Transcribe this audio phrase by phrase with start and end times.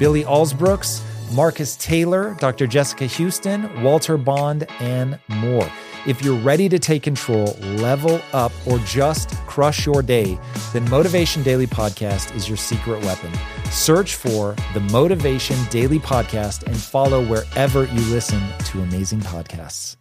[0.00, 1.02] Billy Alsbrooks,
[1.34, 2.66] Marcus Taylor, Dr.
[2.66, 5.70] Jessica Houston, Walter Bond, and more.
[6.06, 10.38] If you're ready to take control, level up, or just crush your day,
[10.72, 13.30] then Motivation Daily Podcast is your secret weapon.
[13.70, 19.99] Search for the Motivation Daily Podcast and follow wherever you listen to amazing podcasts.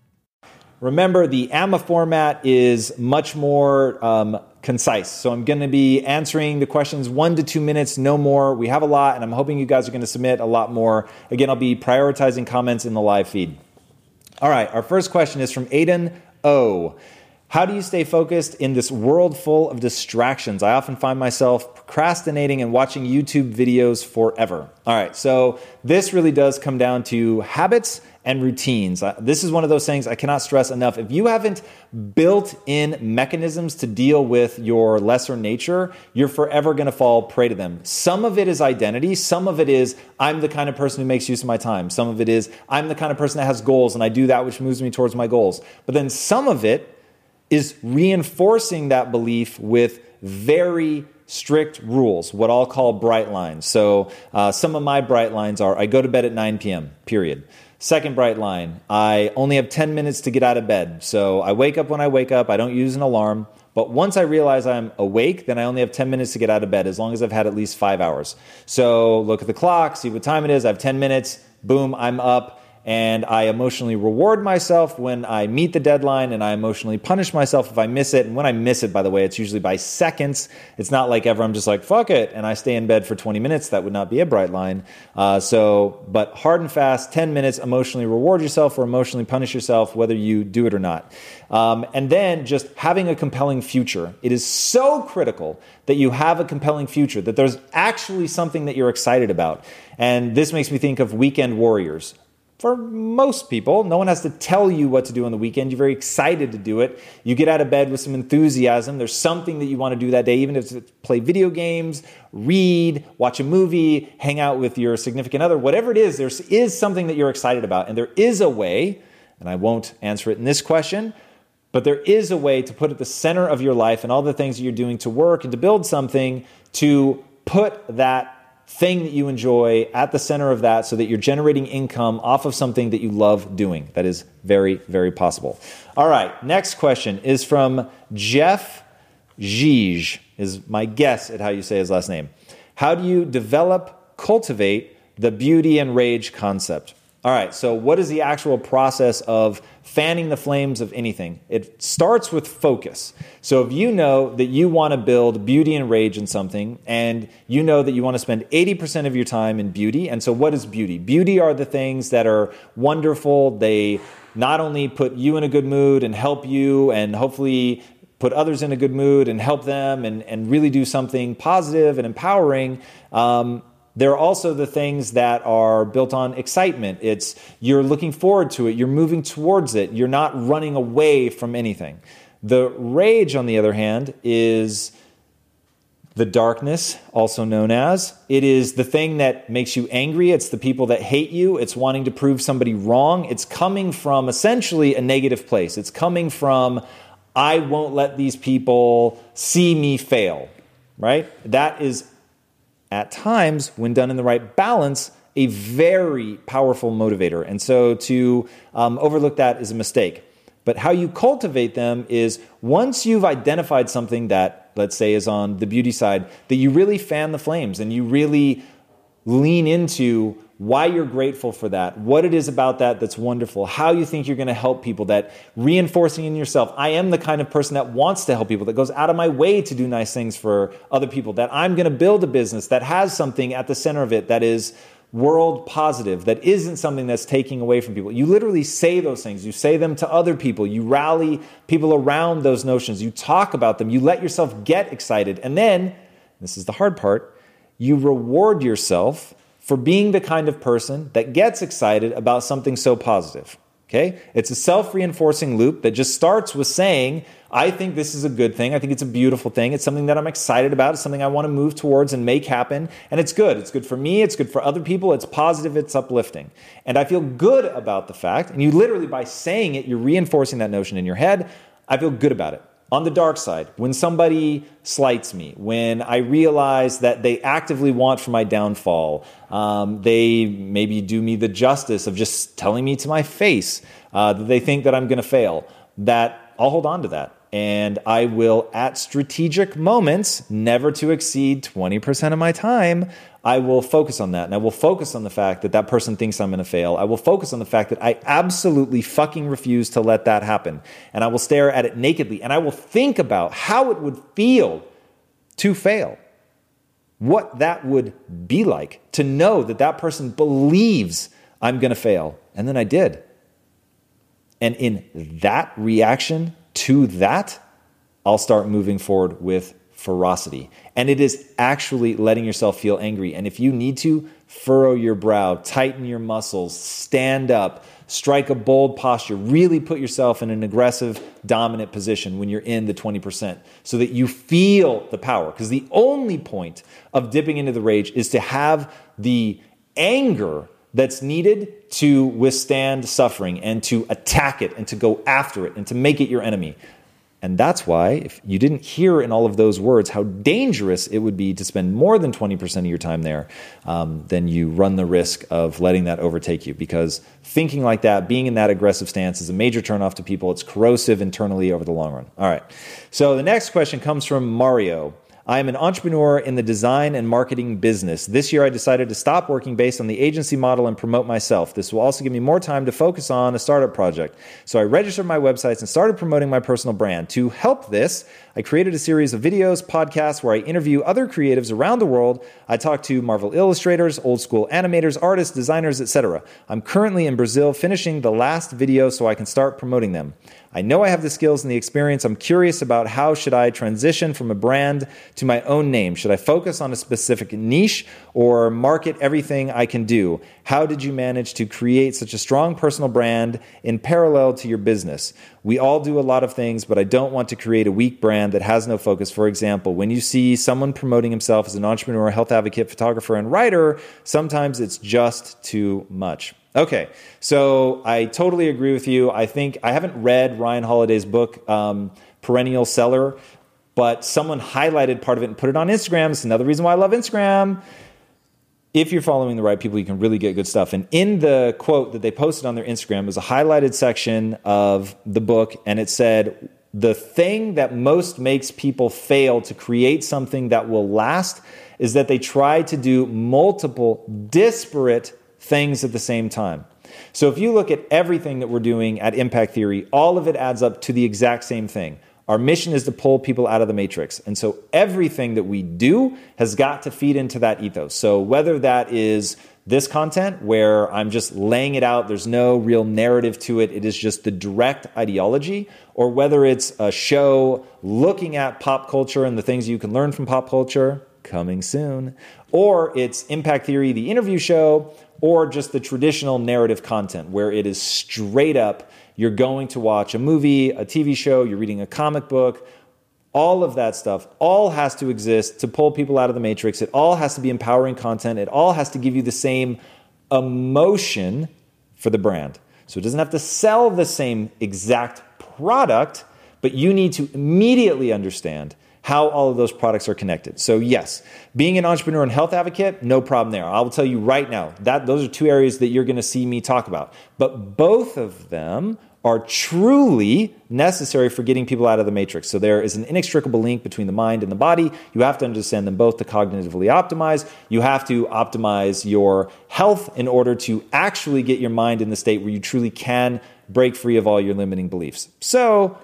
[0.82, 5.12] Remember, the AMA format is much more um, concise.
[5.12, 8.55] So I'm going to be answering the questions one to two minutes, no more.
[8.55, 10.72] We have a lot, and I'm hoping you guys are going to submit a lot
[10.72, 11.10] more.
[11.32, 13.58] Again, I'll be prioritizing comments in the live feed.
[14.41, 16.13] All right, our first question is from Aiden
[16.46, 16.96] O.
[17.49, 20.64] How do you stay focused in this world full of distractions?
[20.64, 24.70] I often find myself procrastinating and watching YouTube videos forever.
[24.85, 29.01] All right, so this really does come down to habits and routines.
[29.01, 30.99] Uh, this is one of those things I cannot stress enough.
[30.99, 31.63] If you haven't
[32.13, 37.48] built in mechanisms to deal with your lesser nature, you're forever going to fall prey
[37.48, 37.79] to them.
[37.81, 41.07] Some of it is identity, some of it is I'm the kind of person who
[41.07, 41.90] makes use of my time.
[41.90, 44.27] Some of it is I'm the kind of person that has goals and I do
[44.27, 45.59] that which moves me towards my goals.
[45.87, 46.96] But then some of it
[47.49, 53.68] is reinforcing that belief with very strict rules, what I'll call bright lines.
[53.68, 56.91] So, uh, some of my bright lines are I go to bed at 9 p.m.,
[57.05, 57.48] period.
[57.77, 61.02] Second bright line, I only have 10 minutes to get out of bed.
[61.02, 63.48] So I wake up when I wake up, I don't use an alarm.
[63.74, 66.63] But once I realize I'm awake, then I only have 10 minutes to get out
[66.63, 68.36] of bed as long as I've had at least five hours.
[68.66, 70.66] So look at the clock, see what time it is.
[70.66, 75.74] I have 10 minutes, boom, I'm up and I emotionally reward myself when I meet
[75.74, 78.26] the deadline, and I emotionally punish myself if I miss it.
[78.26, 80.50] And when I miss it, by the way, it's usually by seconds.
[80.78, 83.16] It's not like ever I'm just like, fuck it, and I stay in bed for
[83.16, 83.70] 20 minutes.
[83.70, 84.84] That would not be a bright line.
[85.16, 89.96] Uh, so, but hard and fast, 10 minutes, emotionally reward yourself or emotionally punish yourself,
[89.96, 91.12] whether you do it or not.
[91.52, 94.14] Um, and then just having a compelling future.
[94.22, 98.76] It is so critical that you have a compelling future, that there's actually something that
[98.76, 99.66] you're excited about.
[99.98, 102.14] And this makes me think of Weekend Warriors
[102.59, 103.86] for most people.
[103.86, 105.72] No one has to tell you what to do on the weekend.
[105.72, 107.00] You're very excited to do it.
[107.24, 108.97] You get out of bed with some enthusiasm.
[108.97, 112.03] There's something that you want to do that day, even if it's play video games,
[112.34, 116.78] read, watch a movie, hang out with your significant other, whatever it is, there is
[116.78, 117.88] something that you're excited about.
[117.88, 119.02] And there is a way,
[119.40, 121.14] and I won't answer it in this question,
[121.72, 124.22] but there is a way to put at the center of your life and all
[124.22, 128.39] the things that you're doing to work and to build something to put that
[128.69, 132.46] thing that you enjoy at the center of that so that you're generating income off
[132.46, 133.90] of something that you love doing.
[133.96, 135.59] That is very, very possible.
[135.97, 138.84] All right, next question is from Jeff
[139.40, 142.29] Gij, is my guess at how you say his last name.
[142.75, 146.94] How do you develop, cultivate the beauty and rage concept?
[147.22, 151.41] All right, so what is the actual process of fanning the flames of anything?
[151.50, 153.13] It starts with focus.
[153.41, 157.28] So if you know that you want to build beauty and rage in something, and
[157.47, 160.31] you know that you want to spend 80% of your time in beauty, and so
[160.31, 160.97] what is beauty?
[160.97, 163.58] Beauty are the things that are wonderful.
[163.58, 164.00] They
[164.34, 167.84] not only put you in a good mood and help you, and hopefully
[168.19, 171.97] put others in a good mood and help them and, and really do something positive
[171.97, 172.81] and empowering.
[173.12, 173.62] Um,
[174.00, 177.00] there are also the things that are built on excitement.
[177.02, 181.54] It's you're looking forward to it, you're moving towards it, you're not running away from
[181.54, 182.00] anything.
[182.42, 184.94] The rage, on the other hand, is
[186.16, 188.14] the darkness, also known as.
[188.30, 190.32] It is the thing that makes you angry.
[190.32, 191.58] It's the people that hate you.
[191.58, 193.26] It's wanting to prove somebody wrong.
[193.26, 195.78] It's coming from essentially a negative place.
[195.78, 196.86] It's coming from,
[197.36, 200.48] I won't let these people see me fail,
[200.98, 201.30] right?
[201.52, 202.09] That is
[202.92, 207.47] at times, when done in the right balance, a very powerful motivator.
[207.47, 210.24] And so to um, overlook that is a mistake.
[210.66, 215.58] But how you cultivate them is once you've identified something that, let's say, is on
[215.58, 218.64] the beauty side, that you really fan the flames and you really
[219.26, 223.94] lean into why you're grateful for that, what it is about that that's wonderful, how
[223.94, 226.73] you think you're going to help people, that reinforcing in yourself.
[226.76, 229.16] I am the kind of person that wants to help people, that goes out of
[229.16, 232.28] my way to do nice things for other people, that I'm going to build a
[232.28, 234.73] business that has something at the center of it that is
[235.14, 238.11] world positive, that isn't something that's taking away from people.
[238.11, 239.46] You literally say those things.
[239.46, 240.67] You say them to other people.
[240.67, 243.02] You rally people around those notions.
[243.02, 243.90] You talk about them.
[243.90, 245.40] You let yourself get excited.
[245.40, 245.96] And then,
[246.41, 247.40] this is the hard part,
[247.78, 249.34] you reward yourself
[249.70, 253.56] for being the kind of person that gets excited about something so positive.
[253.88, 254.20] Okay?
[254.34, 258.30] It's a self reinforcing loop that just starts with saying, I think this is a
[258.30, 258.74] good thing.
[258.74, 259.74] I think it's a beautiful thing.
[259.74, 260.95] It's something that I'm excited about.
[260.95, 262.89] It's something I want to move towards and make happen.
[263.12, 263.57] And it's good.
[263.57, 264.24] It's good for me.
[264.24, 265.13] It's good for other people.
[265.13, 265.77] It's positive.
[265.77, 266.50] It's uplifting.
[266.83, 270.57] And I feel good about the fact, and you literally, by saying it, you're reinforcing
[270.60, 271.48] that notion in your head.
[271.88, 272.63] I feel good about it.
[272.91, 278.19] On the dark side, when somebody slights me, when I realize that they actively want
[278.19, 283.07] for my downfall, um, they maybe do me the justice of just telling me to
[283.07, 285.68] my face uh, that they think that I'm going to fail,
[286.00, 287.36] that I'll hold on to that.
[287.51, 293.09] And I will, at strategic moments, never to exceed 20% of my time,
[293.44, 294.45] I will focus on that.
[294.45, 296.97] And I will focus on the fact that that person thinks I'm going to fail.
[296.97, 300.81] I will focus on the fact that I absolutely fucking refuse to let that happen.
[301.13, 302.44] And I will stare at it nakedly.
[302.44, 304.83] And I will think about how it would feel
[305.57, 306.18] to fail.
[307.19, 308.13] What that would
[308.47, 311.30] be like to know that that person believes
[311.62, 312.38] I'm going to fail.
[312.56, 313.24] And then I did.
[314.62, 317.59] And in that reaction, to that,
[318.25, 320.69] I'll start moving forward with ferocity.
[320.95, 323.35] And it is actually letting yourself feel angry.
[323.35, 328.55] And if you need to, furrow your brow, tighten your muscles, stand up, strike a
[328.55, 333.59] bold posture, really put yourself in an aggressive, dominant position when you're in the 20%
[333.83, 335.51] so that you feel the power.
[335.51, 336.81] Because the only point
[337.13, 339.59] of dipping into the rage is to have the
[339.97, 345.75] anger that's needed to withstand suffering and to attack it and to go after it
[345.75, 346.77] and to make it your enemy.
[347.41, 351.19] And that's why, if you didn't hear in all of those words how dangerous it
[351.19, 353.47] would be to spend more than 20% of your time there,
[353.86, 356.74] um, then you run the risk of letting that overtake you.
[356.74, 360.51] Because thinking like that, being in that aggressive stance, is a major turnoff to people.
[360.51, 362.25] It's corrosive internally over the long run.
[362.38, 362.63] All right.
[363.09, 365.13] So the next question comes from Mario.
[365.49, 368.27] I am an entrepreneur in the design and marketing business.
[368.27, 371.73] This year, I decided to stop working based on the agency model and promote myself.
[371.73, 374.37] This will also give me more time to focus on a startup project.
[374.65, 377.29] So I registered my websites and started promoting my personal brand.
[377.29, 381.71] To help this, I created a series of videos, podcasts where I interview other creatives
[381.71, 382.45] around the world.
[382.67, 386.43] I talk to Marvel illustrators, old school animators, artists, designers, etc.
[386.67, 390.35] I'm currently in Brazil finishing the last video so I can start promoting them.
[390.71, 392.24] I know I have the skills and the experience.
[392.24, 395.07] I'm curious about how should I transition from a brand
[395.38, 396.13] to my own name?
[396.13, 398.06] Should I focus on a specific niche
[398.36, 400.39] or market everything I can do?
[400.66, 404.77] How did you manage to create such a strong personal brand in parallel to your
[404.77, 405.33] business?
[405.63, 408.21] We all do a lot of things, but I don't want to create a weak
[408.21, 409.31] brand that has no focus.
[409.31, 413.51] For example, when you see someone promoting himself as an entrepreneur, health advocate, photographer, and
[413.51, 416.54] writer, sometimes it's just too much.
[416.75, 419.31] Okay, so I totally agree with you.
[419.31, 422.12] I think I haven't read Ryan Holiday's book, um,
[422.42, 423.38] Perennial Seller,
[423.95, 426.30] but someone highlighted part of it and put it on Instagram.
[426.30, 427.81] It's another reason why I love Instagram.
[428.94, 430.94] If you're following the right people, you can really get good stuff.
[430.94, 435.16] And in the quote that they posted on their Instagram was a highlighted section of
[435.25, 440.69] the book, and it said, The thing that most makes people fail to create something
[440.69, 441.62] that will last
[441.98, 446.85] is that they try to do multiple disparate things at the same time.
[447.33, 450.56] So if you look at everything that we're doing at Impact Theory, all of it
[450.56, 452.19] adds up to the exact same thing.
[452.47, 454.39] Our mission is to pull people out of the matrix.
[454.39, 458.15] And so everything that we do has got to feed into that ethos.
[458.15, 463.04] So whether that is this content where I'm just laying it out, there's no real
[463.04, 468.56] narrative to it, it is just the direct ideology, or whether it's a show looking
[468.56, 472.35] at pop culture and the things you can learn from pop culture, coming soon,
[472.71, 477.85] or it's Impact Theory, the interview show, or just the traditional narrative content where it
[477.85, 482.05] is straight up you're going to watch a movie, a TV show, you're reading a
[482.05, 482.85] comic book,
[483.53, 487.01] all of that stuff all has to exist to pull people out of the matrix.
[487.01, 488.59] It all has to be empowering content.
[488.59, 489.97] It all has to give you the same
[490.51, 491.69] emotion
[492.15, 492.79] for the brand.
[493.07, 496.43] So it doesn't have to sell the same exact product,
[496.81, 500.80] but you need to immediately understand how all of those products are connected.
[500.80, 501.44] So yes,
[501.76, 503.85] being an entrepreneur and health advocate, no problem there.
[503.85, 506.44] I will tell you right now that those are two areas that you're going to
[506.44, 507.33] see me talk about.
[507.57, 512.70] But both of them are truly necessary for getting people out of the matrix.
[512.70, 515.12] So there is an inextricable link between the mind and the body.
[515.34, 517.70] You have to understand them both to cognitively optimize.
[517.88, 522.36] You have to optimize your health in order to actually get your mind in the
[522.36, 525.48] state where you truly can break free of all your limiting beliefs.
[525.62, 526.18] So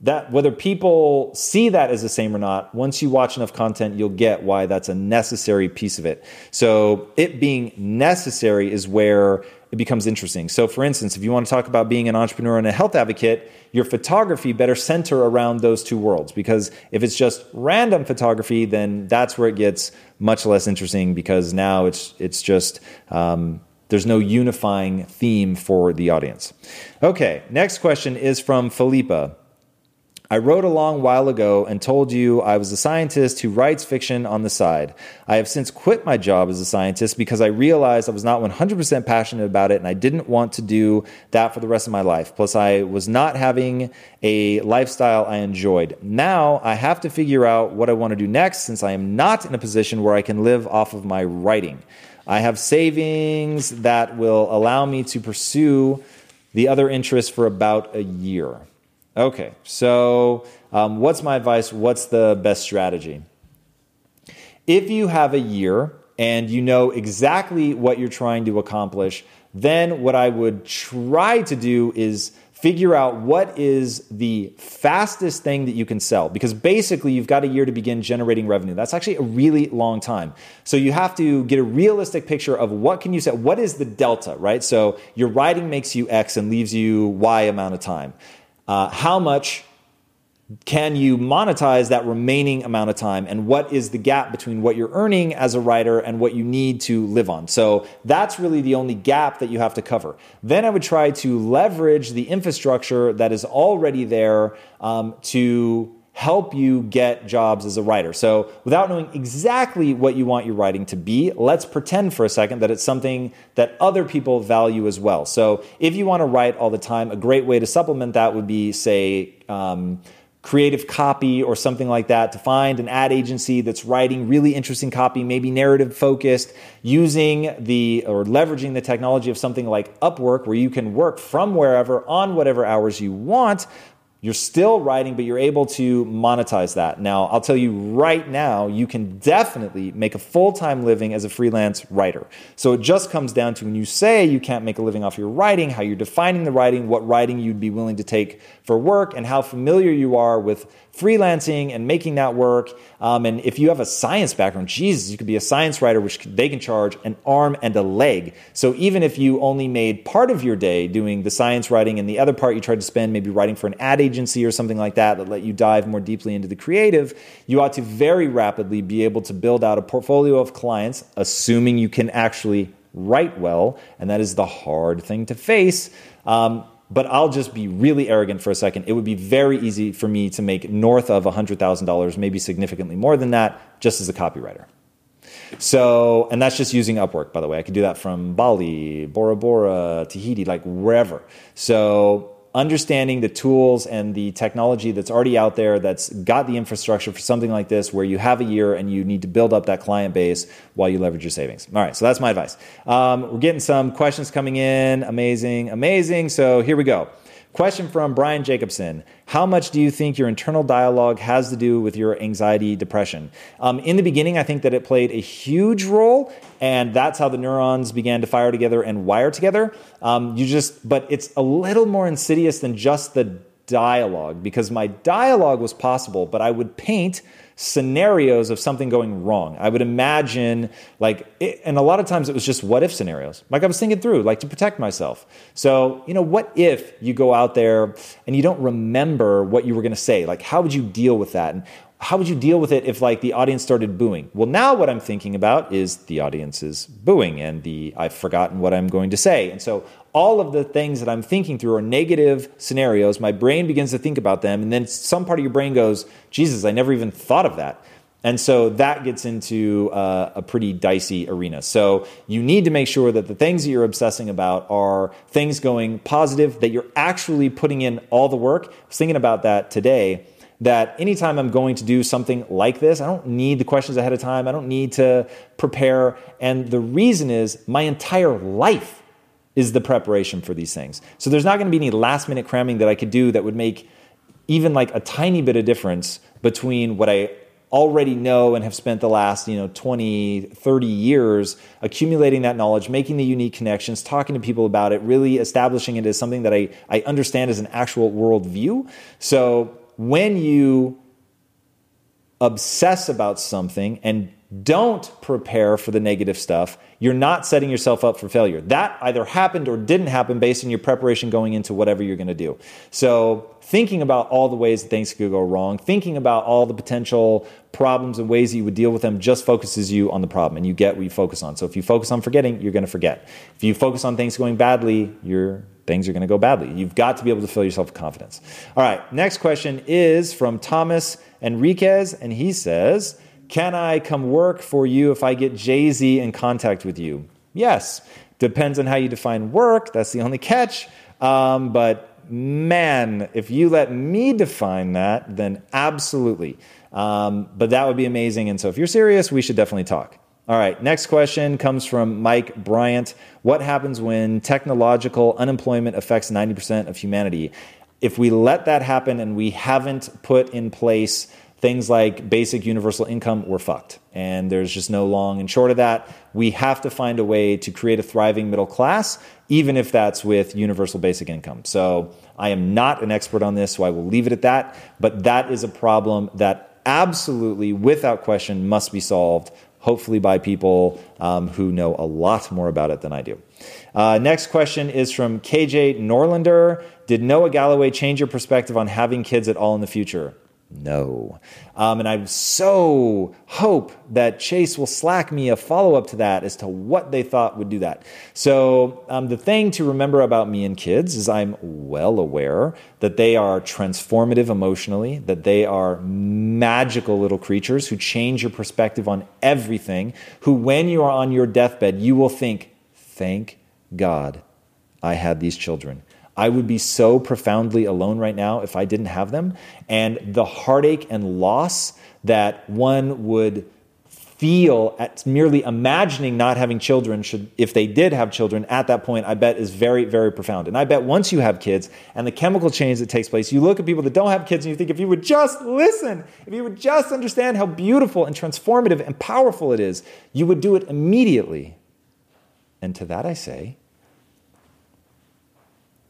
[0.00, 3.96] that whether people see that as the same or not once you watch enough content
[3.96, 9.44] you'll get why that's a necessary piece of it so it being necessary is where
[9.70, 10.48] it becomes interesting.
[10.48, 12.94] So, for instance, if you want to talk about being an entrepreneur and a health
[12.94, 16.32] advocate, your photography better center around those two worlds.
[16.32, 21.52] Because if it's just random photography, then that's where it gets much less interesting because
[21.52, 26.54] now it's, it's just, um, there's no unifying theme for the audience.
[27.02, 29.36] Okay, next question is from Philippa.
[30.30, 33.82] I wrote a long while ago and told you I was a scientist who writes
[33.82, 34.94] fiction on the side.
[35.26, 38.42] I have since quit my job as a scientist because I realized I was not
[38.42, 41.94] 100% passionate about it and I didn't want to do that for the rest of
[41.94, 42.36] my life.
[42.36, 43.90] Plus, I was not having
[44.22, 45.96] a lifestyle I enjoyed.
[46.02, 49.16] Now I have to figure out what I want to do next since I am
[49.16, 51.82] not in a position where I can live off of my writing.
[52.26, 56.04] I have savings that will allow me to pursue
[56.52, 58.60] the other interests for about a year.
[59.18, 61.72] Okay, so um, what's my advice?
[61.72, 63.24] What's the best strategy?
[64.64, 70.02] If you have a year and you know exactly what you're trying to accomplish, then
[70.02, 75.72] what I would try to do is figure out what is the fastest thing that
[75.72, 76.28] you can sell.
[76.28, 78.74] Because basically you've got a year to begin generating revenue.
[78.74, 80.34] That's actually a really long time.
[80.64, 83.74] So you have to get a realistic picture of what can you sell what is
[83.74, 84.62] the delta right?
[84.62, 88.12] So your writing makes you x and leaves you y amount of time
[88.68, 89.64] uh, how much
[90.64, 93.26] can you monetize that remaining amount of time?
[93.28, 96.42] And what is the gap between what you're earning as a writer and what you
[96.42, 97.48] need to live on?
[97.48, 100.16] So that's really the only gap that you have to cover.
[100.42, 106.52] Then i would try to leverage the infrastructure that is already there um, to help
[106.52, 108.12] you get jobs as a writer.
[108.12, 112.28] So, without knowing exactly what you want your writing to be, let's pretend for a
[112.28, 115.24] second that it's something that other people value as well.
[115.26, 118.34] So, if you want to write all the time, a great way to supplement that
[118.34, 120.00] would be, say, um,
[120.42, 124.90] creative copy or something like that to find an ad agency that's writing really interesting
[124.90, 130.56] copy, maybe narrative focused, using the or leveraging the technology of something like Upwork, where
[130.56, 133.66] you can work from wherever on whatever hours you want,
[134.20, 137.00] you're still writing, but you're able to monetize that.
[137.00, 141.24] Now, I'll tell you right now, you can definitely make a full time living as
[141.24, 142.26] a freelance writer.
[142.56, 145.18] So it just comes down to when you say you can't make a living off
[145.18, 148.76] your writing, how you're defining the writing, what writing you'd be willing to take for
[148.76, 150.66] work, and how familiar you are with
[150.98, 152.70] freelancing and making that work.
[153.00, 156.00] Um, and if you have a science background, Jesus, you could be a science writer,
[156.00, 158.34] which they can charge an arm and a leg.
[158.52, 162.08] So even if you only made part of your day doing the science writing and
[162.08, 164.76] the other part you tried to spend maybe writing for an ad agency or something
[164.76, 168.28] like that that let you dive more deeply into the creative, you ought to very
[168.28, 173.38] rapidly be able to build out a portfolio of clients, assuming you can actually write
[173.38, 173.78] well.
[173.98, 175.90] And that is the hard thing to face.
[176.26, 178.84] Um, but I'll just be really arrogant for a second.
[178.86, 183.16] It would be very easy for me to make north of $100,000, maybe significantly more
[183.16, 184.64] than that, just as a copywriter.
[185.58, 187.58] So, and that's just using Upwork, by the way.
[187.58, 191.22] I could do that from Bali, Bora Bora, Tahiti, like wherever.
[191.54, 197.12] So, understanding the tools and the technology that's already out there that's got the infrastructure
[197.12, 199.66] for something like this where you have a year and you need to build up
[199.66, 201.68] that client base while you leverage your savings.
[201.74, 202.56] All right, so that's my advice.
[202.86, 205.02] Um, we're getting some questions coming in.
[205.02, 206.30] Amazing, amazing.
[206.30, 207.08] So here we go.
[207.52, 211.80] Question from Brian Jacobson How much do you think your internal dialogue has to do
[211.80, 213.30] with your anxiety, depression?
[213.58, 217.28] Um, in the beginning, I think that it played a huge role, and that's how
[217.28, 219.74] the neurons began to fire together and wire together.
[220.02, 224.86] Um, you just, but it's a little more insidious than just the dialogue because my
[224.86, 227.22] dialogue was possible, but I would paint
[227.60, 229.56] scenarios of something going wrong.
[229.58, 232.94] I would imagine, like, it, and a lot of times it was just what if
[232.94, 233.42] scenarios.
[233.50, 235.26] Like I was thinking through, like to protect myself.
[235.54, 237.96] So, you know, what if you go out there
[238.28, 240.24] and you don't remember what you were going to say?
[240.24, 241.52] Like, how would you deal with that?
[241.56, 241.64] And
[242.00, 244.30] how would you deal with it if like the audience started booing?
[244.34, 248.60] Well, now what I'm thinking about is the audience is booing and the I've forgotten
[248.60, 249.50] what I'm going to say.
[249.50, 253.20] And so all of the things that I'm thinking through are negative scenarios.
[253.20, 256.06] My brain begins to think about them and then some part of your brain goes,
[256.30, 257.82] "Jesus, I never even thought of that."
[258.24, 261.62] And so that gets into uh, a pretty dicey arena.
[261.62, 265.60] So you need to make sure that the things that you're obsessing about are things
[265.60, 268.66] going positive, that you're actually putting in all the work.
[268.66, 270.26] I was thinking about that today
[270.60, 274.12] that anytime I'm going to do something like this, I don't need the questions ahead
[274.12, 274.48] of time.
[274.48, 276.16] I don't need to prepare.
[276.40, 279.02] And the reason is my entire life
[279.56, 281.02] is the preparation for these things.
[281.18, 283.44] So there's not going to be any last minute cramming that I could do that
[283.44, 283.88] would make
[284.46, 287.30] even like a tiny bit of difference between what I
[287.70, 292.88] already know and have spent the last you know 20 30 years accumulating that knowledge
[292.88, 296.54] making the unique connections talking to people about it really establishing it as something that
[296.54, 300.98] i, I understand as an actual worldview so when you
[302.40, 304.32] obsess about something and
[304.64, 308.62] don't prepare for the negative stuff, you're not setting yourself up for failure.
[308.62, 312.28] That either happened or didn't happen based on your preparation going into whatever you're going
[312.28, 312.58] to do.
[312.90, 316.72] So, thinking about all the ways that things could go wrong, thinking about all the
[316.72, 320.26] potential problems and ways that you would deal with them just focuses you on the
[320.26, 321.56] problem and you get what you focus on.
[321.56, 323.28] So, if you focus on forgetting, you're going to forget.
[323.54, 326.72] If you focus on things going badly, your things are going to go badly.
[326.72, 328.40] You've got to be able to fill yourself with confidence.
[328.76, 334.60] All right, next question is from Thomas Enriquez, and he says, can I come work
[334.60, 337.28] for you if I get Jay Z in contact with you?
[337.54, 338.02] Yes.
[338.38, 339.92] Depends on how you define work.
[339.92, 340.88] That's the only catch.
[341.20, 346.58] Um, but man, if you let me define that, then absolutely.
[346.92, 348.48] Um, but that would be amazing.
[348.48, 350.18] And so if you're serious, we should definitely talk.
[350.48, 353.14] All right, next question comes from Mike Bryant.
[353.42, 357.52] What happens when technological unemployment affects 90% of humanity?
[358.00, 361.26] If we let that happen and we haven't put in place
[361.60, 363.98] things like basic universal income, we're fucked.
[364.12, 366.08] And there's just no long and short of that.
[366.32, 370.24] We have to find a way to create a thriving middle class, even if that's
[370.24, 371.64] with universal basic income.
[371.64, 374.76] So I am not an expert on this, so I will leave it at that.
[375.00, 379.50] But that is a problem that absolutely, without question, must be solved,
[379.80, 383.40] hopefully by people um, who know a lot more about it than I do.
[383.94, 386.84] Uh, next question is from KJ Norlander.
[387.06, 390.34] Did Noah Galloway change your perspective on having kids at all in the future?
[390.70, 391.40] No.
[391.76, 396.44] Um, and I so hope that Chase will slack me a follow up to that
[396.44, 398.02] as to what they thought would do that.
[398.34, 403.16] So, um, the thing to remember about me and kids is I'm well aware that
[403.16, 409.26] they are transformative emotionally, that they are magical little creatures who change your perspective on
[409.42, 413.58] everything, who, when you are on your deathbed, you will think, thank
[413.96, 414.42] God
[415.02, 416.02] I had these children.
[416.38, 419.54] I would be so profoundly alone right now if I didn't have them.
[419.88, 423.68] And the heartache and loss that one would
[424.08, 429.02] feel at merely imagining not having children should if they did have children at that
[429.02, 432.24] point i bet is very very profound and i bet once you have kids and
[432.24, 434.70] the chemical change that takes place you look at people that don't have kids and
[434.70, 438.36] you think if you would just listen if you would just understand how beautiful and
[438.36, 441.76] transformative and powerful it is you would do it immediately
[442.80, 443.76] and to that i say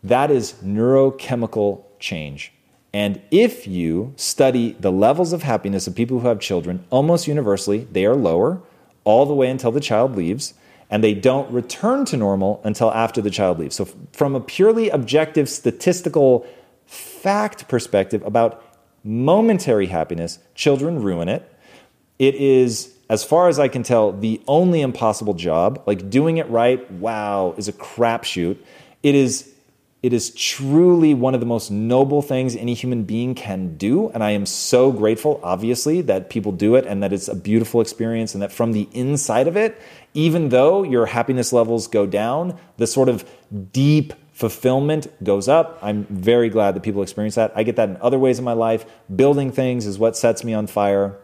[0.04, 2.52] that is neurochemical change.
[2.92, 7.86] And if you study the levels of happiness of people who have children, almost universally,
[7.92, 8.62] they are lower
[9.04, 10.54] all the way until the child leaves,
[10.90, 13.76] and they don't return to normal until after the child leaves.
[13.76, 16.46] So, from a purely objective statistical
[16.86, 18.64] fact perspective about
[19.04, 21.50] momentary happiness, children ruin it.
[22.18, 25.82] It is, as far as I can tell, the only impossible job.
[25.86, 28.58] Like doing it right, wow, is a crapshoot.
[29.02, 29.52] It is
[30.00, 34.10] it is truly one of the most noble things any human being can do.
[34.10, 37.80] And I am so grateful, obviously, that people do it and that it's a beautiful
[37.80, 39.80] experience and that from the inside of it,
[40.14, 43.28] even though your happiness levels go down, the sort of
[43.72, 45.80] deep fulfillment goes up.
[45.82, 47.50] I'm very glad that people experience that.
[47.56, 48.86] I get that in other ways in my life.
[49.14, 51.18] Building things is what sets me on fire.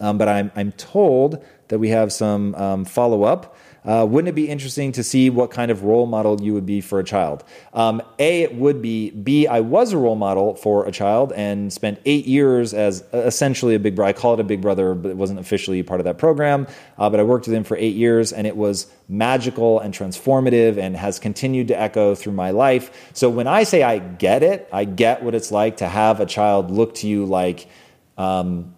[0.00, 3.56] Um, but I'm, I'm told that we have some um, follow up.
[3.86, 6.80] Uh, wouldn't it be interesting to see what kind of role model you would be
[6.80, 7.44] for a child?
[7.72, 9.10] Um, a, it would be.
[9.10, 13.74] B, I was a role model for a child and spent eight years as essentially
[13.76, 14.08] a big brother.
[14.08, 16.66] I call it a big brother, but it wasn't officially part of that program.
[16.98, 20.78] Uh, but I worked with him for eight years and it was magical and transformative
[20.78, 23.10] and has continued to echo through my life.
[23.12, 26.26] So when I say I get it, I get what it's like to have a
[26.26, 27.68] child look to you like
[28.18, 28.74] um,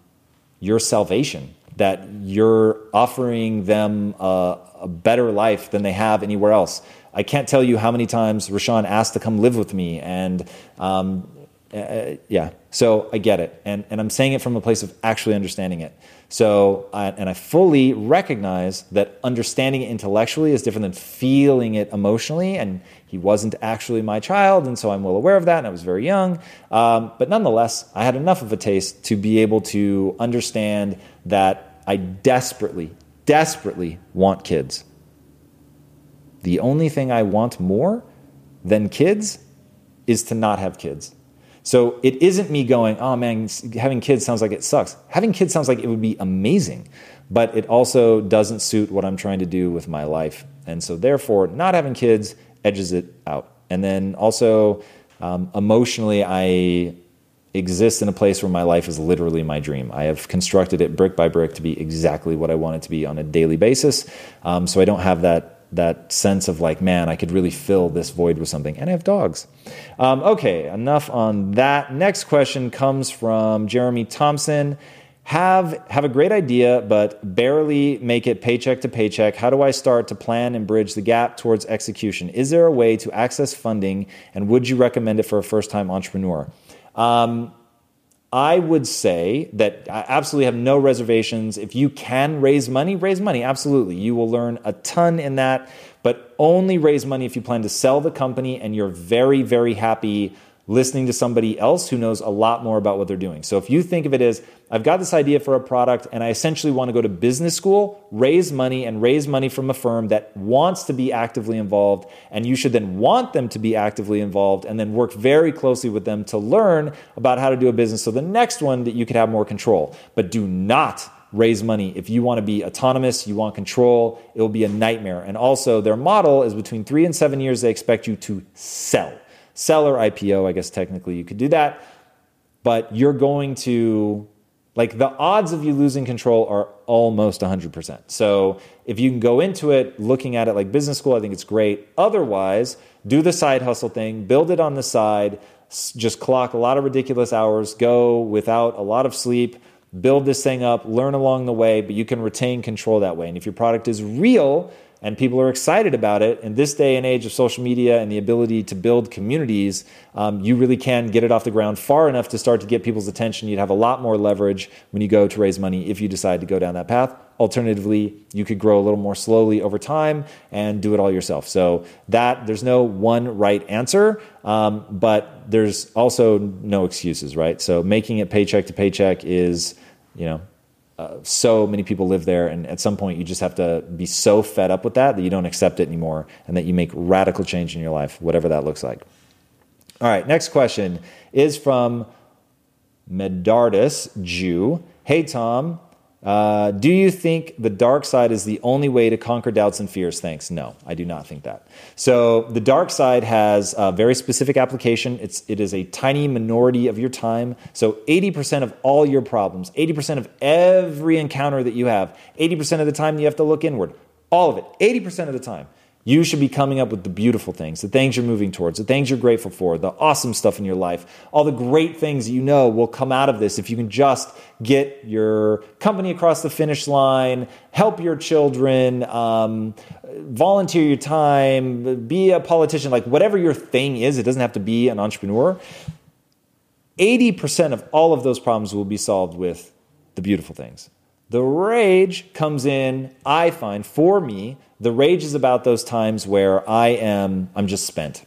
[0.59, 6.81] your salvation that you're offering them a, a, better life than they have anywhere else.
[7.13, 10.47] I can't tell you how many times Rashawn asked to come live with me, and
[10.77, 11.29] um,
[11.73, 14.93] uh, yeah, so I get it, and and I'm saying it from a place of
[15.03, 15.97] actually understanding it.
[16.31, 21.91] So, I, and I fully recognize that understanding it intellectually is different than feeling it
[21.91, 22.55] emotionally.
[22.55, 25.57] And he wasn't actually my child, and so I'm well aware of that.
[25.57, 26.39] And I was very young,
[26.69, 31.68] um, but nonetheless, I had enough of a taste to be able to understand that
[31.89, 32.91] I desperately,
[33.25, 34.83] desperately want kids.
[36.43, 38.03] The only thing I want more
[38.63, 39.39] than kids
[40.05, 41.15] is to not have kids.
[41.63, 44.97] So it isn't me going, oh man, having kids sounds like it sucks.
[45.07, 46.87] Having kids sounds like it would be amazing,
[47.31, 50.45] but it also doesn't suit what I'm trying to do with my life.
[50.67, 53.51] And so therefore, not having kids edges it out.
[53.71, 54.83] And then also,
[55.21, 56.95] um, emotionally, I
[57.53, 59.91] exist in a place where my life is literally my dream.
[59.93, 62.89] I have constructed it brick by brick to be exactly what I want it to
[62.89, 64.09] be on a daily basis.
[64.43, 67.89] Um, so I don't have that that sense of like, man, I could really fill
[67.89, 68.75] this void with something.
[68.77, 69.45] And I have dogs.
[69.99, 71.93] Um, okay, enough on that.
[71.93, 74.77] Next question comes from Jeremy Thompson.
[75.23, 79.69] have have a great idea but barely make it paycheck to paycheck how do i
[79.69, 83.53] start to plan and bridge the gap towards execution is there a way to access
[83.53, 86.49] funding and would you recommend it for a first time entrepreneur
[86.99, 87.51] um,
[88.31, 91.57] i would say that i absolutely have no reservations.
[91.57, 93.41] If you can raise money raise money.
[93.43, 93.95] Absolutely.
[93.95, 95.69] You will learn a ton in that.
[96.03, 99.73] But only raise money if you plan to sell the company and you're very very
[99.73, 100.35] happy
[100.69, 103.41] listening to somebody else who knows a lot more about what they're doing.
[103.41, 106.23] So if you think of it as, I've got this idea for a product and
[106.23, 109.73] I essentially want to go to business school, raise money and raise money from a
[109.73, 113.75] firm that wants to be actively involved, and you should then want them to be
[113.75, 117.67] actively involved and then work very closely with them to learn about how to do
[117.67, 118.03] a business.
[118.03, 119.95] So the next one that you could have more control.
[120.13, 121.97] But do not raise money.
[121.97, 125.21] If you want to be autonomous, you want control, it will be a nightmare.
[125.21, 129.11] And also, their model is between three and seven years, they expect you to sell
[129.53, 131.83] seller IPO, I guess technically you could do that,
[132.63, 134.27] but you're going to
[134.75, 137.99] like the odds of you losing control are almost 100%.
[138.07, 141.33] So if you can go into it looking at it like business school, I think
[141.33, 141.87] it's great.
[141.97, 146.77] Otherwise, do the side hustle thing, build it on the side, just clock a lot
[146.77, 149.57] of ridiculous hours, go without a lot of sleep,
[149.99, 153.27] build this thing up, learn along the way, but you can retain control that way.
[153.27, 156.41] And if your product is real, and people are excited about it.
[156.41, 160.41] In this day and age of social media and the ability to build communities, um,
[160.41, 163.07] you really can get it off the ground far enough to start to get people's
[163.07, 163.47] attention.
[163.47, 166.41] You'd have a lot more leverage when you go to raise money if you decide
[166.41, 167.15] to go down that path.
[167.39, 171.47] Alternatively, you could grow a little more slowly over time and do it all yourself.
[171.47, 177.61] So that there's no one right answer, um, but there's also no excuses, right?
[177.61, 179.75] So making it paycheck to paycheck is,
[180.17, 180.41] you know,
[180.99, 184.05] uh, so many people live there, and at some point you just have to be
[184.05, 186.91] so fed up with that that you don't accept it anymore, and that you make
[186.93, 189.01] radical change in your life, whatever that looks like.
[190.01, 190.99] All right, next question
[191.31, 192.05] is from
[193.09, 194.83] Medardus Jew.
[195.05, 195.79] Hey Tom,
[196.21, 199.89] uh, do you think the dark side is the only way to conquer doubts and
[199.89, 200.19] fears?
[200.19, 200.51] Thanks.
[200.51, 201.65] No, I do not think that.
[201.95, 205.17] So the dark side has a very specific application.
[205.21, 207.55] It's it is a tiny minority of your time.
[207.71, 212.85] So 80% of all your problems, 80% of every encounter that you have, 80% of
[212.85, 213.93] the time you have to look inward.
[214.29, 215.67] All of it, 80% of the time.
[216.05, 218.85] You should be coming up with the beautiful things, the things you're moving towards, the
[218.85, 221.05] things you're grateful for, the awesome stuff in your life.
[221.31, 224.29] All the great things you know will come out of this if you can just
[224.63, 232.31] get your company across the finish line, help your children, um, volunteer your time, be
[232.31, 235.59] a politician, like whatever your thing is, it doesn't have to be an entrepreneur.
[236.97, 239.71] 80% of all of those problems will be solved with
[240.15, 240.89] the beautiful things.
[241.29, 246.67] The rage comes in, I find, for me, the rage is about those times where
[246.67, 248.25] I am, I'm just spent.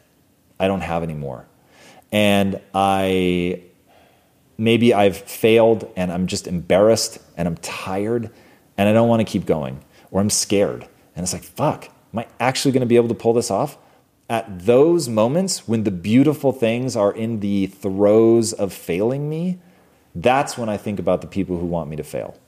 [0.61, 1.47] I don't have any more.
[2.13, 3.63] And I,
[4.57, 8.31] maybe I've failed and I'm just embarrassed and I'm tired
[8.79, 10.87] and I don't want to keep going or I'm scared.
[11.17, 13.79] And it's like, fuck, am I actually going to be able to pull this off?
[14.31, 19.59] At those moments when the beautiful things are in the throes of failing me,
[20.15, 22.39] that's when I think about the people who want me to fail.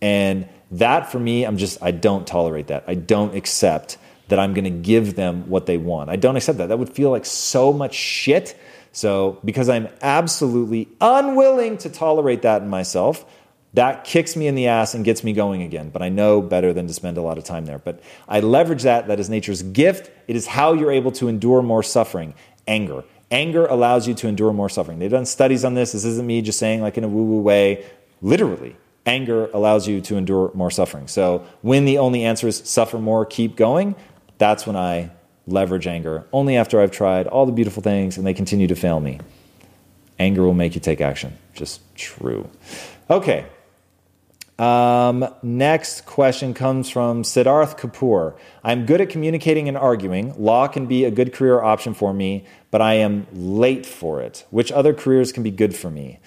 [0.00, 2.84] And that for me, I'm just, I don't tolerate that.
[2.86, 6.10] I don't accept that I'm going to give them what they want.
[6.10, 6.68] I don't accept that.
[6.68, 8.58] That would feel like so much shit.
[8.92, 13.24] So, because I'm absolutely unwilling to tolerate that in myself,
[13.74, 15.90] that kicks me in the ass and gets me going again.
[15.90, 17.78] But I know better than to spend a lot of time there.
[17.78, 19.08] But I leverage that.
[19.08, 20.10] That is nature's gift.
[20.26, 22.34] It is how you're able to endure more suffering.
[22.66, 23.04] Anger.
[23.30, 24.98] Anger allows you to endure more suffering.
[24.98, 25.92] They've done studies on this.
[25.92, 27.84] This isn't me just saying like in a woo woo way.
[28.22, 31.06] Literally, anger allows you to endure more suffering.
[31.08, 33.94] So when the only answer is suffer more, keep going,
[34.38, 35.10] that's when I
[35.46, 36.26] leverage anger.
[36.32, 39.20] Only after I've tried all the beautiful things and they continue to fail me.
[40.18, 41.38] Anger will make you take action.
[41.54, 42.50] Just true.
[43.08, 43.46] Okay.
[44.58, 48.36] Um, next question comes from Siddharth Kapoor.
[48.64, 50.34] I'm good at communicating and arguing.
[50.42, 54.46] Law can be a good career option for me, but I am late for it.
[54.50, 56.20] Which other careers can be good for me?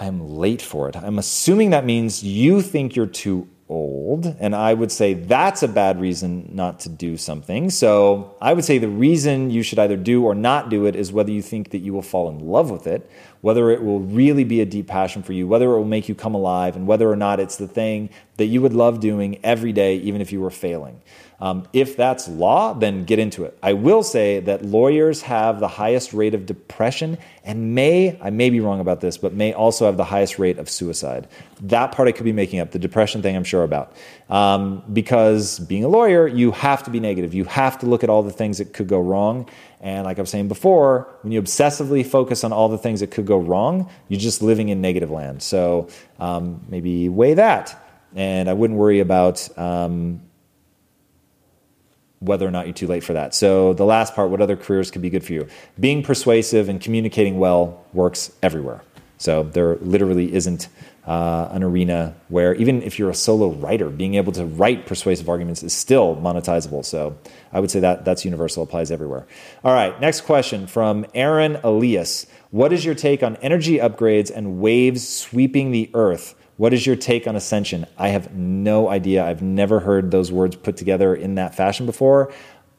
[0.00, 0.96] I'm late for it.
[0.96, 4.34] I'm assuming that means you think you're too old.
[4.40, 7.70] And I would say that's a bad reason not to do something.
[7.70, 11.12] So I would say the reason you should either do or not do it is
[11.12, 13.08] whether you think that you will fall in love with it,
[13.42, 16.16] whether it will really be a deep passion for you, whether it will make you
[16.16, 19.72] come alive, and whether or not it's the thing that you would love doing every
[19.72, 21.00] day, even if you were failing.
[21.40, 23.56] Um, if that's law, then get into it.
[23.62, 28.50] I will say that lawyers have the highest rate of depression and may, I may
[28.50, 31.28] be wrong about this, but may also have the highest rate of suicide.
[31.62, 32.72] That part I could be making up.
[32.72, 33.96] The depression thing I'm sure about.
[34.28, 37.32] Um, because being a lawyer, you have to be negative.
[37.32, 39.48] You have to look at all the things that could go wrong.
[39.80, 43.10] And like I was saying before, when you obsessively focus on all the things that
[43.10, 45.42] could go wrong, you're just living in negative land.
[45.42, 47.86] So um, maybe weigh that.
[48.14, 50.20] And I wouldn't worry about um,
[52.20, 53.34] whether or not you're too late for that.
[53.34, 55.48] So, the last part what other careers could be good for you?
[55.78, 58.82] Being persuasive and communicating well works everywhere.
[59.16, 60.68] So, there literally isn't
[61.06, 65.30] uh, an arena where, even if you're a solo writer, being able to write persuasive
[65.30, 66.84] arguments is still monetizable.
[66.84, 67.16] So,
[67.54, 69.26] I would say that that's universal, applies everywhere.
[69.64, 72.26] All right, next question from Aaron Elias.
[72.50, 76.34] What is your take on energy upgrades and waves sweeping the earth?
[76.60, 77.86] What is your take on ascension?
[77.96, 79.24] I have no idea.
[79.24, 82.34] I've never heard those words put together in that fashion before.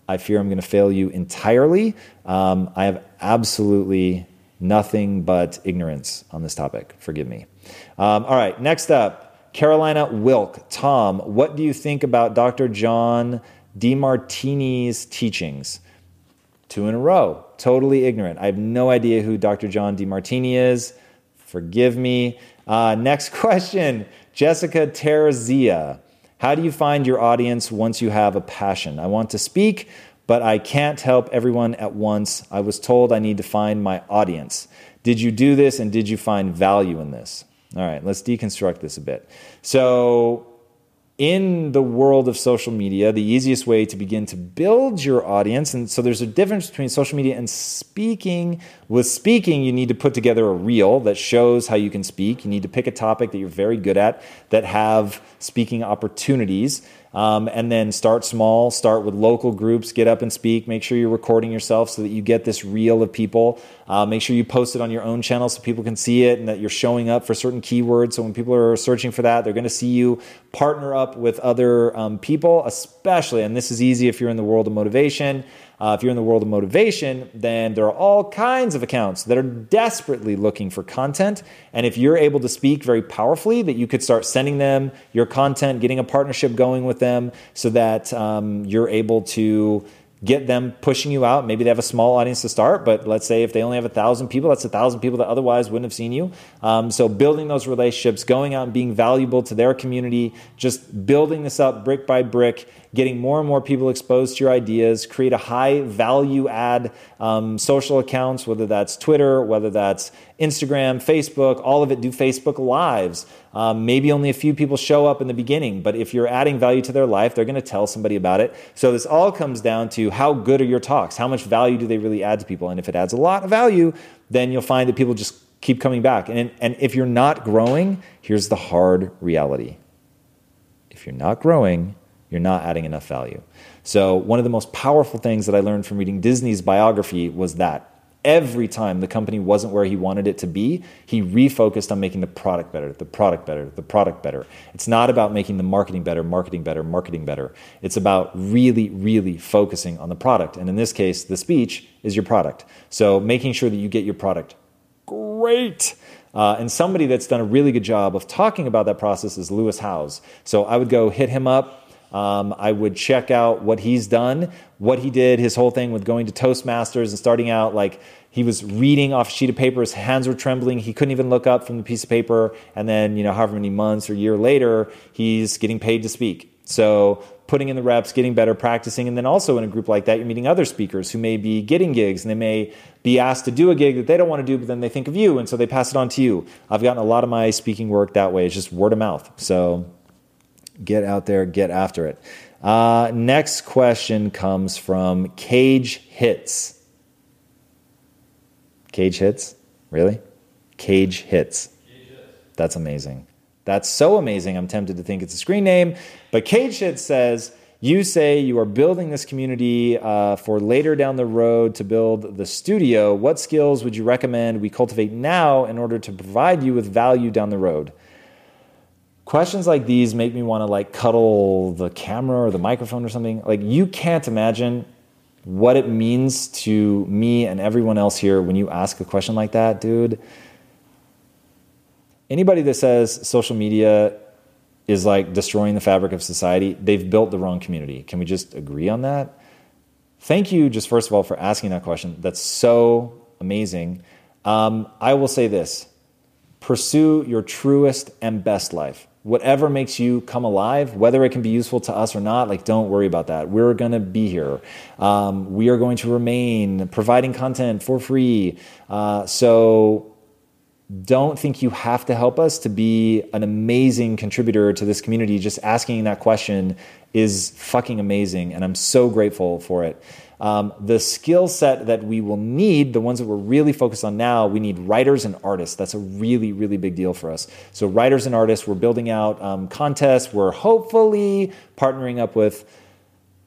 [0.08, 1.96] I fear I'm going to fail you entirely.
[2.24, 4.28] Um, I have absolutely
[4.60, 6.94] nothing but ignorance on this topic.
[7.00, 7.48] Forgive me.
[7.98, 10.64] Um, all right, next up, Carolina Wilk.
[10.70, 12.68] Tom, what do you think about Dr.
[12.68, 13.42] John
[13.76, 15.80] Demartini's teachings?
[16.70, 17.48] Two in a row.
[17.58, 18.38] Totally ignorant.
[18.38, 19.68] I have no idea who Dr.
[19.68, 20.94] John Demartini is.
[21.52, 22.40] Forgive me.
[22.72, 26.00] Uh, next question Jessica Terzia.
[26.38, 28.98] How do you find your audience once you have a passion?
[28.98, 29.90] I want to speak,
[30.26, 32.48] but I can't help everyone at once.
[32.50, 34.70] I was told I need to find my audience.
[35.04, 37.44] Did you do this and did you find value in this?
[37.76, 39.30] All right, let's deconstruct this a bit.
[39.62, 40.48] So,
[41.22, 45.72] in the world of social media, the easiest way to begin to build your audience,
[45.72, 48.60] and so there's a difference between social media and speaking.
[48.88, 52.44] With speaking, you need to put together a reel that shows how you can speak.
[52.44, 56.82] You need to pick a topic that you're very good at that have speaking opportunities.
[57.14, 60.66] Um, and then start small, start with local groups, get up and speak.
[60.66, 63.62] Make sure you're recording yourself so that you get this reel of people.
[63.86, 66.40] Uh, make sure you post it on your own channel so people can see it
[66.40, 68.14] and that you're showing up for certain keywords.
[68.14, 70.22] So when people are searching for that, they're going to see you
[70.54, 74.44] partner up with other um, people, especially, and this is easy if you're in the
[74.44, 75.44] world of motivation.
[75.82, 79.24] Uh, if you're in the world of motivation, then there are all kinds of accounts
[79.24, 81.42] that are desperately looking for content.
[81.74, 85.26] And if you're able to speak very powerfully, that you could start sending them your
[85.26, 89.84] content, getting a partnership going with them so that um, you're able to
[90.24, 91.48] get them pushing you out.
[91.48, 93.86] Maybe they have a small audience to start, but let's say if they only have
[93.86, 96.32] a thousand people, that's a thousand people that otherwise wouldn't have seen you.
[96.62, 101.44] Um, so building those relationships, going out and being valuable to their community, just building
[101.44, 105.34] this up brick by brick, getting more and more people exposed to your ideas, create
[105.34, 111.82] a high value add um, social accounts, whether that's Twitter, whether that's Instagram, Facebook, all
[111.82, 113.26] of it, do Facebook Lives.
[113.54, 116.58] Um, maybe only a few people show up in the beginning, but if you're adding
[116.58, 118.56] value to their life, they're going to tell somebody about it.
[118.76, 121.18] So this all comes down to how good are your talks?
[121.18, 122.70] How much value do they really add to people?
[122.70, 123.94] And if it adds a lot of value,
[124.30, 126.30] then you'll find that people just keep coming back.
[126.30, 129.78] And, and if you're not growing, here's the hard reality.
[130.90, 131.96] If you're not growing,
[132.30, 133.42] you're not adding enough value.
[133.84, 137.56] So, one of the most powerful things that I learned from reading Disney's biography was
[137.56, 137.91] that
[138.24, 142.22] every time the company wasn't where he wanted it to be, he refocused on making
[142.22, 144.46] the product better, the product better, the product better.
[144.74, 147.54] It's not about making the marketing better, marketing better, marketing better.
[147.82, 150.58] It's about really, really focusing on the product.
[150.58, 152.66] And in this case, the speech is your product.
[152.90, 154.56] So, making sure that you get your product
[155.06, 155.96] great.
[156.34, 159.52] Uh, and somebody that's done a really good job of talking about that process is
[159.52, 160.22] Lewis Howes.
[160.46, 161.81] So I would go hit him up.
[162.12, 166.04] Um, I would check out what he's done, what he did, his whole thing with
[166.04, 169.82] going to Toastmasters and starting out like he was reading off a sheet of paper.
[169.82, 170.80] His hands were trembling.
[170.80, 172.56] He couldn't even look up from the piece of paper.
[172.76, 176.52] And then, you know, however many months or year later, he's getting paid to speak.
[176.64, 179.10] So putting in the reps, getting better, practicing.
[179.10, 181.62] And then also in a group like that, you're meeting other speakers who may be
[181.62, 184.40] getting gigs and they may be asked to do a gig that they don't want
[184.40, 185.38] to do, but then they think of you.
[185.38, 186.46] And so they pass it on to you.
[186.70, 188.46] I've gotten a lot of my speaking work that way.
[188.46, 189.30] It's just word of mouth.
[189.36, 189.86] So
[190.84, 192.22] get out there, get after it.
[192.62, 196.80] Uh, next question comes from Cage Hits.
[198.92, 199.56] Cage Hits?
[199.90, 200.20] Really?
[200.78, 201.70] Cage Hits.
[202.56, 203.28] That's amazing.
[203.66, 204.58] That's so amazing.
[204.58, 205.96] I'm tempted to think it's a screen name.
[206.32, 211.16] But Cage Hits says, you say you are building this community uh, for later down
[211.16, 213.14] the road to build the studio.
[213.16, 217.32] What skills would you recommend we cultivate now in order to provide you with value
[217.32, 217.92] down the road?
[219.32, 223.08] Questions like these make me want to like cuddle the camera or the microphone or
[223.08, 223.42] something.
[223.46, 224.86] Like you can't imagine
[225.46, 229.54] what it means to me and everyone else here when you ask a question like
[229.54, 230.20] that, dude.
[232.30, 234.18] Anybody that says social media
[234.86, 238.04] is like destroying the fabric of society, they've built the wrong community.
[238.04, 239.40] Can we just agree on that?
[240.20, 242.18] Thank you, just first of all, for asking that question.
[242.20, 244.04] That's so amazing.
[244.44, 245.88] Um, I will say this
[246.60, 249.08] pursue your truest and best life.
[249.24, 252.66] Whatever makes you come alive, whether it can be useful to us or not, like
[252.66, 253.50] don't worry about that.
[253.50, 254.60] We're going to be here.
[254.98, 258.58] Um, we are going to remain providing content for free.
[258.90, 260.12] Uh, so
[261.06, 265.40] don't think you have to help us to be an amazing contributor to this community.
[265.40, 266.76] Just asking that question
[267.14, 270.02] is fucking amazing, and I'm so grateful for it.
[270.42, 274.18] Um, the skill set that we will need, the ones that we're really focused on
[274.18, 275.76] now, we need writers and artists.
[275.76, 277.48] That's a really, really big deal for us.
[277.74, 280.34] So, writers and artists, we're building out um, contests.
[280.34, 282.66] We're hopefully partnering up with,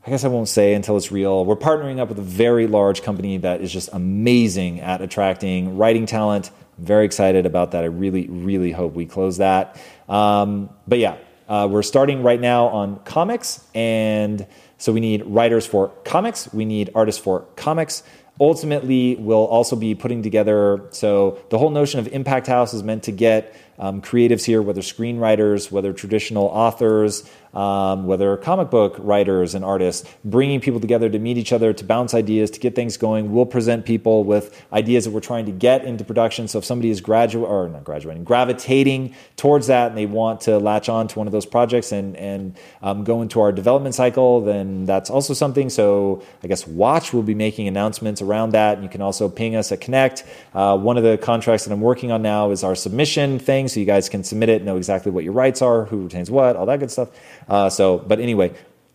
[0.07, 1.45] I guess I won't say until it's real.
[1.45, 6.07] We're partnering up with a very large company that is just amazing at attracting writing
[6.07, 6.53] talent.
[6.79, 7.83] I'm very excited about that.
[7.83, 9.81] I really, really hope we close that.
[10.09, 11.17] Um, but yeah,
[11.49, 14.47] uh, we're starting right now on comics and
[14.79, 18.03] so we need writers for comics, we need artists for comics.
[18.41, 20.89] Ultimately, we'll also be putting together.
[20.91, 24.81] So the whole notion of Impact House is meant to get um, creatives here, whether
[24.81, 31.19] screenwriters, whether traditional authors, um, whether comic book writers and artists, bringing people together to
[31.19, 33.33] meet each other, to bounce ideas, to get things going.
[33.33, 36.49] We'll present people with ideas that we're trying to get into production.
[36.49, 40.59] So if somebody is graduate or not graduating, gravitating towards that, and they want to
[40.59, 44.41] latch on to one of those projects and and um, go into our development cycle,
[44.41, 45.71] then that's also something.
[45.71, 47.13] So I guess watch.
[47.13, 48.75] We'll be making announcements around that.
[48.75, 50.25] And you can also ping us at Connect.
[50.55, 53.81] Uh, one of the contracts that I'm working on now is our submission thing, so
[53.81, 56.67] you guys can submit it, know exactly what your rights are, who retains what, all
[56.67, 57.11] that good stuff.
[57.49, 58.55] Uh, so, but anyway,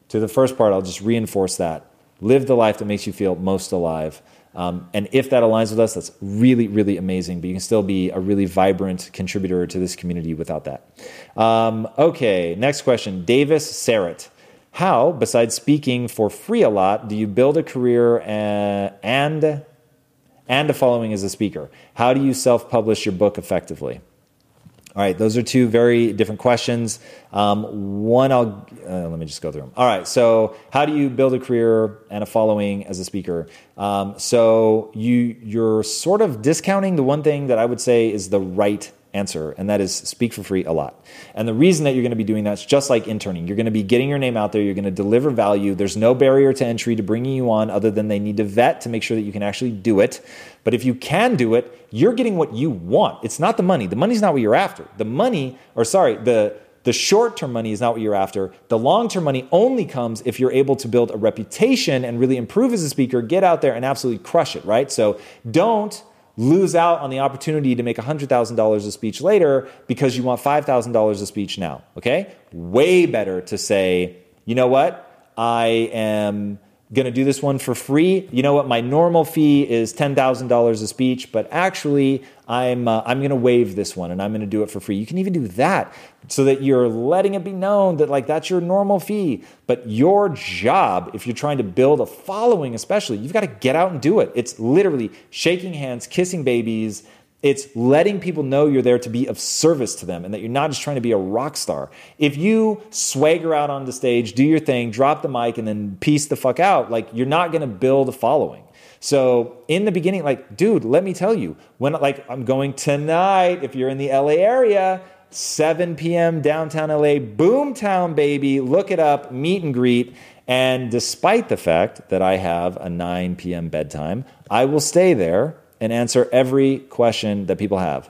[0.09, 1.85] to the first part, I'll just reinforce that.
[2.21, 4.21] Live the life that makes you feel most alive.
[4.55, 7.39] Um, and if that aligns with us, that's really, really amazing.
[7.39, 10.89] But you can still be a really vibrant contributor to this community without that.
[11.37, 13.25] Um, okay, next question.
[13.25, 14.29] Davis Sarrett.
[14.71, 19.65] How, besides speaking for free a lot, do you build a career and, and,
[20.47, 21.69] and a following as a speaker?
[21.95, 24.01] How do you self publish your book effectively?
[24.95, 26.99] All right, those are two very different questions.
[27.31, 29.71] Um, one, I'll uh, let me just go through them.
[29.77, 33.47] All right, so how do you build a career and a following as a speaker?
[33.77, 38.29] Um, so you you're sort of discounting the one thing that I would say is
[38.29, 41.05] the right answer, and that is speak for free a lot.
[41.33, 43.47] And the reason that you're going to be doing that is just like interning.
[43.47, 44.61] You're going to be getting your name out there.
[44.61, 45.75] You're going to deliver value.
[45.75, 48.81] There's no barrier to entry to bringing you on other than they need to vet
[48.81, 50.25] to make sure that you can actually do it.
[50.63, 53.23] But if you can do it, you're getting what you want.
[53.23, 53.87] It's not the money.
[53.87, 54.87] The money's not what you're after.
[54.97, 58.53] The money, or sorry, the the short term money is not what you're after.
[58.69, 62.37] The long term money only comes if you're able to build a reputation and really
[62.37, 64.91] improve as a speaker, get out there and absolutely crush it, right?
[64.91, 65.19] So
[65.49, 66.01] don't
[66.39, 71.11] lose out on the opportunity to make $100,000 a speech later because you want $5,000
[71.11, 72.33] a speech now, okay?
[72.53, 75.33] Way better to say, you know what?
[75.37, 76.59] I am
[76.91, 78.27] going to do this one for free.
[78.31, 78.67] You know what?
[78.67, 83.75] My normal fee is $10,000 a speech, but actually, I'm, uh, I'm going to waive
[83.75, 84.95] this one and I'm going to do it for free.
[84.95, 85.93] You can even do that
[86.29, 89.43] so that you're letting it be known that, like, that's your normal fee.
[89.67, 93.75] But your job, if you're trying to build a following, especially, you've got to get
[93.75, 94.31] out and do it.
[94.33, 97.03] It's literally shaking hands, kissing babies,
[97.41, 100.49] it's letting people know you're there to be of service to them and that you're
[100.49, 101.89] not just trying to be a rock star.
[102.17, 105.97] If you swagger out on the stage, do your thing, drop the mic, and then
[106.01, 108.63] piece the fuck out, like you're not to build a following.
[108.99, 113.63] So in the beginning, like, dude, let me tell you, when like I'm going tonight,
[113.63, 116.41] if you're in the LA area, 7 p.m.
[116.41, 120.15] downtown LA, boomtown baby, look it up, meet and greet.
[120.47, 123.69] And despite the fact that I have a 9 p.m.
[123.69, 128.09] bedtime, I will stay there and answer every question that people have.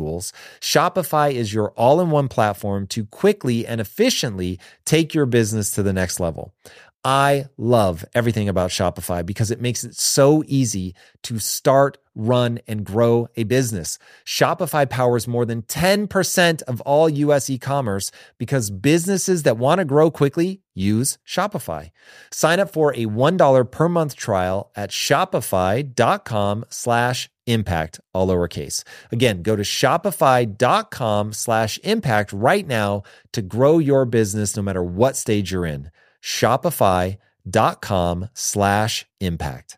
[0.01, 5.71] tools, Shopify is your all in one platform to quickly and efficiently take your business
[5.71, 6.53] to the next level.
[7.03, 12.85] I love everything about Shopify because it makes it so easy to start run, and
[12.85, 13.97] grow a business.
[14.25, 19.85] Shopify powers more than 10% of all US e commerce because businesses that want to
[19.85, 21.91] grow quickly use Shopify.
[22.31, 28.83] Sign up for a $1 per month trial at shopify.com slash impact, all lowercase.
[29.11, 33.03] Again, go to shopify.com slash impact right now
[33.33, 35.91] to grow your business no matter what stage you're in.
[36.21, 39.77] Shopify.com slash impact.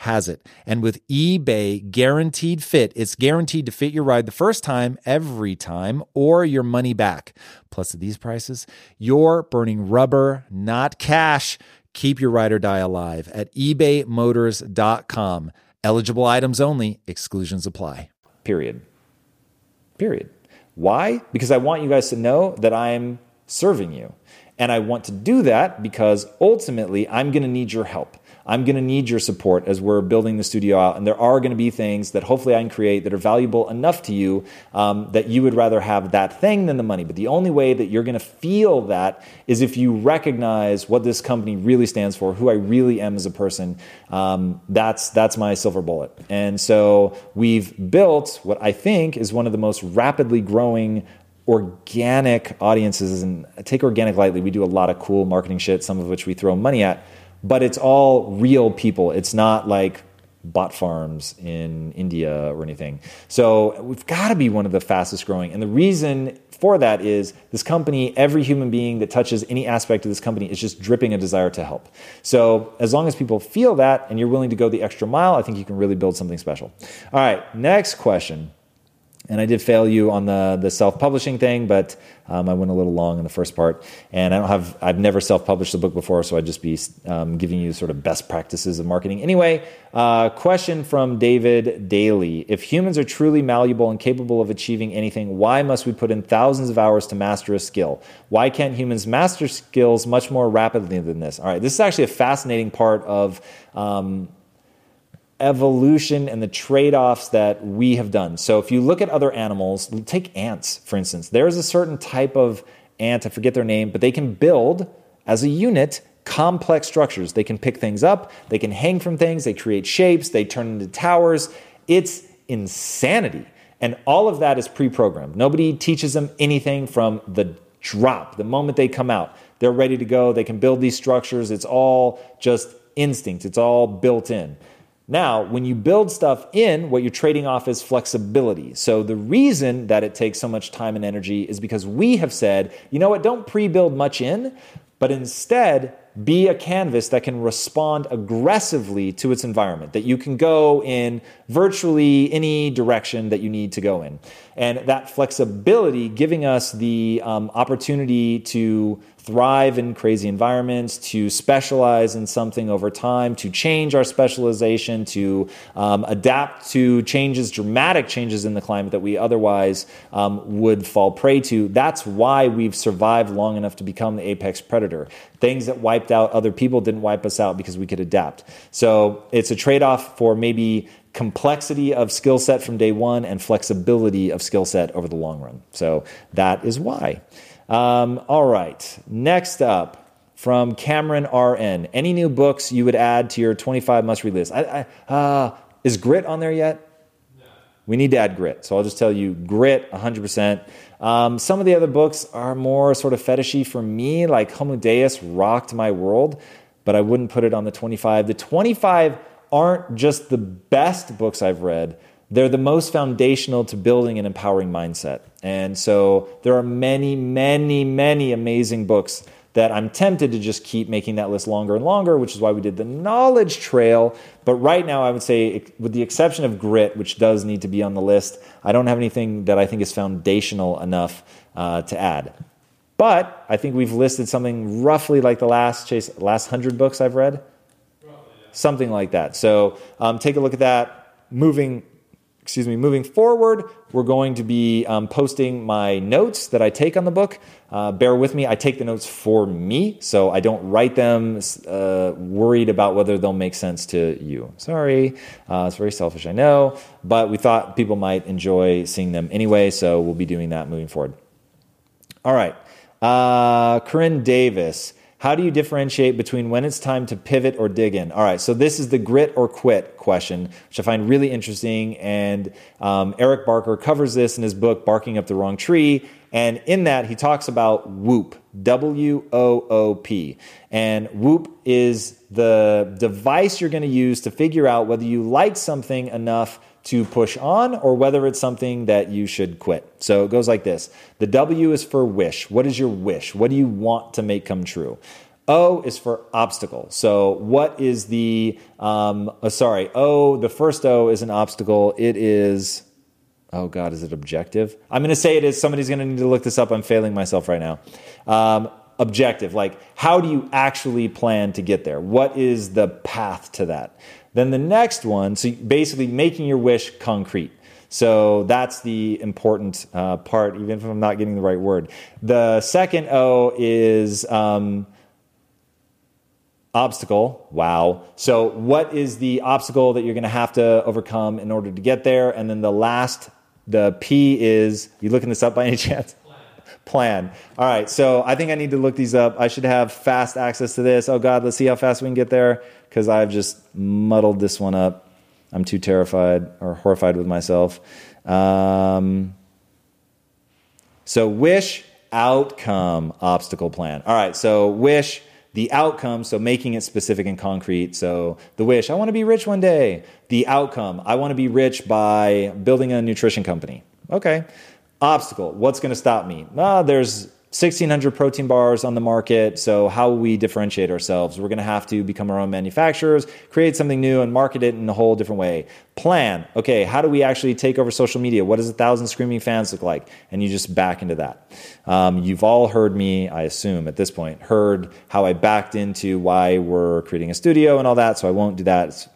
[0.00, 0.46] has it.
[0.66, 5.56] And with eBay guaranteed fit, it's guaranteed to fit your ride the first time, every
[5.56, 7.34] time, or your money back.
[7.70, 8.66] Plus, at these prices,
[8.98, 11.58] you're burning rubber, not cash.
[11.94, 15.52] Keep your ride or die alive at ebaymotors.com.
[15.82, 18.10] Eligible items only, exclusions apply.
[18.44, 18.82] Period.
[19.96, 20.28] Period.
[20.74, 21.22] Why?
[21.32, 24.12] Because I want you guys to know that I'm serving you.
[24.58, 28.15] And I want to do that because ultimately I'm going to need your help.
[28.46, 30.96] I'm going to need your support as we're building the studio out.
[30.96, 33.68] And there are going to be things that hopefully I can create that are valuable
[33.68, 37.04] enough to you um, that you would rather have that thing than the money.
[37.04, 41.02] But the only way that you're going to feel that is if you recognize what
[41.02, 43.78] this company really stands for, who I really am as a person.
[44.10, 46.16] Um, that's that's my silver bullet.
[46.28, 51.06] And so we've built what I think is one of the most rapidly growing
[51.48, 56.00] organic audiences and take organic lightly we do a lot of cool marketing shit some
[56.00, 57.04] of which we throw money at
[57.42, 59.10] but it's all real people.
[59.10, 60.02] It's not like
[60.52, 63.00] bot farms in India or anything.
[63.28, 65.52] So we've got to be one of the fastest growing.
[65.52, 70.04] And the reason for that is this company, every human being that touches any aspect
[70.04, 71.88] of this company is just dripping a desire to help.
[72.22, 75.34] So as long as people feel that and you're willing to go the extra mile,
[75.34, 76.72] I think you can really build something special.
[77.12, 78.52] All right, next question
[79.28, 81.96] and I did fail you on the the self publishing thing, but
[82.28, 84.98] um, I went a little long in the first part, and I don't have I've
[84.98, 88.02] never self published a book before, so I'd just be um, giving you sort of
[88.02, 89.22] best practices of marketing.
[89.22, 94.92] Anyway, uh, question from David Daly: If humans are truly malleable and capable of achieving
[94.92, 98.02] anything, why must we put in thousands of hours to master a skill?
[98.28, 101.38] Why can't humans master skills much more rapidly than this?
[101.38, 103.40] All right, this is actually a fascinating part of
[103.74, 104.28] um,
[105.38, 108.36] evolution and the trade offs that we have done.
[108.36, 112.36] So, if you look at other animals, take ants, for instance, there's a certain type
[112.36, 112.64] of
[112.98, 114.92] ant, I forget their name, but they can build
[115.26, 117.32] as a unit complex structures.
[117.32, 120.68] They can pick things up, they can hang from things, they create shapes, they turn
[120.68, 121.48] into towers.
[121.88, 123.46] It's insanity.
[123.80, 125.36] And all of that is pre programmed.
[125.36, 129.36] Nobody teaches them anything from the drop, the moment they come out.
[129.58, 130.32] They're ready to go.
[130.32, 131.50] They can build these structures.
[131.50, 134.56] It's all just instinct, it's all built in.
[135.08, 138.74] Now, when you build stuff in, what you're trading off is flexibility.
[138.74, 142.32] So, the reason that it takes so much time and energy is because we have
[142.32, 144.56] said, you know what, don't pre build much in,
[144.98, 150.36] but instead be a canvas that can respond aggressively to its environment, that you can
[150.36, 154.18] go in virtually any direction that you need to go in.
[154.56, 162.14] And that flexibility giving us the um, opportunity to thrive in crazy environments, to specialize
[162.14, 168.44] in something over time, to change our specialization, to um, adapt to changes, dramatic changes
[168.44, 171.66] in the climate that we otherwise um, would fall prey to.
[171.68, 175.08] That's why we've survived long enough to become the apex predator.
[175.40, 178.44] Things that wiped out other people didn't wipe us out because we could adapt.
[178.70, 183.42] So it's a trade off for maybe complexity of skill set from day one and
[183.42, 185.62] flexibility of skill set over the long run.
[185.72, 186.04] So
[186.34, 187.22] that is why.
[187.68, 188.98] Um, all right.
[189.06, 191.86] Next up from Cameron RN.
[191.92, 194.52] Any new books you would add to your 25 must read list?
[194.52, 196.88] I, I, uh, is Grit on there yet?
[197.38, 197.44] No.
[197.86, 198.64] We need to add Grit.
[198.64, 200.64] So I'll just tell you Grit 100%.
[201.00, 204.76] Um, some of the other books are more sort of fetishy for me, like Homo
[204.76, 206.40] Deus rocked my world,
[206.84, 208.26] but I wouldn't put it on the 25.
[208.26, 209.18] The 25
[209.52, 211.98] aren't just the best books I've read,
[212.30, 215.20] they're the most foundational to building an empowering mindset.
[215.46, 220.88] And so there are many, many, many amazing books that I'm tempted to just keep
[220.88, 224.16] making that list longer and longer, which is why we did the knowledge trail.
[224.44, 227.68] But right now, I would say, with the exception of Grit, which does need to
[227.68, 231.22] be on the list, I don't have anything that I think is foundational enough
[231.54, 232.34] uh, to add.
[232.96, 237.14] But I think we've listed something roughly like the last chase, last hundred books I've
[237.14, 237.40] read,
[238.50, 239.36] something like that.
[239.36, 241.14] So um, take a look at that.
[241.30, 241.84] Moving
[242.46, 246.96] excuse me, moving forward, we're going to be um, posting my notes that I take
[246.96, 247.40] on the book.
[247.72, 251.40] Uh, bear with me, I take the notes for me, so I don't write them
[251.66, 254.52] uh, worried about whether they'll make sense to you.
[254.58, 255.16] Sorry,
[255.48, 259.72] uh, it's very selfish, I know, but we thought people might enjoy seeing them anyway,
[259.72, 261.14] so we'll be doing that moving forward.
[262.24, 262.54] All right,
[263.02, 264.92] uh, Corinne Davis.
[265.18, 268.12] How do you differentiate between when it's time to pivot or dig in?
[268.12, 271.96] All right, so this is the grit or quit question, which I find really interesting.
[271.96, 276.06] And um, Eric Barker covers this in his book, Barking Up the Wrong Tree.
[276.32, 280.36] And in that, he talks about WOOP, W O O P.
[280.70, 285.56] And WOOP is the device you're going to use to figure out whether you like
[285.56, 289.92] something enough to push on or whether it's something that you should quit.
[289.98, 292.48] So it goes like this The W is for wish.
[292.50, 293.34] What is your wish?
[293.34, 294.98] What do you want to make come true?
[295.48, 296.86] O is for obstacle.
[296.90, 301.94] So, what is the, um, oh, sorry, O, the first O is an obstacle.
[301.96, 302.82] It is,
[303.52, 304.76] oh God, is it objective?
[304.90, 305.60] I'm going to say it is.
[305.60, 306.72] Somebody's going to need to look this up.
[306.72, 307.78] I'm failing myself right now.
[308.26, 312.00] Um, objective, like how do you actually plan to get there?
[312.00, 313.98] What is the path to that?
[314.36, 317.52] Then the next one, so basically making your wish concrete.
[317.88, 321.88] So that's the important uh, part, even if I'm not getting the right word.
[322.20, 324.86] The second O is um,
[326.74, 327.48] obstacle.
[327.50, 328.02] Wow.
[328.16, 331.80] So, what is the obstacle that you're going to have to overcome in order to
[331.80, 332.30] get there?
[332.30, 333.30] And then the last,
[333.66, 336.14] the P is, you looking this up by any chance?
[336.86, 337.30] Plan.
[337.58, 339.38] All right, so I think I need to look these up.
[339.38, 341.10] I should have fast access to this.
[341.10, 344.58] Oh God, let's see how fast we can get there because I've just muddled this
[344.58, 345.10] one up.
[345.52, 347.80] I'm too terrified or horrified with myself.
[348.24, 349.34] Um,
[351.04, 354.02] so, wish, outcome, obstacle plan.
[354.06, 355.22] All right, so wish,
[355.54, 357.94] the outcome, so making it specific and concrete.
[357.96, 360.04] So, the wish, I want to be rich one day.
[360.28, 363.82] The outcome, I want to be rich by building a nutrition company.
[364.10, 364.44] Okay.
[365.00, 366.46] Obstacle, what's going to stop me?
[366.56, 367.26] Ah, there's
[367.58, 369.58] 1,600 protein bars on the market.
[369.58, 371.38] So, how will we differentiate ourselves?
[371.38, 374.74] We're going to have to become our own manufacturers, create something new, and market it
[374.74, 375.66] in a whole different way.
[375.96, 376.46] Plan.
[376.56, 378.44] Okay, how do we actually take over social media?
[378.44, 380.08] What does a thousand screaming fans look like?
[380.30, 381.50] And you just back into that.
[381.86, 386.18] Um, you've all heard me, I assume, at this point, heard how I backed into
[386.18, 388.18] why we're creating a studio and all that.
[388.18, 388.88] So, I won't do that.
[388.88, 389.08] It's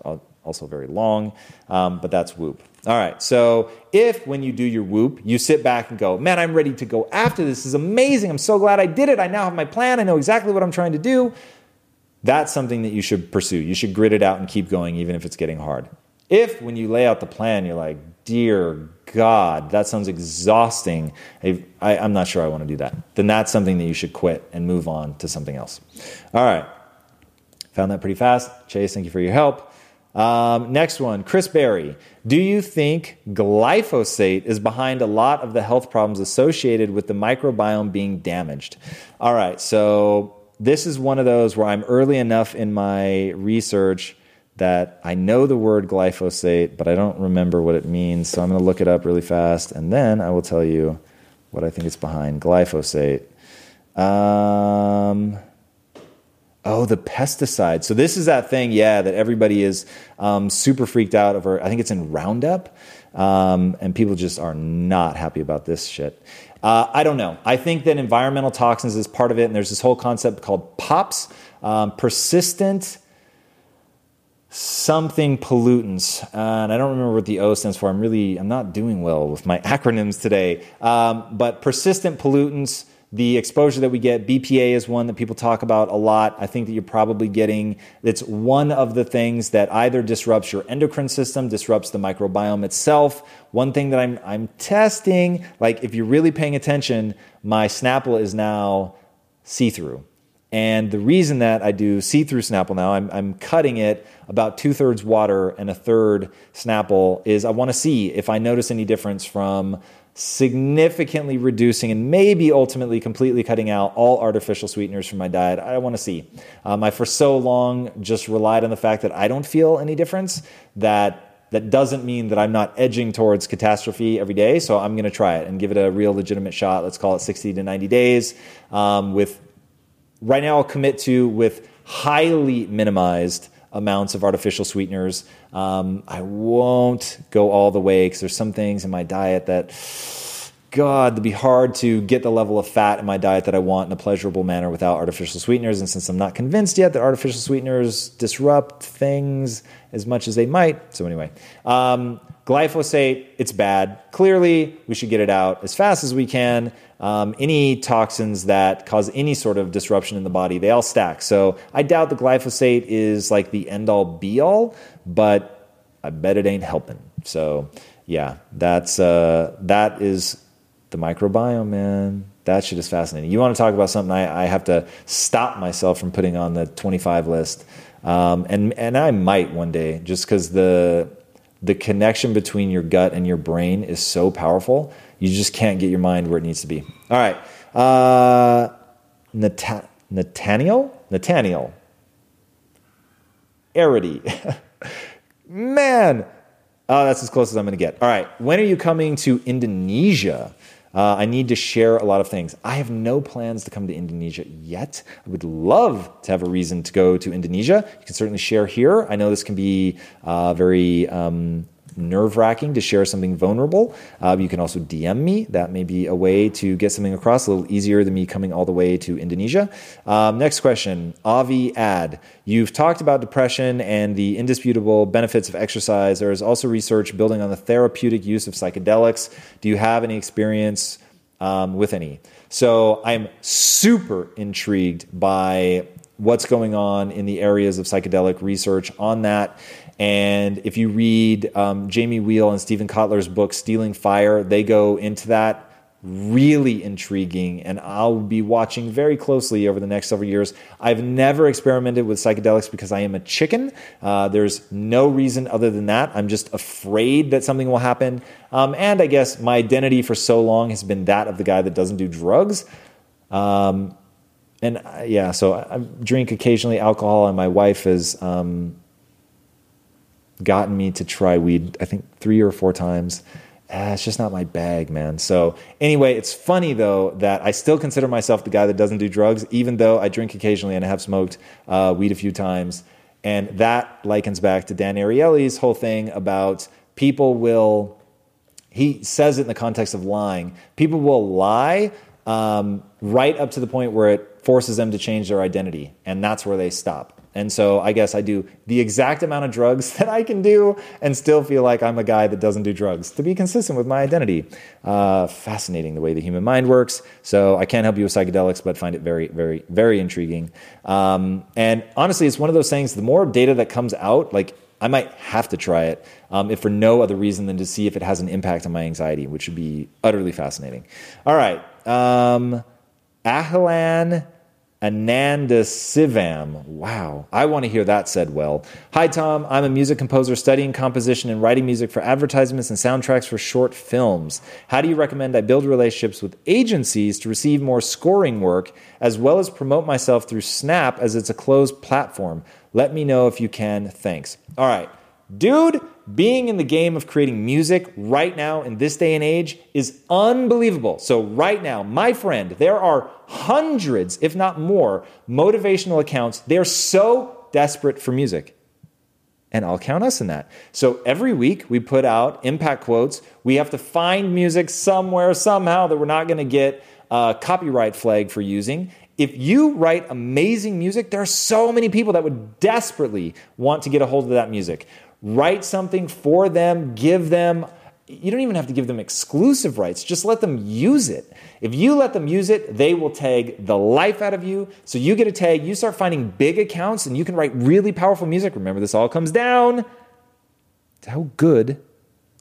[0.45, 1.33] also very long,
[1.69, 2.61] um, but that's WOOP.
[2.87, 3.23] All right.
[3.23, 6.73] So if when you do your WOOP, you sit back and go, man, I'm ready
[6.75, 7.59] to go after this.
[7.59, 8.31] this is amazing.
[8.31, 9.21] I'm so glad I did it.
[9.21, 10.01] I now have my plan.
[10.01, 11.33] I know exactly what I'm trying to do.
[12.23, 13.59] That's something that you should pursue.
[13.59, 15.89] You should grit it out and keep going, even if it's getting hard.
[16.29, 21.13] If when you lay out the plan, you're like, dear God, that sounds exhausting.
[21.43, 23.15] I, am not sure I want to do that.
[23.15, 25.81] Then that's something that you should quit and move on to something else.
[26.33, 26.67] All right.
[27.73, 28.51] Found that pretty fast.
[28.69, 29.70] Chase, thank you for your help.
[30.15, 31.97] Um, next one, Chris Berry.
[32.27, 37.15] Do you think glyphosate is behind a lot of the health problems associated with the
[37.15, 38.77] microbiome being damaged?
[39.21, 44.17] All right, so this is one of those where I'm early enough in my research
[44.57, 48.29] that I know the word glyphosate, but I don't remember what it means.
[48.29, 50.99] So I'm going to look it up really fast, and then I will tell you
[51.51, 52.43] what I think it's behind.
[52.43, 53.23] Glyphosate.
[53.97, 55.39] Um,
[56.65, 57.85] oh, the pesticide.
[57.85, 59.87] So this is that thing, yeah, that everybody is
[60.19, 61.63] um, super freaked out over.
[61.63, 62.77] I think it's in Roundup,
[63.15, 66.23] um, and people just are not happy about this shit.
[66.63, 67.39] Uh, I don't know.
[67.45, 70.77] I think that environmental toxins is part of it, and there's this whole concept called
[70.77, 71.29] POPs,
[71.63, 72.99] um, persistent
[74.51, 77.89] something pollutants, and I don't remember what the O stands for.
[77.89, 80.67] I'm really, I'm not doing well with my acronyms today.
[80.81, 85.63] Um, but persistent pollutants, the exposure that we get, BPA is one that people talk
[85.63, 86.37] about a lot.
[86.39, 87.77] I think that you're probably getting.
[88.05, 93.29] It's one of the things that either disrupts your endocrine system, disrupts the microbiome itself.
[93.51, 98.33] One thing that I'm I'm testing, like if you're really paying attention, my Snapple is
[98.33, 98.95] now
[99.43, 100.05] see through.
[100.53, 104.59] And the reason that I do see through Snapple now, I'm, I'm cutting it about
[104.59, 108.71] two thirds water and a third Snapple, is I want to see if I notice
[108.73, 109.81] any difference from
[110.21, 115.59] significantly reducing and maybe ultimately completely cutting out all artificial sweeteners from my diet.
[115.59, 116.31] I want to see.
[116.63, 119.95] Um, I for so long just relied on the fact that I don't feel any
[119.95, 120.43] difference
[120.77, 124.61] that that doesn't mean that I'm not edging towards catastrophe every day.
[124.61, 126.85] So I'm going to try it and give it a real legitimate shot.
[126.85, 128.35] Let's call it 60 to 90 days
[128.71, 129.41] um, with
[130.21, 135.25] right now I'll commit to with highly minimized amounts of artificial sweeteners.
[135.53, 139.73] Um, I won't go all the way because there's some things in my diet that,
[140.73, 143.59] God, it'd be hard to get the level of fat in my diet that I
[143.59, 145.81] want in a pleasurable manner without artificial sweeteners.
[145.81, 149.63] And since I'm not convinced yet that artificial sweeteners disrupt things
[149.93, 151.31] as much as they might, so anyway,
[151.65, 152.21] um,
[152.51, 154.01] glyphosate, it's bad.
[154.11, 158.85] Clearly, we should get it out as fast as we can um, any toxins that
[158.85, 161.23] cause any sort of disruption in the body, they all stack.
[161.23, 164.77] So I doubt the glyphosate is like the end all be all,
[165.07, 166.99] but I bet it ain't helping.
[167.25, 167.71] So
[168.05, 170.45] yeah, that's uh, that is
[170.91, 172.27] the microbiome, man.
[172.45, 173.31] That shit is fascinating.
[173.31, 176.55] You want to talk about something I, I have to stop myself from putting on
[176.55, 177.65] the 25 list.
[178.03, 181.09] Um, and and I might one day, just because the
[181.63, 185.91] the connection between your gut and your brain is so powerful you just can't get
[185.91, 186.83] your mind where it needs to be.
[187.11, 187.37] All right.
[187.77, 188.71] Uh,
[189.35, 191.05] Nat- Nathaniel?
[191.11, 191.73] Nathaniel.
[193.75, 194.59] Arity.
[195.49, 196.25] Man.
[196.89, 198.03] Oh, that's as close as I'm going to get.
[198.03, 198.27] All right.
[198.41, 200.55] When are you coming to Indonesia?
[200.93, 202.57] Uh, I need to share a lot of things.
[202.65, 205.03] I have no plans to come to Indonesia yet.
[205.25, 207.85] I would love to have a reason to go to Indonesia.
[208.01, 209.07] You can certainly share here.
[209.09, 213.95] I know this can be uh, very um, nerve wracking to share something vulnerable.
[214.21, 215.45] Uh, you can also DM me.
[215.51, 218.53] That may be a way to get something across a little easier than me coming
[218.53, 219.69] all the way to Indonesia.
[220.07, 222.21] Um, next question Avi Ad.
[222.45, 226.19] You've talked about depression and the indisputable benefits of exercise.
[226.21, 229.31] There is also research building on the therapeutic use of psychedelics.
[229.61, 230.99] Do you have any experience
[231.41, 232.21] um, with any?
[232.49, 235.87] So I'm super intrigued by
[236.21, 239.59] what's going on in the areas of psychedelic research on that.
[240.01, 244.97] And if you read um, Jamie Wheal and Steven Kotler's book, Stealing Fire, they go
[244.97, 245.67] into that.
[246.03, 250.55] Really intriguing, and I'll be watching very closely over the next several years.
[250.81, 253.71] I've never experimented with psychedelics because I am a chicken.
[254.01, 256.11] Uh, there's no reason other than that.
[256.15, 258.23] I'm just afraid that something will happen.
[258.51, 261.61] Um, and I guess my identity for so long has been that of the guy
[261.61, 262.65] that doesn't do drugs.
[263.31, 263.95] Um,
[264.63, 268.80] and uh, yeah, so I, I, drink occasionally alcohol, and my wife is um,
[270.43, 273.23] gotten me to try weed, I think three or four times.
[273.73, 275.19] Ah, it's just not my bag, man.
[275.19, 279.09] So, anyway, it's funny though that I still consider myself the guy that doesn't do
[279.09, 281.39] drugs, even though I drink occasionally and I have smoked
[281.69, 282.83] uh, weed a few times.
[283.23, 286.67] And that likens back to Dan Ariely's whole thing about
[286.97, 288.01] people will,
[288.71, 291.93] he says it in the context of lying, people will lie
[292.27, 295.95] um, right up to the point where it forces them to change their identity.
[296.05, 297.20] And that's where they stop.
[297.35, 300.77] And so I guess I do the exact amount of drugs that I can do
[301.01, 303.87] and still feel like I'm a guy that doesn't do drugs to be consistent with
[303.87, 304.47] my identity.
[304.85, 307.03] Uh, fascinating the way the human mind works.
[307.23, 310.51] So I can't help you with psychedelics, but find it very, very, very intriguing.
[310.85, 314.57] Um, and honestly, it's one of those things the more data that comes out, like
[314.81, 317.87] I might have to try it, um, if for no other reason than to see
[317.87, 320.87] if it has an impact on my anxiety, which would be utterly fascinating.
[321.27, 321.63] All right.
[321.87, 322.65] Um,
[324.83, 326.65] Ananda Sivam.
[326.65, 327.27] Wow.
[327.31, 328.65] I want to hear that said well.
[328.95, 329.47] Hi, Tom.
[329.51, 333.75] I'm a music composer studying composition and writing music for advertisements and soundtracks for short
[333.75, 334.41] films.
[334.69, 338.73] How do you recommend I build relationships with agencies to receive more scoring work,
[339.03, 342.43] as well as promote myself through Snap as it's a closed platform?
[342.73, 343.87] Let me know if you can.
[343.89, 344.39] Thanks.
[344.57, 344.89] All right.
[345.37, 345.79] Dude,
[346.15, 350.01] being in the game of creating music right now in this day and age is
[350.09, 350.99] unbelievable.
[350.99, 356.41] So, right now, my friend, there are hundreds, if not more, motivational accounts.
[356.41, 358.57] They're so desperate for music.
[359.53, 360.51] And I'll count us in that.
[360.73, 363.21] So, every week we put out impact quotes.
[363.45, 367.97] We have to find music somewhere, somehow, that we're not going to get a copyright
[367.97, 368.93] flag for using.
[369.19, 373.91] If you write amazing music, there are so many people that would desperately want to
[373.91, 374.87] get a hold of that music
[375.23, 377.67] write something for them, give them,
[378.07, 381.33] you don't even have to give them exclusive rights, just let them use it.
[381.61, 384.69] If you let them use it, they will tag the life out of you.
[384.85, 387.93] So you get a tag, you start finding big accounts, and you can write really
[387.93, 388.55] powerful music.
[388.55, 389.85] Remember, this all comes down
[391.03, 391.81] to how good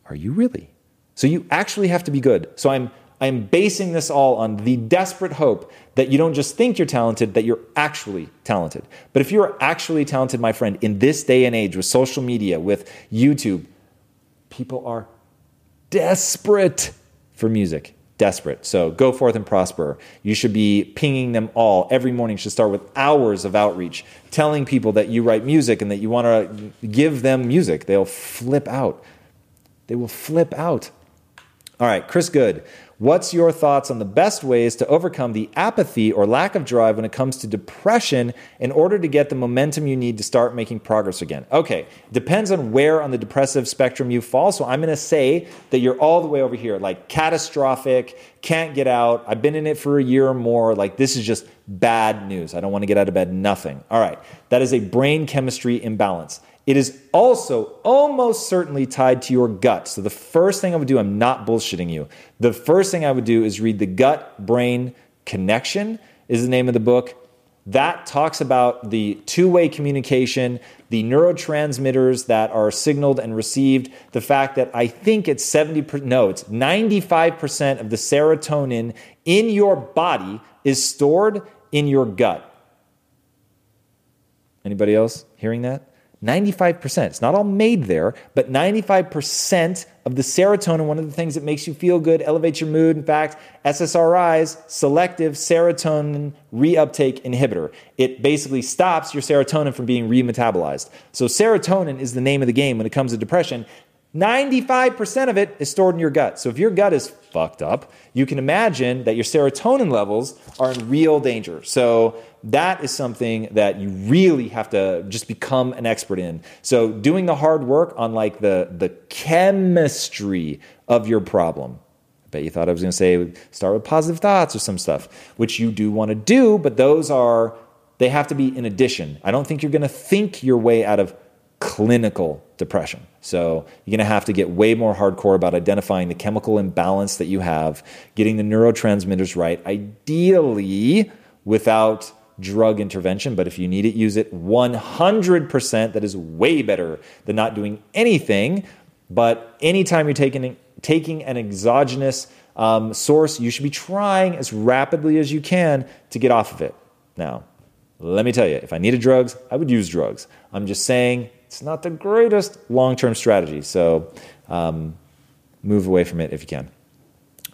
[0.05, 0.71] are you really?
[1.15, 2.49] So you actually have to be good.
[2.55, 2.91] So I'm
[3.21, 6.85] I am basing this all on the desperate hope that you don't just think you're
[6.85, 8.83] talented, that you're actually talented.
[9.11, 12.59] But if you're actually talented, my friend, in this day and age with social media,
[12.59, 13.65] with YouTube,
[14.49, 15.07] people are
[15.89, 16.91] desperate
[17.33, 17.95] for music.
[18.17, 18.65] Desperate.
[18.65, 19.97] So go forth and prosper.
[20.23, 21.87] You should be pinging them all.
[21.89, 25.89] Every morning should start with hours of outreach, telling people that you write music and
[25.89, 27.85] that you want to give them music.
[27.85, 29.03] They'll flip out.
[29.87, 30.91] They will flip out.
[31.79, 32.63] All right, Chris Good.
[32.99, 36.97] What's your thoughts on the best ways to overcome the apathy or lack of drive
[36.97, 40.53] when it comes to depression in order to get the momentum you need to start
[40.53, 41.45] making progress again?
[41.49, 44.51] Okay, depends on where on the depressive spectrum you fall.
[44.51, 48.75] So I'm going to say that you're all the way over here, like catastrophic, can't
[48.75, 49.23] get out.
[49.25, 50.75] I've been in it for a year or more.
[50.75, 52.53] Like this is just bad news.
[52.53, 53.81] I don't want to get out of bed, nothing.
[53.89, 54.19] All right,
[54.49, 56.41] that is a brain chemistry imbalance.
[56.69, 59.87] It is also almost certainly tied to your gut.
[59.87, 62.07] So, the first thing I would do, I'm not bullshitting you.
[62.39, 64.93] The first thing I would do is read The Gut Brain
[65.25, 65.97] Connection,
[66.27, 67.15] is the name of the book.
[67.65, 70.59] That talks about the two way communication,
[70.91, 76.29] the neurotransmitters that are signaled and received, the fact that I think it's 70%, no,
[76.29, 78.93] it's 95% of the serotonin
[79.25, 81.41] in your body is stored
[81.71, 82.45] in your gut.
[84.63, 85.88] Anybody else hearing that?
[86.23, 87.05] 95%.
[87.05, 91.43] It's not all made there, but 95% of the serotonin, one of the things that
[91.43, 92.97] makes you feel good, elevates your mood.
[92.97, 97.71] In fact, SSRIs, selective serotonin reuptake inhibitor.
[97.97, 100.89] It basically stops your serotonin from being remetabolized.
[101.13, 103.65] So, serotonin is the name of the game when it comes to depression.
[104.15, 106.39] 95% of it is stored in your gut.
[106.39, 110.71] So if your gut is fucked up, you can imagine that your serotonin levels are
[110.71, 111.63] in real danger.
[111.63, 116.41] So that is something that you really have to just become an expert in.
[116.63, 121.79] So doing the hard work on like the the chemistry of your problem.
[122.25, 124.79] I bet you thought I was going to say start with positive thoughts or some
[124.79, 125.07] stuff,
[125.37, 127.55] which you do want to do, but those are
[127.99, 129.19] they have to be in addition.
[129.23, 131.15] I don't think you're going to think your way out of
[131.59, 133.05] clinical depression.
[133.21, 137.17] So you're going to have to get way more hardcore about identifying the chemical imbalance
[137.17, 137.83] that you have,
[138.15, 141.11] getting the neurotransmitters right, ideally
[141.45, 145.93] without drug intervention, but if you need it, use it 100%.
[145.93, 148.63] That is way better than not doing anything.
[149.09, 155.17] But anytime you're taking, taking an exogenous um, source, you should be trying as rapidly
[155.17, 156.75] as you can to get off of it.
[157.17, 157.43] Now,
[157.99, 160.27] let me tell you, if I needed drugs, I would use drugs.
[160.53, 163.63] I'm just saying it's not the greatest long term strategy.
[163.63, 164.13] So
[164.49, 164.93] um,
[165.63, 166.69] move away from it if you can.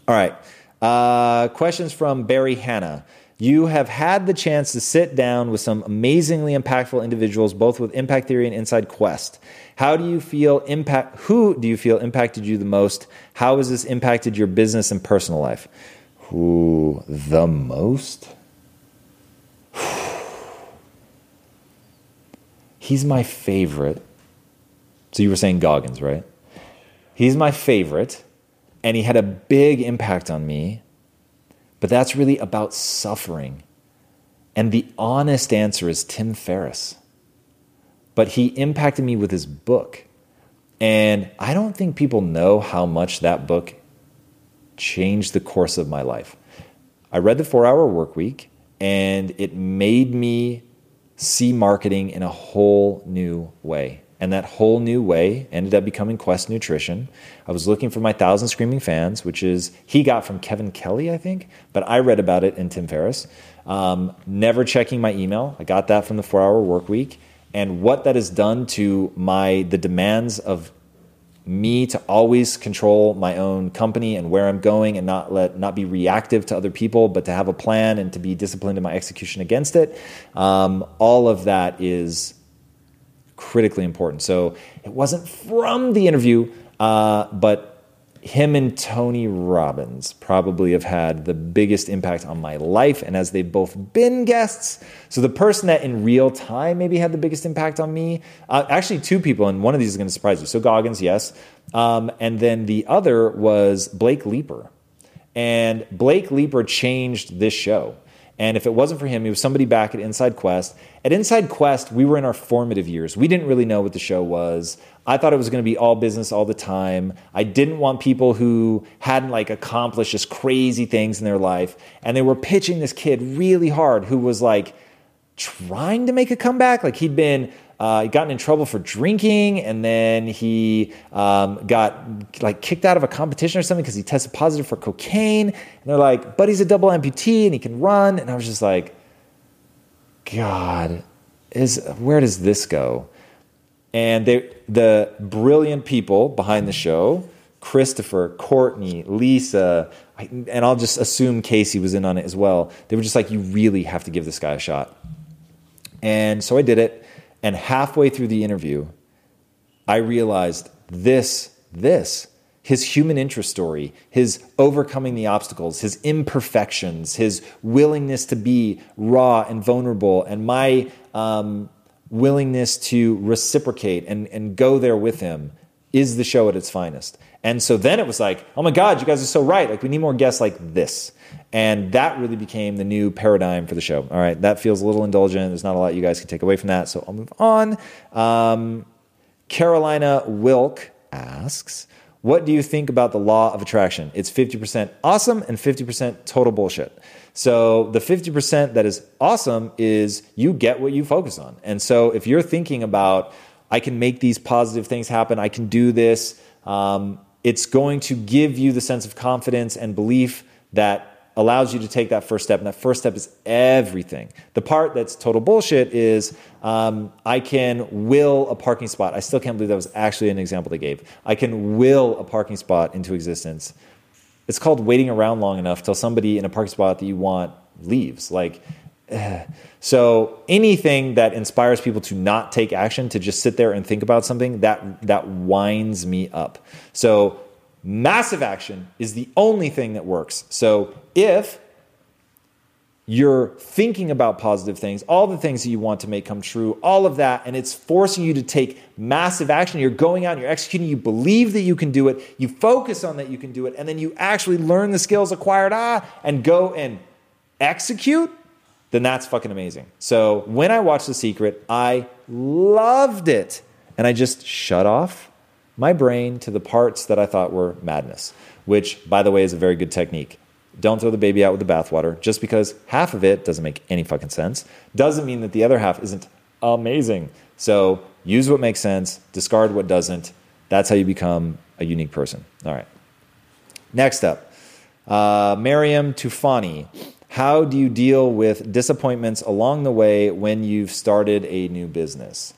[0.06, 0.36] All right.
[0.82, 3.06] Uh, questions from Barry Hanna.
[3.38, 7.94] You have had the chance to sit down with some amazingly impactful individuals, both with
[7.94, 9.40] Impact Theory and Inside Quest.
[9.78, 11.20] How do you feel impact?
[11.22, 13.08] Who do you feel impacted you the most?
[13.36, 15.70] How has this impacted your business and personal life?
[16.18, 18.28] Who the most?
[22.86, 24.00] He's my favorite.
[25.12, 26.24] So you were saying Goggins, right?
[27.16, 28.24] He's my favorite,
[28.84, 30.84] and he had a big impact on me.
[31.80, 33.64] But that's really about suffering.
[34.56, 36.94] And the honest answer is Tim Ferriss.
[38.14, 40.06] But he impacted me with his book.
[40.80, 43.74] And I don't think people know how much that book
[44.78, 46.36] changed the course of my life.
[47.12, 50.65] I read the four hour work week, and it made me
[51.16, 54.02] see marketing in a whole new way.
[54.20, 57.10] And that whole new way ended up becoming Quest Nutrition.
[57.48, 61.12] I was looking for my Thousand Screaming Fans, which is he got from Kevin Kelly,
[61.12, 63.28] I think, but I read about it in Tim Ferriss.
[63.66, 65.56] Um, never checking my email.
[65.60, 67.20] I got that from the Four Hour Work Week,
[67.54, 70.72] and what that has done to my the demands of
[71.48, 75.76] me to always control my own company and where I'm going and not let not
[75.76, 78.84] be reactive to other people, but to have a plan and to be disciplined in
[78.84, 80.00] my execution against it.
[80.36, 82.34] Um, all of that is
[83.36, 84.22] critically important.
[84.22, 87.75] So it wasn't from the interview, uh, but
[88.26, 93.30] him and Tony Robbins probably have had the biggest impact on my life, and as
[93.30, 97.46] they've both been guests, so the person that in real time maybe had the biggest
[97.46, 100.42] impact on me, uh, actually two people, and one of these is going to surprise
[100.42, 100.48] you.
[100.48, 101.34] So Goggins, yes,
[101.76, 104.72] um, and then the other was Blake Leeper,
[105.36, 107.96] and Blake Leeper changed this show.
[108.38, 110.76] And if it wasn't for him, it was somebody back at Inside Quest.
[111.06, 113.16] At Inside Quest, we were in our formative years.
[113.16, 114.78] We didn't really know what the show was.
[115.08, 117.14] I thought it was going to be all business all the time.
[117.34, 121.78] I didn't want people who hadn't like accomplished just crazy things in their life.
[122.02, 124.76] And they were pitching this kid really hard who was like
[125.38, 126.84] trying to make a comeback.
[126.84, 132.62] Like he'd been uh, gotten in trouble for drinking, and then he um, got like
[132.62, 135.50] kicked out of a competition or something because he tested positive for cocaine.
[135.50, 138.46] And they're like, "But he's a double amputee and he can run." And I was
[138.46, 138.96] just like,
[140.34, 141.04] "God,
[141.52, 143.10] is where does this go?"
[143.96, 147.30] And they, the brilliant people behind the show,
[147.62, 149.90] Christopher, Courtney, Lisa,
[150.20, 152.74] and I'll just assume Casey was in on it as well.
[152.90, 154.94] They were just like, "You really have to give this guy a shot."
[156.02, 157.06] And so I did it.
[157.42, 158.88] And halfway through the interview,
[159.88, 162.28] I realized this, this,
[162.62, 169.46] his human interest story, his overcoming the obstacles, his imperfections, his willingness to be raw
[169.48, 171.70] and vulnerable, and my um,
[172.10, 175.52] willingness to reciprocate and, and go there with him
[175.92, 177.18] is the show at its finest.
[177.44, 179.70] And so then it was like, oh my God, you guys are so right.
[179.70, 181.12] Like, we need more guests like this.
[181.54, 184.08] And that really became the new paradigm for the show.
[184.12, 185.52] All right, that feels a little indulgent.
[185.52, 186.90] There's not a lot you guys can take away from that.
[186.90, 187.78] So I'll move on.
[188.12, 188.86] Um,
[189.48, 191.88] Carolina Wilk asks,
[192.22, 194.12] what do you think about the law of attraction?
[194.16, 196.98] It's 50% awesome and 50% total bullshit.
[197.36, 201.58] So the 50% that is awesome is you get what you focus on.
[201.64, 203.34] And so if you're thinking about,
[203.70, 208.16] I can make these positive things happen, I can do this, um, it's going to
[208.16, 212.46] give you the sense of confidence and belief that allows you to take that first
[212.46, 212.62] step.
[212.62, 214.30] And that first step is everything.
[214.54, 219.14] The part that's total bullshit is um, I can will a parking spot.
[219.14, 221.04] I still can't believe that was actually an example they gave.
[221.26, 223.74] I can will a parking spot into existence.
[224.48, 227.54] It's called waiting around long enough till somebody in a parking spot that you want
[227.82, 228.32] leaves.
[228.32, 228.62] Like,
[229.80, 234.04] so anything that inspires people to not take action, to just sit there and think
[234.04, 236.60] about something, that that winds me up.
[236.94, 237.40] So
[237.84, 240.46] massive action is the only thing that works.
[240.50, 241.60] So if
[243.08, 246.80] you're thinking about positive things, all the things that you want to make come true,
[246.82, 249.80] all of that, and it's forcing you to take massive action.
[249.80, 253.04] You're going out and you're executing, you believe that you can do it, you focus
[253.04, 256.04] on that you can do it, and then you actually learn the skills acquired, ah,
[256.24, 256.98] and go and
[257.60, 258.32] execute,
[258.90, 259.86] then that's fucking amazing.
[260.00, 263.62] So when I watched The Secret, I loved it.
[263.98, 265.32] And I just shut off
[265.78, 268.34] my brain to the parts that I thought were madness,
[268.66, 270.40] which, by the way, is a very good technique.
[270.80, 272.20] Don't throw the baby out with the bathwater.
[272.20, 274.66] Just because half of it doesn't make any fucking sense
[274.96, 276.28] doesn't mean that the other half isn't
[276.62, 277.30] amazing.
[277.58, 280.34] So use what makes sense, discard what doesn't.
[280.70, 282.44] That's how you become a unique person.
[282.66, 282.88] All right.
[283.94, 284.52] Next up,
[285.08, 286.88] uh, Mariam Tufani.
[287.30, 292.54] How do you deal with disappointments along the way when you've started a new business?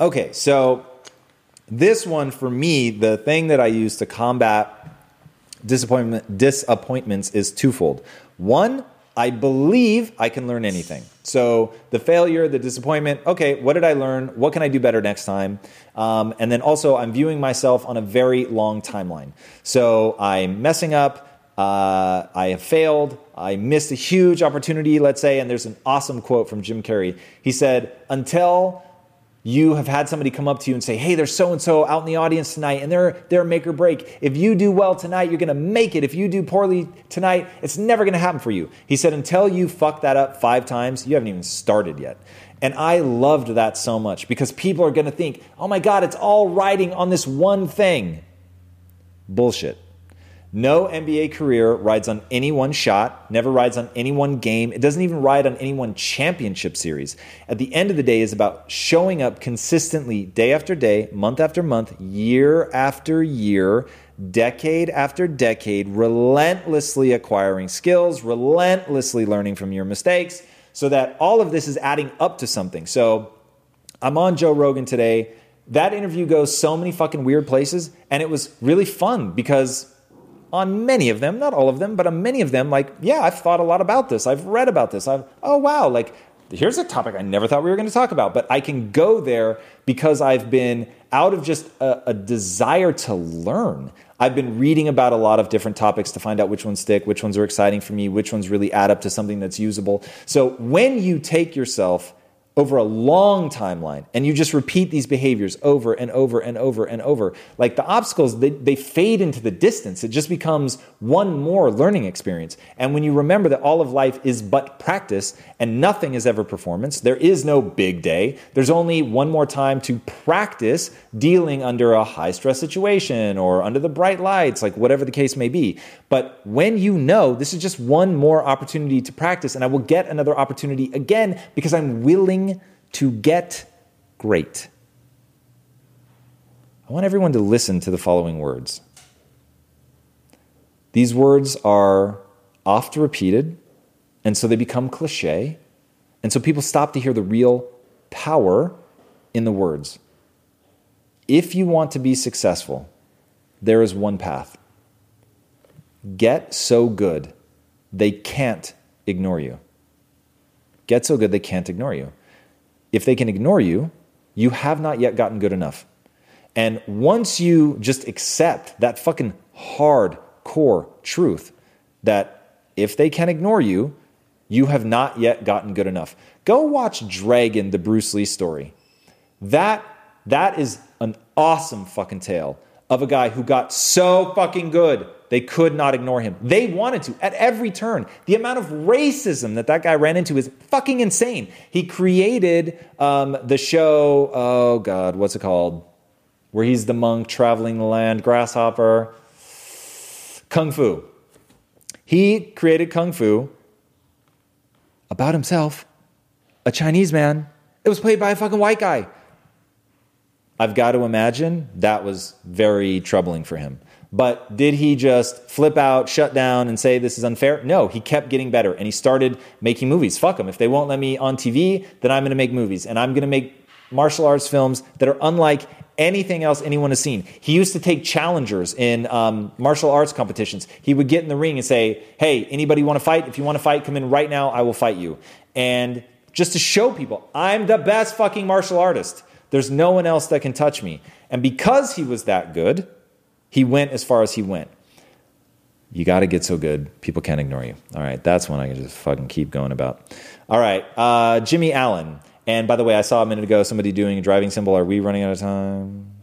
[0.00, 0.84] Okay, so
[1.68, 4.97] this one for me, the thing that I use to combat
[5.68, 8.04] disappointment, disappointments is twofold.
[8.38, 8.84] One,
[9.16, 11.02] I believe I can learn anything.
[11.24, 14.28] So the failure, the disappointment, okay, what did I learn?
[14.28, 15.58] What can I do better next time?
[15.96, 19.32] Um, and then also, I'm viewing myself on a very long timeline.
[19.64, 21.24] So I'm messing up.
[21.58, 23.18] Uh, I have failed.
[23.36, 27.18] I missed a huge opportunity, let's say, and there's an awesome quote from Jim Carrey.
[27.42, 28.84] He said, Until
[29.48, 31.86] you have had somebody come up to you and say, "Hey, there's so and so
[31.86, 34.18] out in the audience tonight, and they're they're make or break.
[34.20, 36.04] If you do well tonight, you're going to make it.
[36.04, 39.48] If you do poorly tonight, it's never going to happen for you." He said, "Until
[39.48, 42.18] you fuck that up five times, you haven't even started yet."
[42.60, 46.04] And I loved that so much because people are going to think, "Oh my God,
[46.04, 48.20] it's all riding on this one thing."
[49.30, 49.78] Bullshit.
[50.52, 54.72] No NBA career rides on any one shot, never rides on any one game.
[54.72, 57.18] It doesn't even ride on any one championship series.
[57.48, 61.38] At the end of the day is about showing up consistently day after day, month
[61.38, 63.86] after month, year after year,
[64.30, 70.42] decade after decade, relentlessly acquiring skills, relentlessly learning from your mistakes,
[70.72, 72.86] so that all of this is adding up to something.
[72.86, 73.34] So
[74.00, 75.34] I'm on Joe Rogan today.
[75.66, 79.94] That interview goes so many fucking weird places, and it was really fun because
[80.52, 83.20] on many of them, not all of them, but on many of them, like, yeah,
[83.20, 84.26] I've thought a lot about this.
[84.26, 85.06] I've read about this.
[85.06, 86.14] I've, oh, wow, like,
[86.50, 88.90] here's a topic I never thought we were going to talk about, but I can
[88.90, 93.92] go there because I've been out of just a, a, desire to learn.
[94.20, 97.06] I've been reading about a lot of different topics to find out which ones stick,
[97.06, 100.02] which ones are exciting for me, which ones really add up to something that's usable.
[100.26, 102.14] So when you take yourself
[102.58, 106.84] over a long timeline and you just repeat these behaviors over and over and over
[106.84, 110.02] and over like the obstacles they, they fade into the distance.
[110.02, 112.56] It just becomes one more learning experience.
[112.76, 116.42] And when you remember that all of life is but practice and nothing is ever
[116.42, 118.36] performance there is no big day.
[118.54, 123.78] There's only one more time to practice dealing under a high stress situation or under
[123.78, 125.78] the bright lights like whatever the case may be.
[126.08, 129.78] But when you know this is just one more opportunity to practice and i will
[129.78, 132.47] get another opportunity again because i'm willing
[132.92, 133.70] to get
[134.18, 134.68] great.
[136.88, 138.80] I want everyone to listen to the following words.
[140.92, 142.20] These words are
[142.64, 143.58] oft repeated,
[144.24, 145.58] and so they become cliche,
[146.22, 147.68] and so people stop to hear the real
[148.10, 148.74] power
[149.34, 149.98] in the words.
[151.28, 152.88] If you want to be successful,
[153.60, 154.56] there is one path.
[156.16, 157.32] Get so good
[157.92, 158.72] they can't
[159.06, 159.60] ignore you.
[160.86, 162.12] Get so good they can't ignore you
[162.92, 163.90] if they can ignore you,
[164.34, 165.86] you have not yet gotten good enough.
[166.54, 171.52] And once you just accept that fucking hardcore truth
[172.02, 173.94] that if they can ignore you,
[174.48, 176.16] you have not yet gotten good enough.
[176.44, 178.72] Go watch Dragon, the Bruce Lee story.
[179.40, 179.84] That
[180.26, 182.58] that is an awesome fucking tale
[182.90, 186.36] of a guy who got so fucking good they could not ignore him.
[186.42, 188.06] They wanted to at every turn.
[188.24, 191.52] The amount of racism that that guy ran into is fucking insane.
[191.70, 195.84] He created um, the show, oh God, what's it called?
[196.50, 199.14] Where he's the monk traveling the land, grasshopper,
[200.48, 201.04] Kung Fu.
[202.04, 203.50] He created Kung Fu
[205.10, 205.84] about himself,
[206.64, 207.48] a Chinese man.
[207.84, 209.08] It was played by a fucking white guy.
[210.58, 213.80] I've got to imagine that was very troubling for him.
[214.12, 217.62] But did he just flip out, shut down, and say this is unfair?
[217.62, 220.18] No, he kept getting better and he started making movies.
[220.18, 220.48] Fuck them.
[220.48, 222.86] If they won't let me on TV, then I'm going to make movies.
[222.86, 227.00] And I'm going to make martial arts films that are unlike anything else anyone has
[227.00, 227.24] seen.
[227.40, 230.66] He used to take challengers in um, martial arts competitions.
[230.80, 233.28] He would get in the ring and say, Hey, anybody want to fight?
[233.28, 234.50] If you want to fight, come in right now.
[234.50, 235.18] I will fight you.
[235.54, 236.02] And
[236.32, 239.22] just to show people, I'm the best fucking martial artist.
[239.50, 241.00] There's no one else that can touch me.
[241.30, 242.86] And because he was that good,
[243.50, 244.70] he went as far as he went.
[245.90, 247.74] You got to get so good, people can't ignore you.
[247.94, 250.02] All right, that's one I can just fucking keep going about.
[250.48, 252.20] All right, uh, Jimmy Allen.
[252.46, 254.74] And by the way, I saw a minute ago somebody doing a driving symbol.
[254.76, 256.17] Are we running out of time?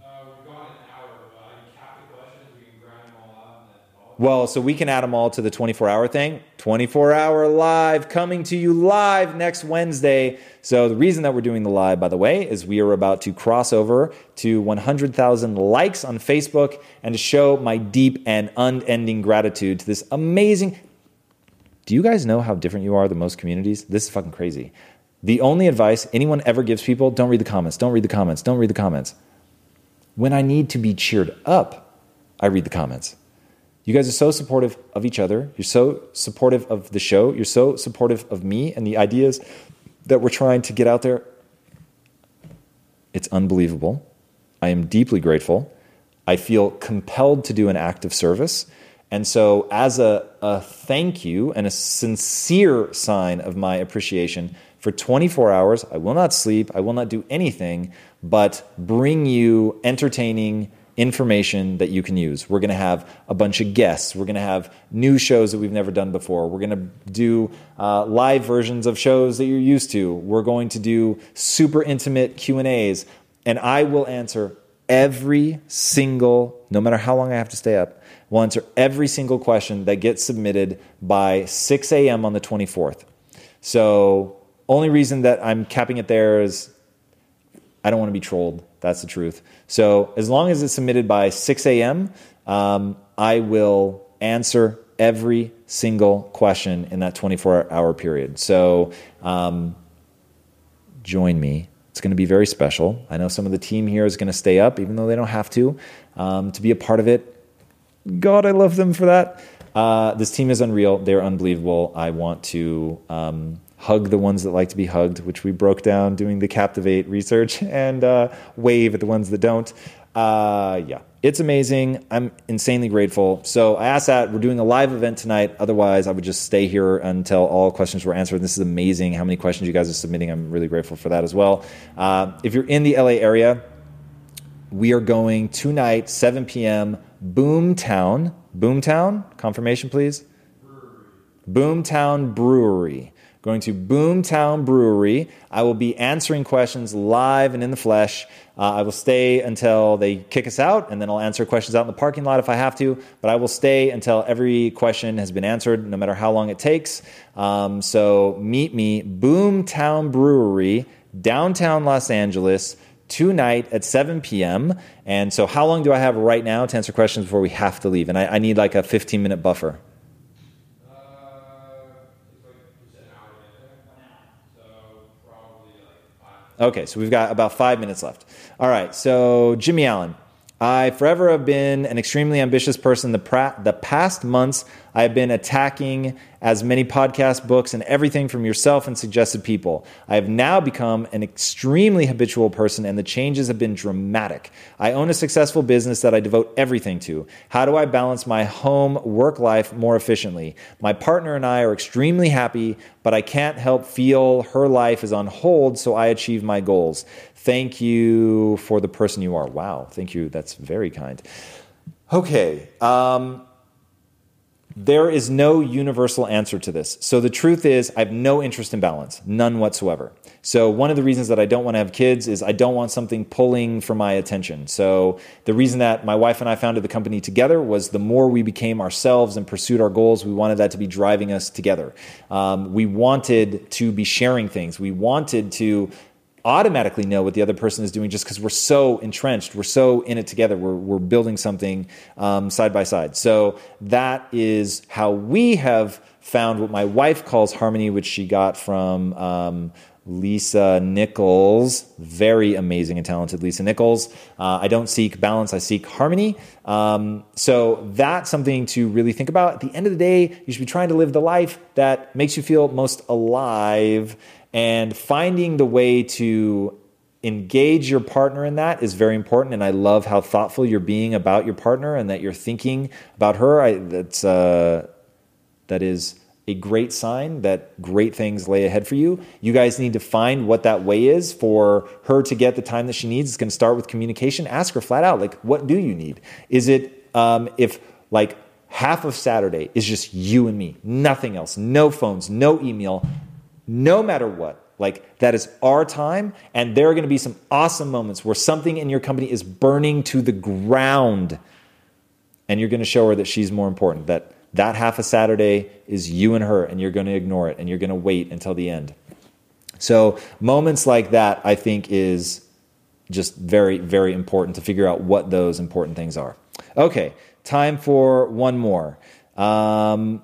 [4.18, 6.39] Well, so we can add them all to the 24 hour thing.
[6.57, 10.39] 24 hour live coming to you live next Wednesday.
[10.61, 13.22] So, the reason that we're doing the live, by the way, is we are about
[13.24, 19.22] to cross over to 100,000 likes on Facebook and to show my deep and unending
[19.22, 20.80] gratitude to this amazing.
[21.86, 23.84] Do you guys know how different you are than most communities?
[23.84, 24.72] This is fucking crazy.
[25.24, 28.41] The only advice anyone ever gives people don't read the comments, don't read the comments,
[28.41, 29.16] don't read the comments.
[30.16, 31.99] When I need to be cheered up,
[32.39, 33.18] I read the comments.
[33.86, 35.51] You guys are so supportive of each other.
[35.55, 37.31] You're so supportive of the show.
[37.33, 39.39] You're so supportive of me and the ideas
[40.07, 41.23] that we're trying to get out there.
[43.13, 44.05] It's unbelievable.
[44.61, 45.71] I am deeply grateful.
[46.27, 48.65] I feel compelled to do an act of service.
[49.11, 54.91] And so, as a, a thank you and a sincere sign of my appreciation, for
[54.91, 60.71] 24 hours, I will not sleep, I will not do anything but bring you entertaining,
[60.97, 62.49] information that you can use.
[62.49, 64.15] We're going to have a bunch of guests.
[64.15, 66.49] We're going to have new shows that we've never done before.
[66.49, 70.13] We're going to do uh, live versions of shows that you're used to.
[70.13, 73.05] We're going to do super intimate Q and A's,
[73.45, 78.01] and I will answer every single, no matter how long I have to stay up.
[78.29, 82.25] We'll answer every single question that gets submitted by 6 a.m.
[82.25, 83.03] on the 24th.
[83.61, 84.37] So,
[84.67, 86.73] only reason that I'm capping it there is
[87.83, 88.64] I don't want to be trolled.
[88.86, 89.41] That's the truth.
[89.65, 92.13] So as long as it's submitted by 6 a.m.,
[92.45, 98.38] um, I will answer every single question in that 24 hour period.
[98.38, 98.91] So
[99.23, 99.75] um,
[101.01, 101.67] join me.
[101.89, 103.03] It's going to be very special.
[103.09, 105.15] I know some of the team here is going to stay up, even though they
[105.15, 105.79] don't have to,
[106.15, 107.43] um, to be a part of it.
[108.19, 109.43] God, I love them for that.
[109.73, 110.99] Uh, this team is unreal.
[110.99, 111.91] They're unbelievable.
[111.95, 115.83] I want to um, hug the ones that like to be hugged, which we broke
[115.83, 119.71] down doing the Captivate research, and uh, wave at the ones that don't.
[120.15, 122.03] Uh, yeah, it's amazing.
[122.09, 123.43] I'm insanely grateful.
[123.43, 124.31] So I asked that.
[124.31, 125.55] We're doing a live event tonight.
[125.59, 128.41] Otherwise, I would just stay here until all questions were answered.
[128.41, 130.31] This is amazing how many questions you guys are submitting.
[130.31, 131.63] I'm really grateful for that as well.
[131.95, 133.61] Uh, if you're in the LA area,
[134.71, 138.33] we are going tonight, 7 p.m., Boomtown.
[138.57, 140.25] Boomtown, confirmation, please.
[141.47, 143.13] Boomtown Brewery.
[143.45, 145.29] Going to Boomtown Brewery.
[145.51, 148.25] I will be answering questions live and in the flesh.
[148.57, 151.81] Uh, I will stay until they kick us out, and then I'll answer questions out
[151.81, 152.97] in the parking lot if I have to.
[153.21, 156.57] But I will stay until every question has been answered, no matter how long it
[156.57, 157.03] takes.
[157.35, 160.87] Um, so meet me, Boomtown Brewery,
[161.21, 162.75] downtown Los Angeles
[163.09, 164.73] tonight at 7 p.m.
[165.05, 167.79] And so, how long do I have right now to answer questions before we have
[167.81, 168.09] to leave?
[168.09, 169.79] And I, I need like a 15 minute buffer.
[176.60, 178.26] Okay, so we've got about five minutes left.
[178.60, 180.16] All right, so Jimmy Allen.
[180.60, 183.12] I forever have been an extremely ambitious person.
[183.12, 188.30] The, pra- the past months, I have been attacking as many podcast books and everything
[188.30, 189.86] from yourself and suggested people.
[190.08, 194.51] I have now become an extremely habitual person, and the changes have been dramatic.
[194.80, 197.28] I own a successful business that I devote everything to.
[197.49, 200.56] How do I balance my home work life more efficiently?
[200.80, 205.12] My partner and I are extremely happy, but I can't help feel her life is
[205.12, 207.06] on hold so I achieve my goals.
[207.45, 209.45] Thank you for the person you are.
[209.45, 210.29] Wow, thank you.
[210.29, 211.21] That's very kind.
[212.11, 212.69] Okay.
[212.81, 213.43] Um,
[214.75, 216.97] there is no universal answer to this.
[217.01, 220.11] So the truth is, I have no interest in balance, none whatsoever.
[220.41, 222.73] So one of the reasons that I don't want to have kids is I don't
[222.73, 224.65] want something pulling for my attention.
[224.65, 228.27] So the reason that my wife and I founded the company together was the more
[228.27, 231.93] we became ourselves and pursued our goals, we wanted that to be driving us together.
[232.31, 234.79] Um, we wanted to be sharing things.
[234.79, 235.91] We wanted to
[236.45, 240.01] automatically know what the other person is doing just because we're so entrenched, we're so
[240.01, 241.87] in it together, we're, we're building something
[242.17, 243.17] um, side by side.
[243.17, 248.55] So that is how we have found what my wife calls harmony, which she got
[248.55, 249.13] from.
[249.15, 249.73] Um,
[250.06, 254.14] Lisa Nichols, very amazing and talented Lisa Nichols.
[254.38, 256.38] Uh, I don't seek balance, I seek harmony.
[256.64, 259.56] Um, so that's something to really think about.
[259.56, 262.16] At the end of the day, you should be trying to live the life that
[262.16, 264.16] makes you feel most alive
[264.53, 266.80] and finding the way to
[267.24, 269.56] engage your partner in that is very important.
[269.56, 273.38] And I love how thoughtful you're being about your partner and that you're thinking about
[273.38, 273.60] her.
[273.60, 274.88] I, that's, uh,
[275.68, 279.19] that is a great sign that great things lay ahead for you.
[279.41, 282.87] You guys need to find what that way is for her to get the time
[282.87, 283.31] that she needs.
[283.31, 284.45] It's going to start with communication.
[284.45, 286.21] Ask her flat out, like, what do you need?
[286.49, 287.79] Is it um, if
[288.11, 288.37] like
[288.67, 293.07] half of Saturday is just you and me, nothing else, no phones, no email,
[293.65, 294.61] no matter what.
[294.77, 298.35] Like that is our time, and there are going to be some awesome moments where
[298.35, 301.39] something in your company is burning to the ground,
[302.49, 304.07] and you're going to show her that she's more important.
[304.07, 307.58] That that half a Saturday is you and her, and you're going to ignore it,
[307.60, 308.93] and you're going to wait until the end.
[309.80, 312.45] So moments like that, I think, is
[313.12, 316.36] just very, very important to figure out what those important things are.
[316.76, 318.97] Okay, time for one more.
[319.38, 320.24] Um,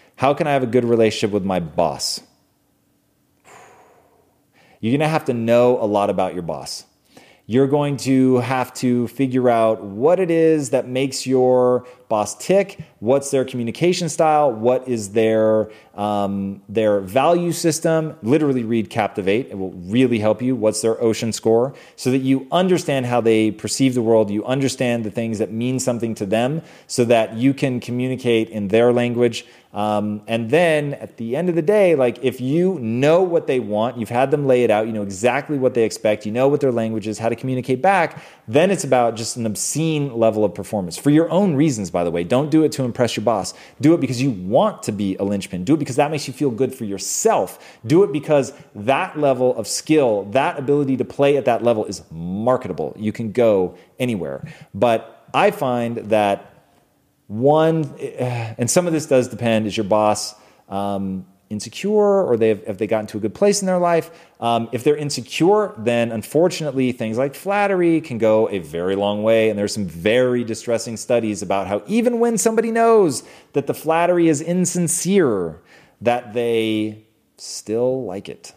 [0.21, 2.21] How can I have a good relationship with my boss?
[4.79, 6.85] You're going to have to know a lot about your boss.
[7.47, 12.77] You're going to have to figure out what it is that makes your boss tick,
[12.99, 18.15] what's their communication style, what is their um, their value system.
[18.21, 20.55] Literally read Captivate; it will really help you.
[20.55, 24.29] What's their ocean score, so that you understand how they perceive the world.
[24.29, 28.67] You understand the things that mean something to them, so that you can communicate in
[28.67, 29.45] their language.
[29.73, 33.61] Um, and then at the end of the day, like if you know what they
[33.61, 36.49] want, you've had them lay it out, you know exactly what they expect, you know
[36.49, 40.43] what their language is, how to communicate back, then it's about just an obscene level
[40.43, 42.23] of performance for your own reasons, by the way.
[42.23, 43.53] Don't do it to impress your boss.
[43.79, 45.63] Do it because you want to be a linchpin.
[45.63, 47.79] Do it because that makes you feel good for yourself.
[47.85, 52.03] Do it because that level of skill, that ability to play at that level is
[52.11, 52.95] marketable.
[52.97, 54.45] You can go anywhere.
[54.73, 56.47] But I find that
[57.27, 60.35] one, and some of this does depend, is your boss
[60.67, 64.09] um, insecure or they've, have they gotten to a good place in their life?
[64.39, 69.49] Um, if they're insecure, then unfortunately, things like flattery can go a very long way.
[69.49, 73.23] And there's some very distressing studies about how even when somebody knows
[73.53, 75.61] that the flattery is insincere,
[75.99, 77.05] that they
[77.37, 78.53] still like it.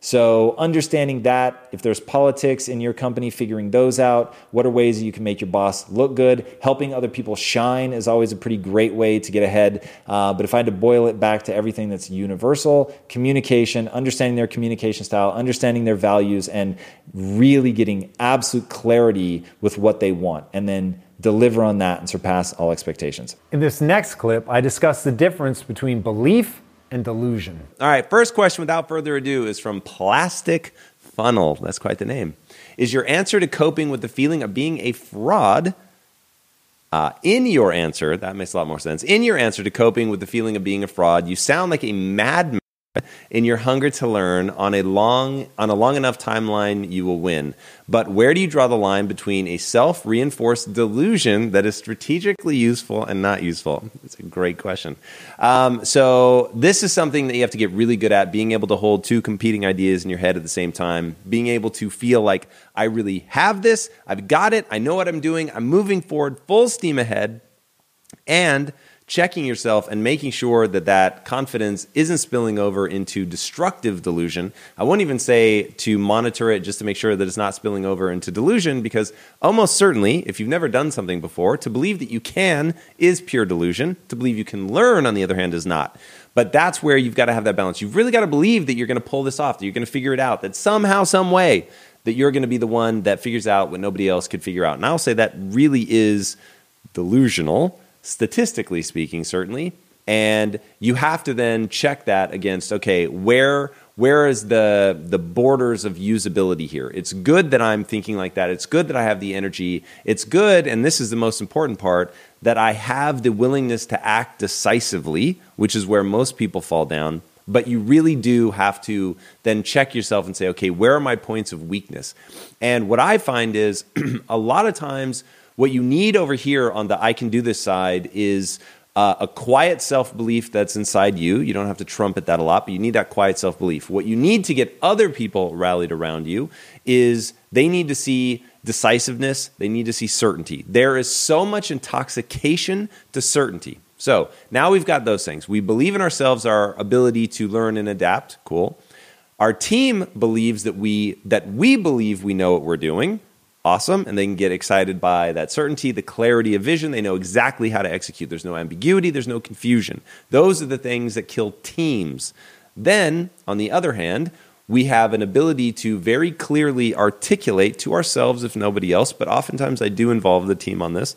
[0.00, 5.02] So, understanding that, if there's politics in your company, figuring those out, what are ways
[5.02, 6.46] you can make your boss look good?
[6.62, 9.88] Helping other people shine is always a pretty great way to get ahead.
[10.06, 14.36] Uh, but if I had to boil it back to everything that's universal communication, understanding
[14.36, 16.76] their communication style, understanding their values, and
[17.14, 20.46] really getting absolute clarity with what they want.
[20.52, 23.36] And then deliver on that and surpass all expectations.
[23.50, 26.60] In this next clip, I discuss the difference between belief
[26.90, 27.66] and delusion.
[27.80, 31.56] All right, first question without further ado is from Plastic Funnel.
[31.56, 32.36] That's quite the name.
[32.76, 35.74] Is your answer to coping with the feeling of being a fraud?
[36.92, 39.02] Uh, in your answer, that makes a lot more sense.
[39.02, 41.84] In your answer to coping with the feeling of being a fraud, you sound like
[41.84, 42.60] a madman
[43.30, 47.20] in your hunger to learn on a long on a long enough timeline you will
[47.20, 47.54] win.
[47.88, 53.04] But where do you draw the line between a self-reinforced delusion that is strategically useful
[53.04, 53.90] and not useful?
[54.04, 54.96] It's a great question.
[55.38, 58.68] Um, so this is something that you have to get really good at being able
[58.68, 61.90] to hold two competing ideas in your head at the same time being able to
[61.90, 65.66] feel like i really have this i've got it i know what i'm doing i'm
[65.66, 67.40] moving forward full steam ahead
[68.26, 68.72] and
[69.06, 74.52] checking yourself and making sure that that confidence isn't spilling over into destructive delusion.
[74.76, 77.84] I won't even say to monitor it just to make sure that it's not spilling
[77.84, 82.10] over into delusion because almost certainly, if you've never done something before, to believe that
[82.10, 83.96] you can is pure delusion.
[84.08, 85.96] To believe you can learn, on the other hand, is not.
[86.34, 87.80] But that's where you've got to have that balance.
[87.80, 89.86] You've really got to believe that you're going to pull this off, that you're going
[89.86, 91.68] to figure it out, that somehow, some way,
[92.02, 94.64] that you're going to be the one that figures out what nobody else could figure
[94.64, 94.74] out.
[94.74, 96.36] And I'll say that really is
[96.92, 99.72] delusional statistically speaking, certainly.
[100.06, 105.84] And you have to then check that against okay, where where is the the borders
[105.84, 106.92] of usability here?
[106.94, 108.48] It's good that I'm thinking like that.
[108.48, 109.82] It's good that I have the energy.
[110.04, 114.06] It's good, and this is the most important part, that I have the willingness to
[114.06, 117.22] act decisively, which is where most people fall down.
[117.48, 121.16] But you really do have to then check yourself and say, okay, where are my
[121.16, 122.14] points of weakness?
[122.60, 123.84] And what I find is
[124.28, 125.24] a lot of times
[125.56, 128.58] what you need over here on the I can do this side is
[128.94, 131.40] uh, a quiet self belief that's inside you.
[131.40, 133.90] You don't have to trumpet that a lot, but you need that quiet self belief.
[133.90, 136.48] What you need to get other people rallied around you
[136.84, 140.64] is they need to see decisiveness, they need to see certainty.
[140.66, 143.80] There is so much intoxication to certainty.
[143.98, 145.48] So now we've got those things.
[145.48, 148.38] We believe in ourselves, our ability to learn and adapt.
[148.44, 148.78] Cool.
[149.38, 153.20] Our team believes that we that we believe we know what we're doing
[153.66, 156.92] awesome and they can get excited by that certainty the clarity of vision.
[156.92, 158.30] They know exactly how to execute.
[158.30, 159.10] There's no ambiguity.
[159.10, 160.02] There's no confusion.
[160.30, 162.32] Those are the things that kill teams.
[162.76, 164.30] Then on the other hand
[164.68, 169.80] we have an ability to very clearly articulate to ourselves if nobody else but oftentimes
[169.80, 171.14] i do involve the team on this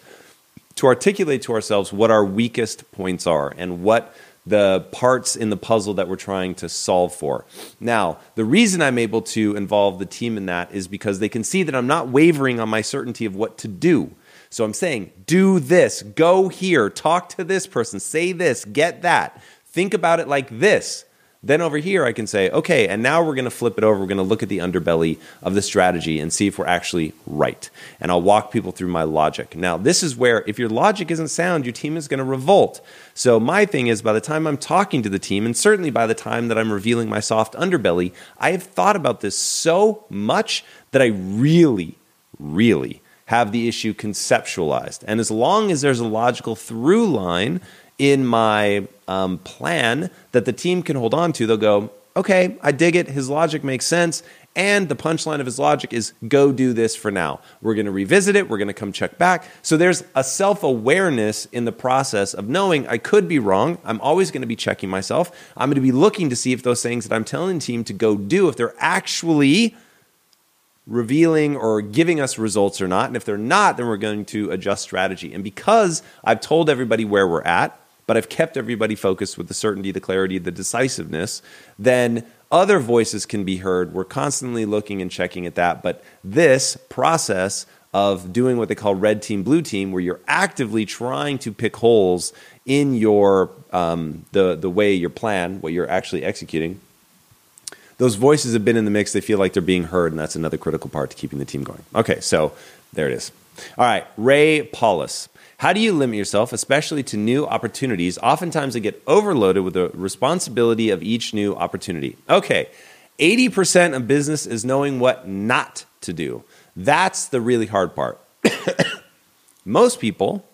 [0.76, 4.16] to articulate to ourselves what our weakest points are and what
[4.50, 7.46] the parts in the puzzle that we're trying to solve for.
[7.80, 11.44] Now, the reason I'm able to involve the team in that is because they can
[11.44, 14.16] see that I'm not wavering on my certainty of what to do.
[14.50, 19.42] So I'm saying, do this, go here, talk to this person, say this, get that.
[19.68, 21.06] Think about it like this.
[21.42, 24.02] Then over here, I can say, okay, and now we're going to flip it over.
[24.02, 27.14] We're going to look at the underbelly of the strategy and see if we're actually
[27.26, 27.70] right.
[28.02, 29.56] And I'll walk people through my logic.
[29.56, 32.82] Now, this is where if your logic isn't sound, your team is going to revolt.
[33.14, 36.08] So, my thing is, by the time I'm talking to the team, and certainly by
[36.08, 40.66] the time that I'm revealing my soft underbelly, I have thought about this so much
[40.92, 41.98] that I really,
[42.38, 45.06] really have the issue conceptualized.
[45.08, 47.62] And as long as there's a logical through line,
[48.00, 51.46] in my um, plan that the team can hold on to.
[51.46, 53.08] They'll go, okay, I dig it.
[53.08, 54.24] His logic makes sense.
[54.56, 57.40] And the punchline of his logic is go do this for now.
[57.62, 58.50] We're going to revisit it.
[58.50, 59.46] We're going to come check back.
[59.62, 63.78] So there's a self awareness in the process of knowing I could be wrong.
[63.86, 65.32] I'm always going to be checking myself.
[65.56, 67.84] I'm going to be looking to see if those things that I'm telling the team
[67.86, 69.76] to go do, if they're actually
[70.88, 73.08] revealing or giving us results or not.
[73.08, 75.34] And if they're not, then we're going to adjust strategy.
[75.34, 77.80] And because I've told everybody where we're at,
[78.10, 81.44] but I've kept everybody focused with the certainty, the clarity, the decisiveness,
[81.78, 83.94] then other voices can be heard.
[83.94, 85.84] We're constantly looking and checking at that.
[85.84, 90.88] But this process of doing what they call red team, blue team, where you're actively
[90.88, 92.34] trying to pick holes
[92.66, 96.82] in your um, the the way your plan, what you're actually executing.
[98.00, 99.14] Those voices have been in the mix.
[99.14, 101.64] They feel like they're being heard, and that's another critical part to keeping the team
[101.64, 101.84] going.
[101.94, 102.54] Okay, so
[102.92, 103.32] there it is.
[103.78, 105.30] All right, Ray Paulus.
[105.60, 108.18] How do you limit yourself, especially to new opportunities?
[108.20, 112.16] Oftentimes I get overloaded with the responsibility of each new opportunity.
[112.30, 112.70] Okay,
[113.20, 116.46] 80% of business is knowing what not to do.
[116.78, 118.22] That's the really hard part.
[119.66, 120.49] Most people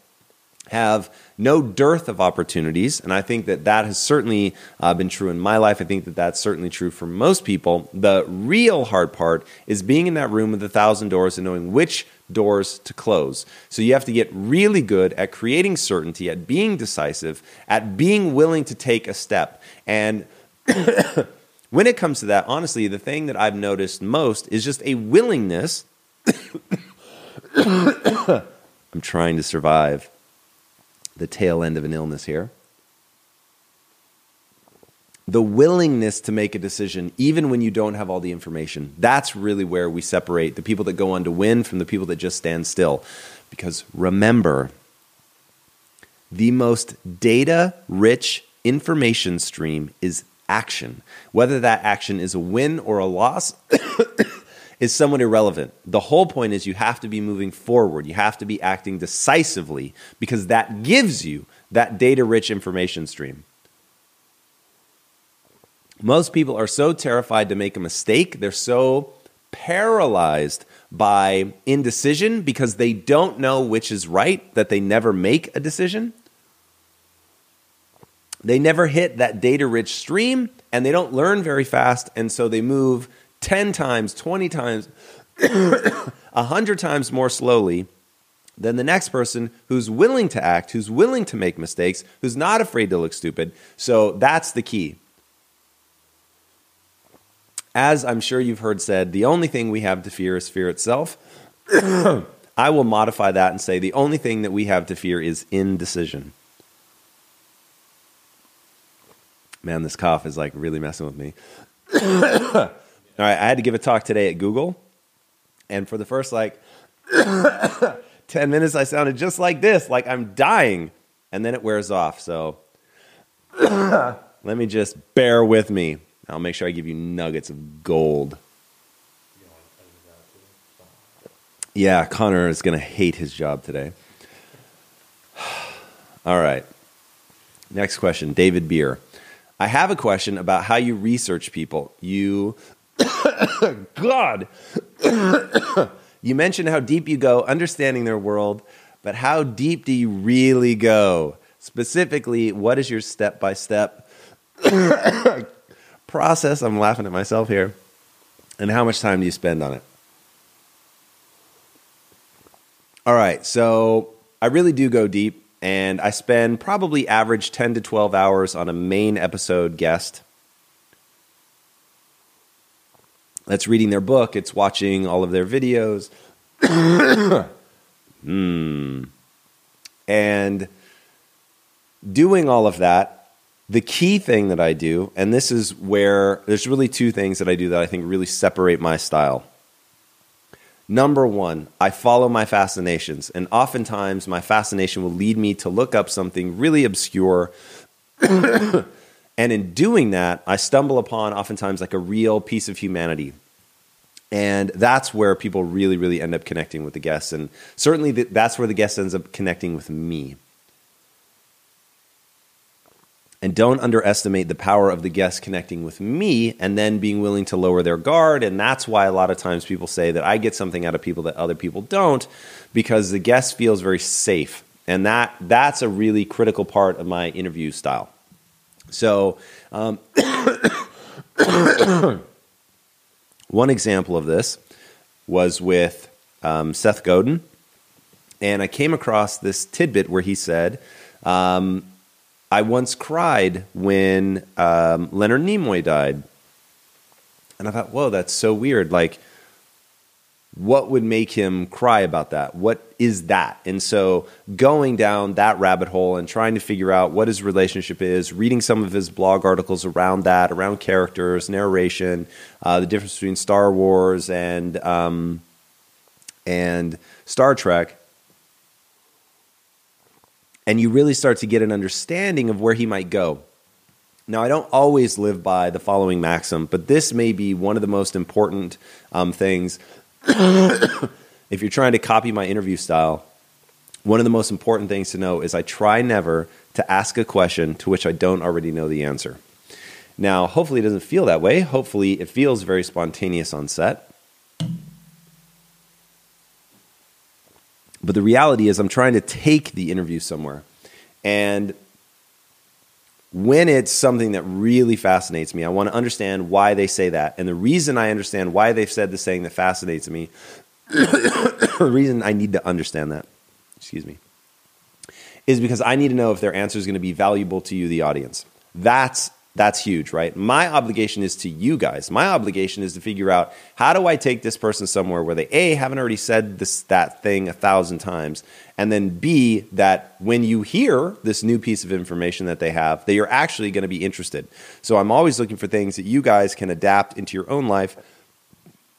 [0.70, 3.00] have no dearth of opportunities.
[3.00, 5.82] And I think that that has certainly uh, been true in my life.
[5.82, 7.90] I think that that's certainly true for most people.
[7.94, 11.72] The real hard part is being in that room with a thousand doors and knowing
[11.72, 13.46] which doors to close.
[13.70, 18.34] So you have to get really good at creating certainty, at being decisive, at being
[18.34, 19.62] willing to take a step.
[19.86, 20.26] And
[21.70, 24.96] when it comes to that, honestly, the thing that I've noticed most is just a
[24.96, 25.86] willingness.
[27.56, 30.10] I'm trying to survive
[31.16, 32.52] the tail end of an illness here.
[35.28, 39.36] The willingness to make a decision, even when you don't have all the information, that's
[39.36, 42.18] really where we separate the people that go on to win from the people that
[42.18, 43.04] just stand still.
[43.50, 44.70] Because remember,
[46.32, 51.02] the most data rich information stream is action.
[51.32, 53.56] Whether that action is a win or a loss
[54.80, 55.74] is somewhat irrelevant.
[55.86, 58.06] The whole point is you have to be moving forward.
[58.06, 63.46] You have to be acting decisively because that gives you that data rich information stream.
[66.02, 69.14] Most people are so terrified to make a mistake, they're so
[69.52, 75.60] paralyzed by indecision because they don't know which is right that they never make a
[75.62, 76.14] decision.
[78.44, 82.50] They never hit that data rich stream and they don't learn very fast, and so
[82.50, 83.08] they move
[83.42, 84.90] 10 times, 20 times,
[85.40, 87.88] 100 times more slowly
[88.58, 92.62] than the next person who's willing to act, who's willing to make mistakes, who's not
[92.62, 93.52] afraid to look stupid.
[93.78, 94.96] So that's the key.
[97.74, 100.70] As I'm sure you've heard said, the only thing we have to fear is fear
[100.70, 101.18] itself.
[102.58, 105.46] I will modify that and say the only thing that we have to fear is
[105.52, 106.32] indecision.
[109.62, 111.34] Man, this cough is like really messing with me.
[113.18, 114.76] All right, I had to give a talk today at Google,
[115.70, 116.62] and for the first like
[117.14, 120.92] 10 minutes, I sounded just like this, like I'm dying,
[121.32, 122.20] and then it wears off.
[122.20, 122.58] So
[123.60, 125.98] let me just bear with me.
[126.28, 128.38] I'll make sure I give you nuggets of gold.
[131.74, 133.92] Yeah, Connor is going to hate his job today.
[136.26, 136.66] All right.
[137.70, 139.00] Next question, David Beer.
[139.60, 141.94] I have a question about how you research people.
[142.02, 142.56] You
[143.96, 144.48] God.
[146.22, 148.62] you mentioned how deep you go understanding their world,
[149.02, 151.38] but how deep do you really go?
[151.60, 154.10] Specifically, what is your step by step
[156.08, 156.62] process?
[156.62, 157.74] I'm laughing at myself here.
[158.58, 159.84] And how much time do you spend on it?
[163.06, 167.82] All right, so I really do go deep, and I spend probably average 10 to
[167.82, 170.24] 12 hours on a main episode guest
[173.48, 176.10] It's reading their book, it's watching all of their videos.
[178.24, 179.04] Hmm.
[180.08, 180.68] And
[182.12, 183.28] doing all of that,
[183.70, 187.48] the key thing that I do, and this is where there's really two things that
[187.48, 189.44] I do that I think really separate my style.
[190.88, 195.96] Number one, I follow my fascinations, and oftentimes my fascination will lead me to look
[195.96, 197.52] up something really obscure
[199.38, 203.34] And in doing that, I stumble upon oftentimes like a real piece of humanity.
[204.32, 207.32] And that's where people really, really end up connecting with the guests.
[207.32, 210.36] And certainly that's where the guest ends up connecting with me.
[213.42, 217.46] And don't underestimate the power of the guest connecting with me and then being willing
[217.46, 218.44] to lower their guard.
[218.44, 221.02] And that's why a lot of times people say that I get something out of
[221.02, 222.26] people that other people don't,
[222.74, 224.64] because the guest feels very safe.
[224.88, 228.10] And that, that's a really critical part of my interview style.
[228.96, 229.38] So,
[229.72, 230.00] um,
[233.50, 234.58] one example of this
[235.28, 236.10] was with
[236.44, 237.44] um, Seth Godin.
[238.42, 240.80] And I came across this tidbit where he said,
[241.24, 241.84] um,
[242.52, 246.24] I once cried when um, Leonard Nimoy died.
[247.60, 248.92] And I thought, whoa, that's so weird.
[248.92, 249.20] Like,
[250.56, 252.56] what would make him cry about that?
[252.56, 253.60] What is that?
[253.66, 258.02] And so going down that rabbit hole and trying to figure out what his relationship
[258.02, 262.26] is, reading some of his blog articles around that, around characters, narration,
[262.64, 265.42] uh, the difference between Star Wars and um,
[266.48, 267.98] and Star Trek,
[270.66, 273.42] and you really start to get an understanding of where he might go.
[274.28, 277.82] Now, I don't always live by the following maxim, but this may be one of
[277.82, 278.78] the most important
[279.12, 279.78] um, things.
[281.50, 283.26] if you're trying to copy my interview style,
[284.04, 287.26] one of the most important things to know is I try never to ask a
[287.26, 289.38] question to which I don't already know the answer.
[290.18, 291.60] Now, hopefully, it doesn't feel that way.
[291.62, 294.10] Hopefully, it feels very spontaneous on set.
[298.04, 300.64] But the reality is, I'm trying to take the interview somewhere.
[301.24, 301.74] And
[303.36, 307.36] when it's something that really fascinates me, I want to understand why they say that.
[307.38, 310.30] And the reason I understand why they've said the saying that fascinates me,
[310.88, 313.26] the reason I need to understand that,
[313.76, 314.20] excuse me,
[315.46, 317.76] is because I need to know if their answer is going to be valuable to
[317.76, 318.46] you, the audience.
[318.74, 320.36] That's that's huge, right?
[320.36, 322.12] My obligation is to you guys.
[322.12, 325.48] My obligation is to figure out how do I take this person somewhere where they
[325.48, 328.44] A haven't already said this that thing a thousand times,
[328.78, 333.06] and then B that when you hear this new piece of information that they have,
[333.06, 334.48] that you're actually going to be interested.
[334.82, 337.96] So I'm always looking for things that you guys can adapt into your own life.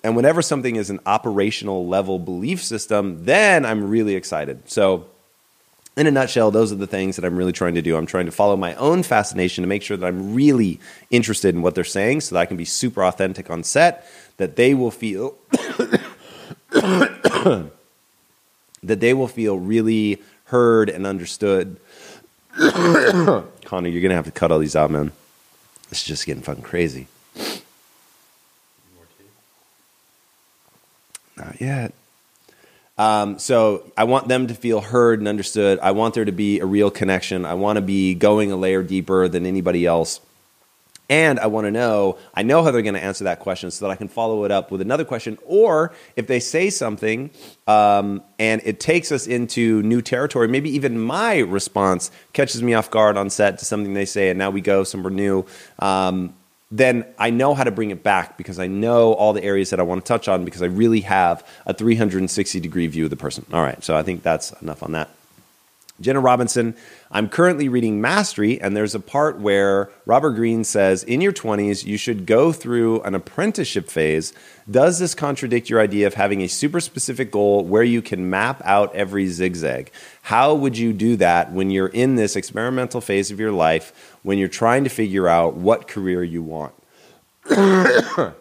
[0.03, 4.69] And whenever something is an operational level belief system, then I'm really excited.
[4.71, 5.07] So
[5.97, 7.97] in a nutshell, those are the things that I'm really trying to do.
[7.97, 10.79] I'm trying to follow my own fascination to make sure that I'm really
[11.11, 14.57] interested in what they're saying so that I can be super authentic on set, that
[14.57, 15.37] they will feel
[18.89, 21.77] that they will feel really heard and understood.
[22.59, 25.13] Connor, you're to have to cut all these out, man.
[25.91, 27.07] It's just getting fucking crazy.
[31.37, 31.93] Not yet.
[32.99, 35.79] Um, so I want them to feel heard and understood.
[35.81, 37.45] I want there to be a real connection.
[37.45, 40.21] I want to be going a layer deeper than anybody else.
[41.09, 43.85] And I want to know, I know how they're going to answer that question so
[43.85, 45.39] that I can follow it up with another question.
[45.45, 47.31] Or if they say something
[47.67, 52.91] um, and it takes us into new territory, maybe even my response catches me off
[52.91, 55.45] guard on set to something they say, and now we go somewhere new.
[55.79, 56.35] Um,
[56.71, 59.79] then I know how to bring it back because I know all the areas that
[59.79, 63.17] I want to touch on because I really have a 360 degree view of the
[63.17, 63.47] person.
[63.53, 65.09] All right, so I think that's enough on that.
[65.99, 66.77] Jenna Robinson,
[67.11, 71.87] I'm currently reading Mastery, and there's a part where Robert Greene says, In your 20s,
[71.87, 74.35] you should go through an apprenticeship phase.
[74.71, 78.61] Does this contradict your idea of having a super specific goal where you can map
[78.65, 79.91] out every zigzag?
[80.23, 84.37] How would you do that when you're in this experimental phase of your life, when
[84.37, 86.75] you're trying to figure out what career you want?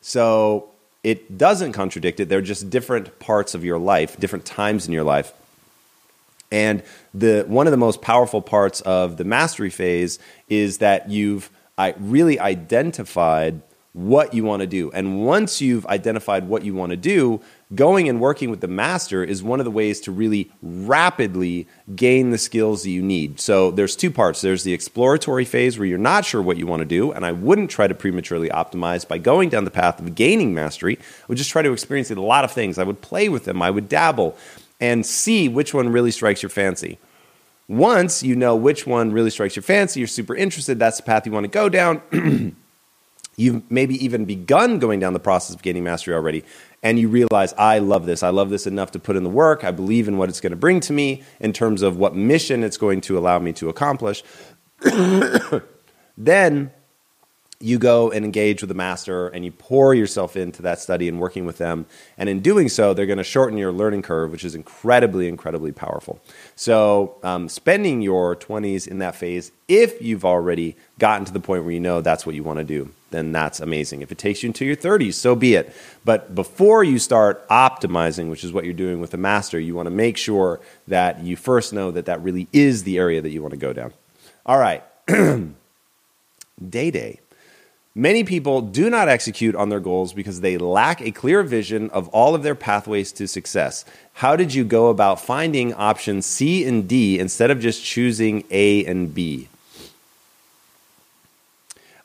[0.00, 0.70] so
[1.04, 2.30] it doesn't contradict it.
[2.30, 5.34] They're just different parts of your life, different times in your life.
[6.50, 10.18] And the one of the most powerful parts of the mastery phase
[10.48, 13.62] is that you've I really identified
[13.92, 14.90] what you want to do.
[14.92, 17.40] And once you've identified what you want to do,
[17.74, 21.66] going and working with the master is one of the ways to really rapidly
[21.96, 23.40] gain the skills that you need.
[23.40, 24.40] So there's two parts.
[24.40, 27.32] There's the exploratory phase where you're not sure what you want to do, and I
[27.32, 30.96] wouldn't try to prematurely optimize by going down the path of gaining mastery.
[30.96, 32.78] I would just try to experience a lot of things.
[32.78, 33.60] I would play with them.
[33.62, 34.36] I would dabble
[34.80, 36.98] and see which one really strikes your fancy.
[37.68, 41.26] Once you know which one really strikes your fancy, you're super interested, that's the path
[41.26, 42.00] you want to go down.
[43.36, 46.44] You've maybe even begun going down the process of gaining mastery already,
[46.82, 48.24] and you realize, I love this.
[48.24, 49.62] I love this enough to put in the work.
[49.62, 52.64] I believe in what it's going to bring to me in terms of what mission
[52.64, 54.24] it's going to allow me to accomplish.
[56.16, 56.72] then
[57.60, 61.18] you go and engage with the master and you pour yourself into that study and
[61.18, 61.86] working with them.
[62.16, 65.72] And in doing so, they're going to shorten your learning curve, which is incredibly, incredibly
[65.72, 66.20] powerful.
[66.54, 71.64] So, um, spending your 20s in that phase, if you've already gotten to the point
[71.64, 74.02] where you know that's what you want to do, then that's amazing.
[74.02, 75.74] If it takes you into your 30s, so be it.
[76.04, 79.86] But before you start optimizing, which is what you're doing with the master, you want
[79.86, 83.42] to make sure that you first know that that really is the area that you
[83.42, 83.92] want to go down.
[84.46, 84.84] All right.
[85.06, 85.50] day
[86.90, 87.20] day.
[87.98, 92.06] Many people do not execute on their goals because they lack a clear vision of
[92.10, 93.84] all of their pathways to success.
[94.12, 98.84] How did you go about finding options C and D instead of just choosing A
[98.84, 99.48] and B?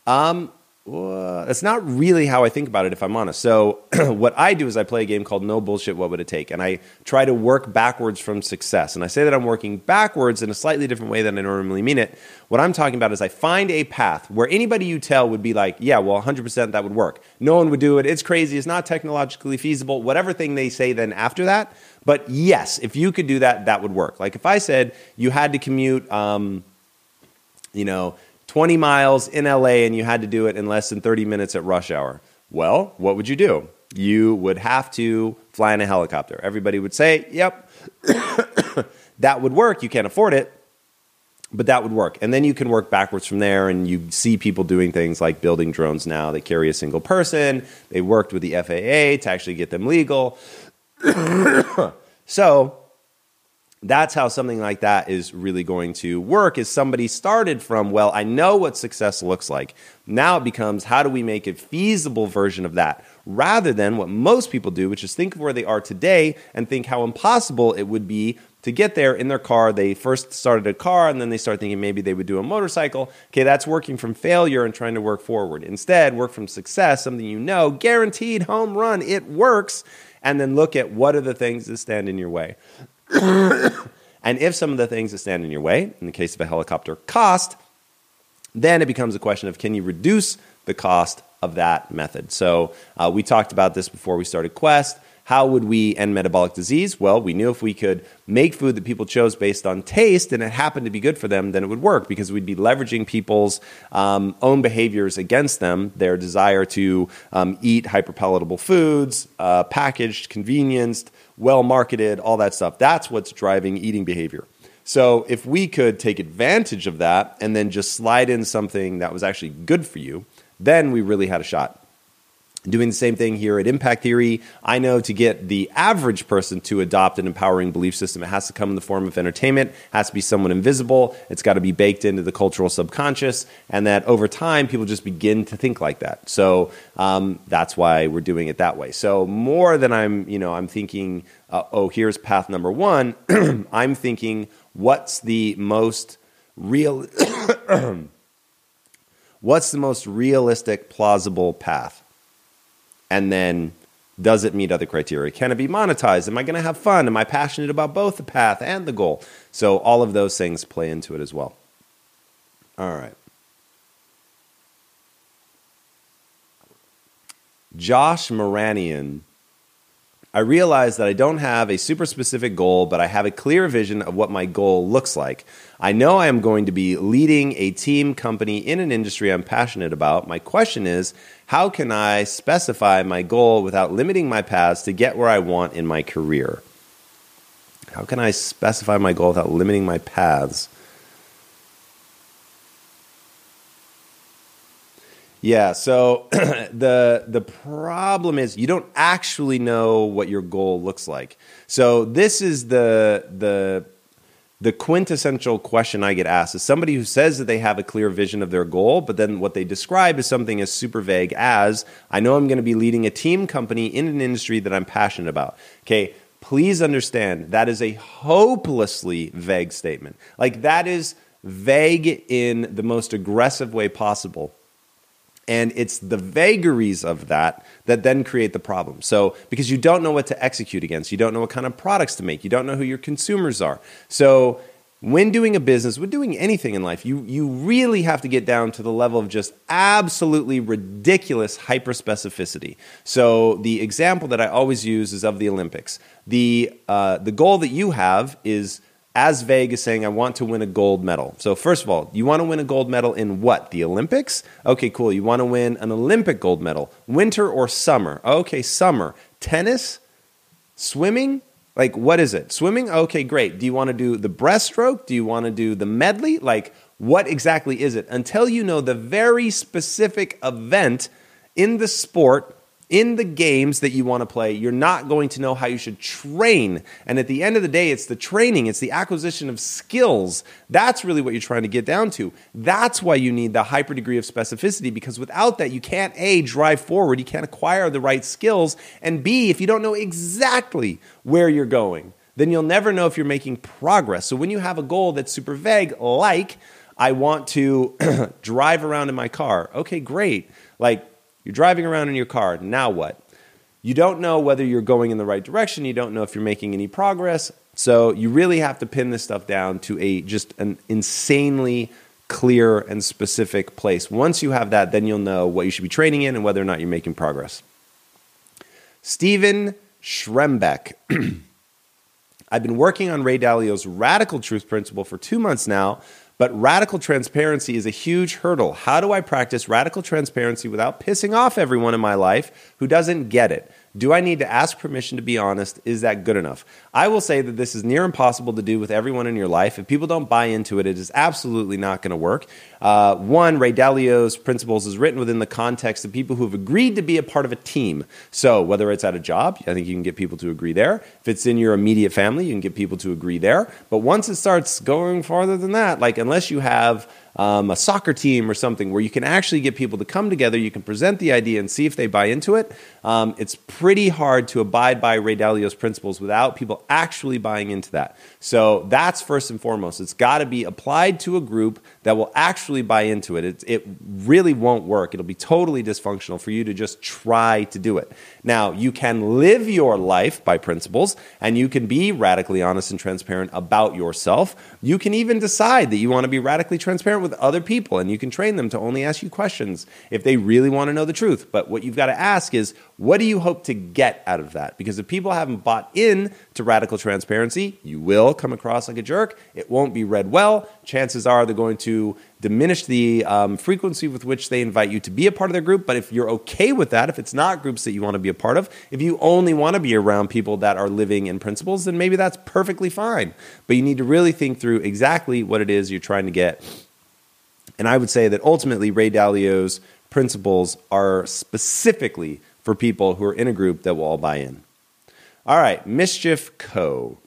[0.07, 0.52] Um,
[0.85, 3.39] that's not really how I think about it, if I'm honest.
[3.39, 6.27] So, what I do is I play a game called No Bullshit, What Would It
[6.27, 6.51] Take?
[6.51, 8.95] And I try to work backwards from success.
[8.95, 11.81] And I say that I'm working backwards in a slightly different way than I normally
[11.81, 12.18] mean it.
[12.49, 15.53] What I'm talking about is I find a path where anybody you tell would be
[15.53, 17.23] like, yeah, well, 100% that would work.
[17.39, 18.05] No one would do it.
[18.05, 18.57] It's crazy.
[18.57, 20.03] It's not technologically feasible.
[20.03, 21.73] Whatever thing they say then after that.
[22.03, 24.19] But yes, if you could do that, that would work.
[24.19, 26.65] Like if I said you had to commute, um,
[27.72, 28.15] you know,
[28.54, 31.56] 20 miles in LA and you had to do it in less than 30 minutes
[31.56, 32.22] at rush hour.
[32.52, 33.68] Well, what would you do?
[33.96, 36.40] You would have to fly in a helicopter.
[36.44, 37.68] Everybody would say, yep,
[39.18, 39.82] that would work.
[39.82, 40.54] You can't afford it,
[41.52, 42.20] but that would work.
[42.22, 45.42] And then you can work backwards from there and you see people doing things like
[45.42, 46.30] building drones now.
[46.30, 47.66] They carry a single person.
[47.90, 50.38] They worked with the FAA to actually get them legal.
[52.28, 52.82] so,
[53.84, 58.11] that's how something like that is really going to work is somebody started from well
[58.14, 59.76] i know what success looks like.
[60.05, 64.10] Now it becomes how do we make a feasible version of that rather than what
[64.10, 67.73] most people do which is think of where they are today and think how impossible
[67.73, 69.73] it would be to get there in their car.
[69.73, 72.43] They first started a car and then they start thinking maybe they would do a
[72.43, 73.11] motorcycle.
[73.27, 75.64] Okay that's working from failure and trying to work forward.
[75.64, 79.84] Instead work from success something you know guaranteed home run it works.
[80.22, 82.55] And then look at what are the things that stand in your way
[84.23, 86.41] and if some of the things that stand in your way, in the case of
[86.41, 87.56] a helicopter, cost,
[88.56, 92.31] then it becomes a question of can you reduce the cost of that method?
[92.31, 94.98] So uh, we talked about this before we started Quest.
[95.26, 96.99] How would we end metabolic disease?
[96.99, 100.44] Well, we knew if we could make food that people chose based on taste and
[100.44, 103.07] it happened to be good for them, then it would work because we'd be leveraging
[103.07, 103.61] people's
[103.94, 111.10] um, own behaviors against them, their desire to um, eat hyperpalatable foods, uh, packaged, convenienced,
[111.38, 112.77] well marketed, all that stuff.
[112.77, 114.47] That's what's driving eating behavior.
[114.84, 119.14] So if we could take advantage of that and then just slide in something that
[119.14, 120.26] was actually good for you,
[120.60, 121.82] then we really had a shot.
[122.65, 126.61] Doing the same thing here at Impact Theory, I know to get the average person
[126.61, 129.72] to adopt an empowering belief system, it has to come in the form of entertainment,
[129.72, 133.45] it has to be someone invisible, it's got to be baked into the cultural subconscious,
[133.69, 136.30] and that over time people just begin to think like that.
[136.30, 138.94] So um, that's why we're doing it that way.
[138.94, 143.14] So more than I'm, you know, I'm thinking, uh, oh, here's path number one.
[143.73, 146.18] I'm thinking, what's the most
[146.56, 147.02] real,
[149.41, 152.03] what's the most realistic, plausible path?
[153.14, 153.73] And then
[154.19, 155.30] does it meet other criteria?
[155.30, 156.27] Can it be monetized?
[156.27, 157.06] Am I going to have fun?
[157.06, 159.22] Am I passionate about both the path and the goal?
[159.52, 161.56] So all of those things play into it as well.
[162.76, 163.14] All right.
[167.76, 169.22] Josh Moranian
[170.35, 173.68] I realize that I don't have a super specific goal, but I have a clear
[173.68, 175.45] vision of what my goal looks like.
[175.80, 179.43] I know I am going to be leading a team company in an industry I'm
[179.43, 180.27] passionate about.
[180.27, 181.14] My question is
[181.45, 185.73] how can I specify my goal without limiting my paths to get where I want
[185.73, 186.64] in my career?
[187.91, 190.68] How can I specify my goal without limiting my paths?
[195.44, 201.38] Yeah, so the the problem is you don't actually know what your goal looks like.
[201.68, 203.84] So this is the the
[204.61, 208.10] the quintessential question I get asked is somebody who says that they have a clear
[208.10, 211.84] vision of their goal, but then what they describe is something as super vague as
[212.10, 214.86] I know I'm going to be leading a team company in an industry that I'm
[214.86, 215.57] passionate about.
[215.82, 220.15] Okay, please understand that is a hopelessly vague statement.
[220.38, 224.56] Like that is vague in the most aggressive way possible
[225.48, 229.02] and it's the vagaries of that that then create the problem.
[229.02, 231.76] So, because you don't know what to execute against, you don't know what kind of
[231.76, 233.82] products to make, you don't know who your consumers are.
[234.07, 234.61] So,
[235.02, 238.45] when doing a business, when doing anything in life, you, you really have to get
[238.45, 242.78] down to the level of just absolutely ridiculous hyperspecificity.
[243.03, 245.99] So, the example that I always use is of the Olympics.
[246.26, 248.80] The, uh, the goal that you have is
[249.15, 251.35] as vague as saying, I want to win a gold medal.
[251.38, 253.72] So, first of all, you want to win a gold medal in what?
[253.72, 254.44] The Olympics?
[254.65, 255.14] Okay, cool.
[255.14, 256.91] You want to win an Olympic gold medal.
[257.06, 258.22] Winter or summer?
[258.26, 259.14] Okay, summer.
[259.40, 259.99] Tennis?
[260.76, 261.44] Swimming?
[261.76, 262.52] Like, what is it?
[262.52, 262.90] Swimming?
[262.90, 263.60] Okay, great.
[263.60, 265.06] Do you want to do the breaststroke?
[265.06, 266.40] Do you want to do the medley?
[266.40, 268.07] Like, what exactly is it?
[268.10, 271.10] Until you know the very specific event
[271.56, 272.57] in the sport
[272.89, 275.77] in the games that you want to play, you're not going to know how you
[275.77, 276.84] should train.
[277.05, 280.43] And at the end of the day, it's the training, it's the acquisition of skills.
[280.69, 282.34] That's really what you're trying to get down to.
[282.53, 286.41] That's why you need the hyper degree of specificity because without that, you can't A,
[286.41, 290.99] drive forward, you can't acquire the right skills, and B, if you don't know exactly
[291.23, 294.26] where you're going, then you'll never know if you're making progress.
[294.26, 296.57] So when you have a goal that's super vague, like,
[296.97, 297.97] I want to
[298.41, 300.49] drive around in my car, okay, great.
[300.80, 301.07] Like,
[301.44, 302.57] you're driving around in your car.
[302.57, 303.20] Now what?
[303.82, 305.84] You don't know whether you're going in the right direction.
[305.86, 307.52] You don't know if you're making any progress.
[307.76, 311.91] So you really have to pin this stuff down to a just an insanely
[312.28, 314.10] clear and specific place.
[314.10, 316.61] Once you have that, then you'll know what you should be training in and whether
[316.61, 317.61] or not you're making progress.
[319.02, 320.94] Stephen Schrembeck.
[322.49, 326.02] I've been working on Ray Dalio's radical truth principle for two months now,
[326.44, 328.74] but radical transparency is a huge hurdle.
[328.74, 333.30] How do I practice radical transparency without pissing off everyone in my life who doesn't
[333.30, 333.72] get it?
[333.95, 335.80] Do I need to ask permission to be honest?
[335.86, 336.65] Is that good enough?
[336.95, 339.78] I will say that this is near impossible to do with everyone in your life.
[339.78, 342.48] If people don't buy into it, it is absolutely not going to work.
[342.82, 346.95] Uh, one, Ray Dalio's principles is written within the context of people who have agreed
[346.95, 348.03] to be a part of a team.
[348.32, 350.95] So, whether it's at a job, I think you can get people to agree there.
[351.22, 353.72] If it's in your immediate family, you can get people to agree there.
[353.91, 358.14] But once it starts going farther than that, like unless you have um, a soccer
[358.14, 361.19] team or something where you can actually get people to come together, you can present
[361.19, 362.72] the idea and see if they buy into it.
[363.03, 367.91] Um, it's pretty hard to abide by Ray Dalio's principles without people actually buying into
[367.91, 368.18] that.
[368.39, 369.99] So that's first and foremost.
[369.99, 373.45] It's got to be applied to a group that will actually buy into it.
[373.45, 373.64] it.
[373.65, 375.14] It really won't work.
[375.14, 378.11] It'll be totally dysfunctional for you to just try to do it.
[378.43, 382.99] Now, you can live your life by principles and you can be radically honest and
[382.99, 384.77] transparent about yourself.
[384.81, 388.12] You can even decide that you want to be radically transparent with other people and
[388.12, 391.06] you can train them to only ask you questions if they really want to know
[391.06, 391.52] the truth.
[391.52, 394.54] But what you've got to ask is, what do you hope to get out of
[394.54, 394.78] that?
[394.78, 399.02] Because if people haven't bought in to radical transparency, you will come across like a
[399.02, 399.40] jerk.
[399.56, 400.70] It won't be read well.
[400.84, 405.10] Chances are they're going to diminish the um, frequency with which they invite you to
[405.10, 405.88] be a part of their group.
[405.88, 408.30] But if you're okay with that, if it's not groups that you want to be
[408.30, 411.40] a part of, if you only want to be around people that are living in
[411.40, 413.34] principles, then maybe that's perfectly fine.
[413.66, 416.62] But you need to really think through exactly what it is you're trying to get.
[417.78, 423.34] And I would say that ultimately, Ray Dalio's principles are specifically for people who are
[423.34, 424.64] in a group that will all buy in.
[425.45, 427.18] All right, Mischief Co.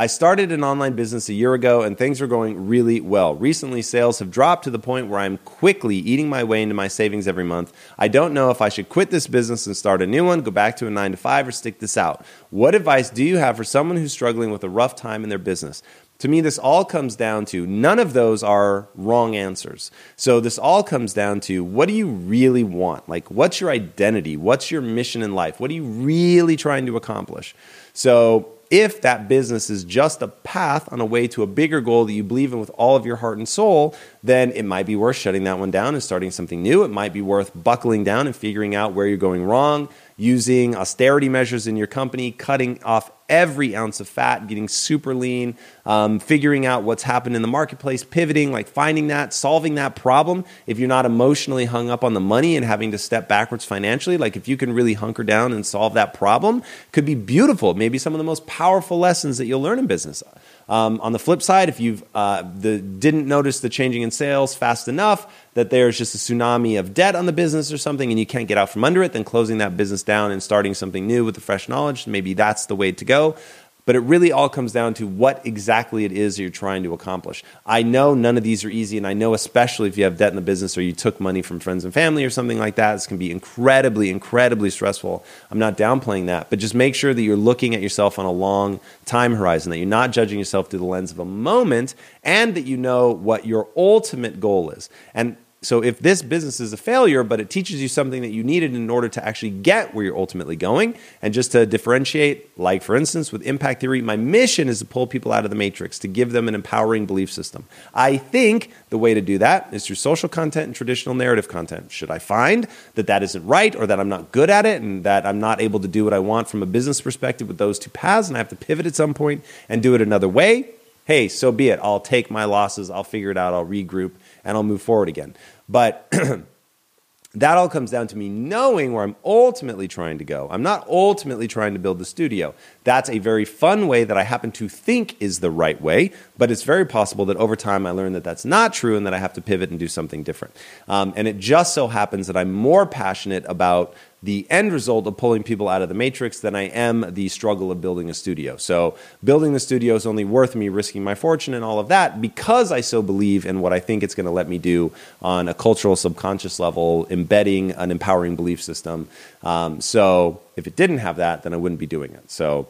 [0.00, 3.34] I started an online business a year ago and things are going really well.
[3.34, 6.86] Recently, sales have dropped to the point where I'm quickly eating my way into my
[6.86, 7.72] savings every month.
[7.98, 10.52] I don't know if I should quit this business and start a new one, go
[10.52, 12.24] back to a nine to five, or stick this out.
[12.50, 15.36] What advice do you have for someone who's struggling with a rough time in their
[15.36, 15.82] business?
[16.18, 19.92] To me, this all comes down to none of those are wrong answers.
[20.16, 23.08] So, this all comes down to what do you really want?
[23.08, 24.36] Like, what's your identity?
[24.36, 25.60] What's your mission in life?
[25.60, 27.54] What are you really trying to accomplish?
[27.92, 32.04] So, if that business is just a path on a way to a bigger goal
[32.04, 34.96] that you believe in with all of your heart and soul, then it might be
[34.96, 36.82] worth shutting that one down and starting something new.
[36.82, 39.88] It might be worth buckling down and figuring out where you're going wrong,
[40.18, 45.56] using austerity measures in your company, cutting off every ounce of fat, getting super lean,
[45.86, 50.44] um, figuring out what's happened in the marketplace, pivoting, like finding that, solving that problem.
[50.66, 54.16] If you're not emotionally hung up on the money and having to step backwards financially,
[54.16, 57.74] like if you can really hunker down and solve that problem, could be beautiful.
[57.74, 60.22] Maybe some of the most powerful lessons that you'll learn in business.
[60.68, 64.86] Um, on the flip side, if you uh, didn't notice the changing in sales fast
[64.86, 68.26] enough, that there's just a tsunami of debt on the business or something and you
[68.26, 71.24] can't get out from under it, then closing that business down and starting something new
[71.24, 73.34] with the fresh knowledge, maybe that's the way to go.
[73.88, 77.42] But it really all comes down to what exactly it is you're trying to accomplish.
[77.64, 80.28] I know none of these are easy, and I know especially if you have debt
[80.28, 82.92] in the business or you took money from friends and family or something like that,
[82.92, 85.24] this can be incredibly, incredibly stressful.
[85.50, 88.30] I'm not downplaying that, but just make sure that you're looking at yourself on a
[88.30, 92.54] long time horizon, that you're not judging yourself through the lens of a moment, and
[92.56, 94.90] that you know what your ultimate goal is.
[95.14, 98.44] And so if this business is a failure, but it teaches you something that you
[98.44, 102.80] needed in order to actually get where you're ultimately going, and just to differentiate, like
[102.82, 105.98] for instance, with impact theory, my mission is to pull people out of the matrix,
[105.98, 107.64] to give them an empowering belief system.
[107.92, 111.90] I think the way to do that is through social content and traditional narrative content.
[111.90, 115.02] Should I find that that isn't right, or that I'm not good at it, and
[115.02, 117.80] that I'm not able to do what I want from a business perspective with those
[117.80, 120.70] two paths, and I have to pivot at some point and do it another way?
[121.04, 121.80] Hey, so be it.
[121.82, 122.90] I'll take my losses.
[122.90, 123.54] I'll figure it out.
[123.54, 124.12] I'll regroup
[124.48, 125.36] and I'll move forward again.
[125.68, 126.10] But
[127.34, 130.48] that all comes down to me knowing where I'm ultimately trying to go.
[130.50, 132.54] I'm not ultimately trying to build the studio.
[132.82, 136.50] That's a very fun way that I happen to think is the right way, but
[136.50, 139.18] it's very possible that over time I learn that that's not true and that I
[139.18, 140.56] have to pivot and do something different.
[140.88, 143.92] Um, and it just so happens that I'm more passionate about
[144.22, 147.70] the end result of pulling people out of the matrix than I am the struggle
[147.70, 148.56] of building a studio.
[148.56, 152.20] So, building the studio is only worth me risking my fortune and all of that
[152.20, 154.92] because I so believe in what I think it's going to let me do
[155.22, 159.08] on a cultural subconscious level, embedding an empowering belief system.
[159.42, 162.30] Um, so, if it didn't have that, then I wouldn't be doing it.
[162.30, 162.66] So,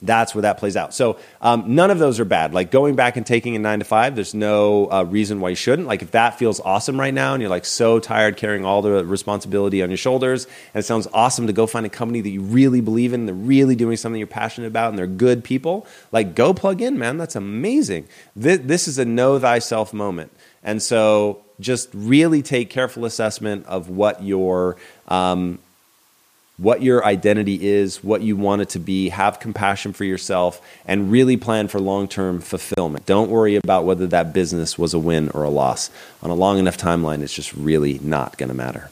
[0.00, 0.94] that's where that plays out.
[0.94, 2.54] So um, none of those are bad.
[2.54, 5.56] Like going back and taking a nine to five, there's no uh, reason why you
[5.56, 5.88] shouldn't.
[5.88, 9.04] Like if that feels awesome right now and you're like so tired carrying all the
[9.04, 12.42] responsibility on your shoulders, and it sounds awesome to go find a company that you
[12.42, 16.34] really believe in, they're really doing something you're passionate about, and they're good people, like
[16.34, 17.16] go plug in, man.
[17.16, 18.06] That's amazing.
[18.36, 20.32] This, this is a know thyself moment.
[20.62, 24.76] And so just really take careful assessment of what your
[25.08, 25.58] um,
[26.58, 31.10] what your identity is, what you want it to be, have compassion for yourself, and
[31.10, 33.06] really plan for long term fulfillment.
[33.06, 35.90] Don't worry about whether that business was a win or a loss.
[36.22, 38.90] On a long enough timeline, it's just really not going to matter.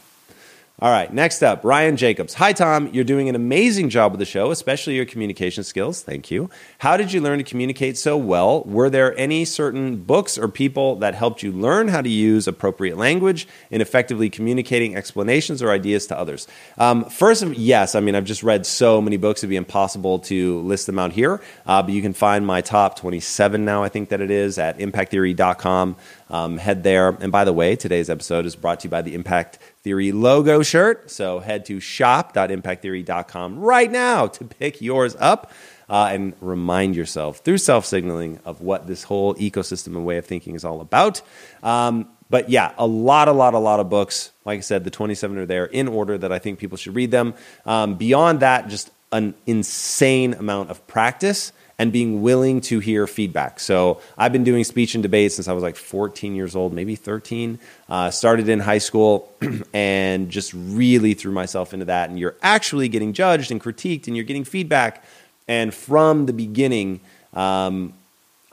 [0.79, 2.35] All right, next up, Ryan Jacobs.
[2.35, 2.91] Hi, Tom.
[2.93, 6.03] You're doing an amazing job with the show, especially your communication skills.
[6.03, 6.51] Thank you.
[6.81, 8.63] How did you learn to communicate so well?
[8.65, 12.99] Were there any certain books or people that helped you learn how to use appropriate
[12.99, 16.47] language in effectively communicating explanations or ideas to others?
[16.77, 17.95] Um, first, yes.
[17.95, 21.13] I mean, I've just read so many books, it'd be impossible to list them out
[21.13, 21.41] here.
[21.65, 24.77] Uh, but you can find my top 27 now, I think that it is, at
[24.77, 25.97] impacttheory.com.
[26.29, 27.11] Um, head there.
[27.21, 30.63] And by the way, today's episode is brought to you by the Impact Theory logo
[30.63, 31.11] shirt.
[31.11, 35.53] So head to shop.impacttheory.com right now to pick yours up.
[35.89, 40.27] Uh, and remind yourself through self signaling of what this whole ecosystem and way of
[40.27, 41.23] thinking is all about.
[41.63, 44.33] Um, but yeah, a lot, a lot, a lot of books.
[44.45, 47.13] Like I said, the 27 are there in order that I think people should read
[47.13, 47.35] them.
[47.65, 53.61] Um, beyond that, just an insane amount of practice and being willing to hear feedback.
[53.61, 56.97] So I've been doing speech and debate since I was like 14 years old, maybe
[56.97, 57.59] 13.
[57.89, 59.33] Uh, started in high school
[59.75, 62.09] and just really threw myself into that.
[62.09, 65.05] And you're actually getting judged and critiqued and you're getting feedback.
[65.49, 67.01] And from the beginning,
[67.35, 67.93] um,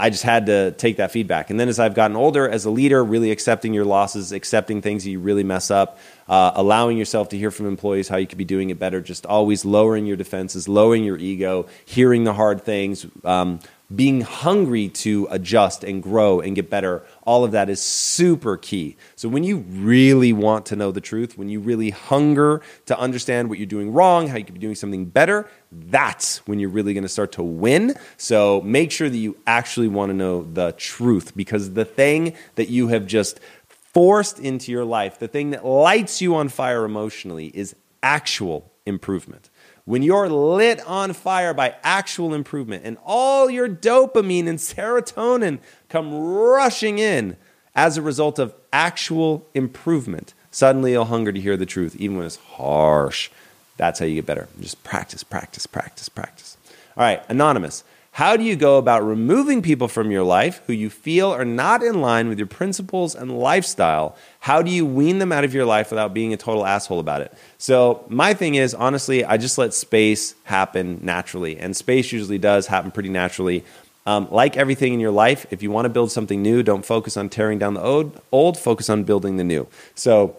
[0.03, 1.49] I just had to take that feedback.
[1.49, 5.07] And then as I've gotten older, as a leader, really accepting your losses, accepting things
[5.07, 5.97] you really mess up,
[6.27, 9.25] uh, allowing yourself to hear from employees how you could be doing it better, just
[9.25, 13.61] always lowering your defenses, lowering your ego, hearing the hard things, um,
[13.93, 18.95] being hungry to adjust and grow and get better, all of that is super key.
[19.15, 23.49] So, when you really want to know the truth, when you really hunger to understand
[23.49, 26.93] what you're doing wrong, how you could be doing something better, that's when you're really
[26.93, 27.95] going to start to win.
[28.17, 32.69] So, make sure that you actually want to know the truth because the thing that
[32.69, 33.39] you have just
[33.93, 39.49] forced into your life, the thing that lights you on fire emotionally, is actual improvement.
[39.85, 46.13] When you're lit on fire by actual improvement and all your dopamine and serotonin come
[46.13, 47.35] rushing in
[47.75, 52.25] as a result of actual improvement, suddenly you'll hunger to hear the truth, even when
[52.25, 53.29] it's harsh.
[53.75, 54.47] That's how you get better.
[54.59, 56.55] Just practice, practice, practice, practice.
[56.95, 57.83] All right, Anonymous.
[58.13, 61.81] How do you go about removing people from your life who you feel are not
[61.81, 64.15] in line with your principles and lifestyle?
[64.39, 67.21] How do you wean them out of your life without being a total asshole about
[67.21, 67.33] it?
[67.57, 71.57] So, my thing is, honestly, I just let space happen naturally.
[71.57, 73.63] And space usually does happen pretty naturally.
[74.05, 77.17] Um, like everything in your life, if you want to build something new, don't focus
[77.17, 79.65] on tearing down the old, old focus on building the new.
[79.95, 80.37] So,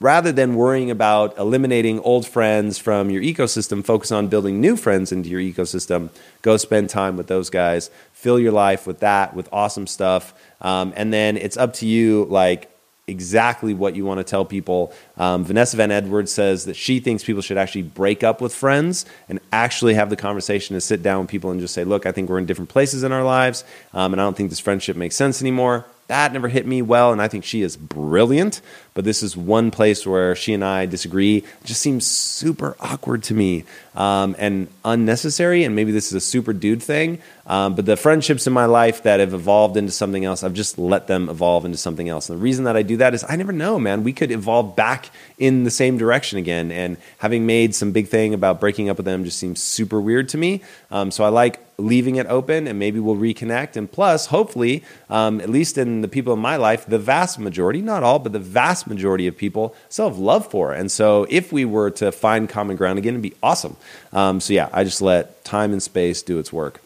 [0.00, 5.12] rather than worrying about eliminating old friends from your ecosystem, focus on building new friends
[5.12, 6.08] into your ecosystem.
[6.40, 7.90] Go spend time with those guys.
[8.12, 10.32] Fill your life with that, with awesome stuff.
[10.62, 12.70] Um, and then it's up to you, like,
[13.06, 14.92] exactly what you want to tell people.
[15.18, 19.04] Um, Vanessa Van Edwards says that she thinks people should actually break up with friends
[19.28, 22.12] and actually have the conversation to sit down with people and just say, look, I
[22.12, 24.96] think we're in different places in our lives, um, and I don't think this friendship
[24.96, 27.12] makes sense anymore that never hit me well.
[27.12, 28.60] And I think she is brilliant.
[28.94, 31.38] But this is one place where she and I disagree.
[31.38, 33.64] It just seems super awkward to me
[33.94, 35.64] um, and unnecessary.
[35.64, 37.20] And maybe this is a super dude thing.
[37.46, 40.78] Um, but the friendships in my life that have evolved into something else, I've just
[40.78, 42.28] let them evolve into something else.
[42.28, 44.04] And the reason that I do that is I never know, man.
[44.04, 46.70] We could evolve back in the same direction again.
[46.70, 50.28] And having made some big thing about breaking up with them just seems super weird
[50.30, 50.62] to me.
[50.90, 53.76] Um, so I like leaving it open and maybe we'll reconnect.
[53.76, 57.80] And plus, hopefully, um, at least in the people in my life, the vast majority,
[57.80, 60.72] not all, but the vast majority of people still have love for.
[60.72, 63.76] And so if we were to find common ground again, it'd be awesome.
[64.12, 66.80] Um, so yeah, I just let time and space do its work.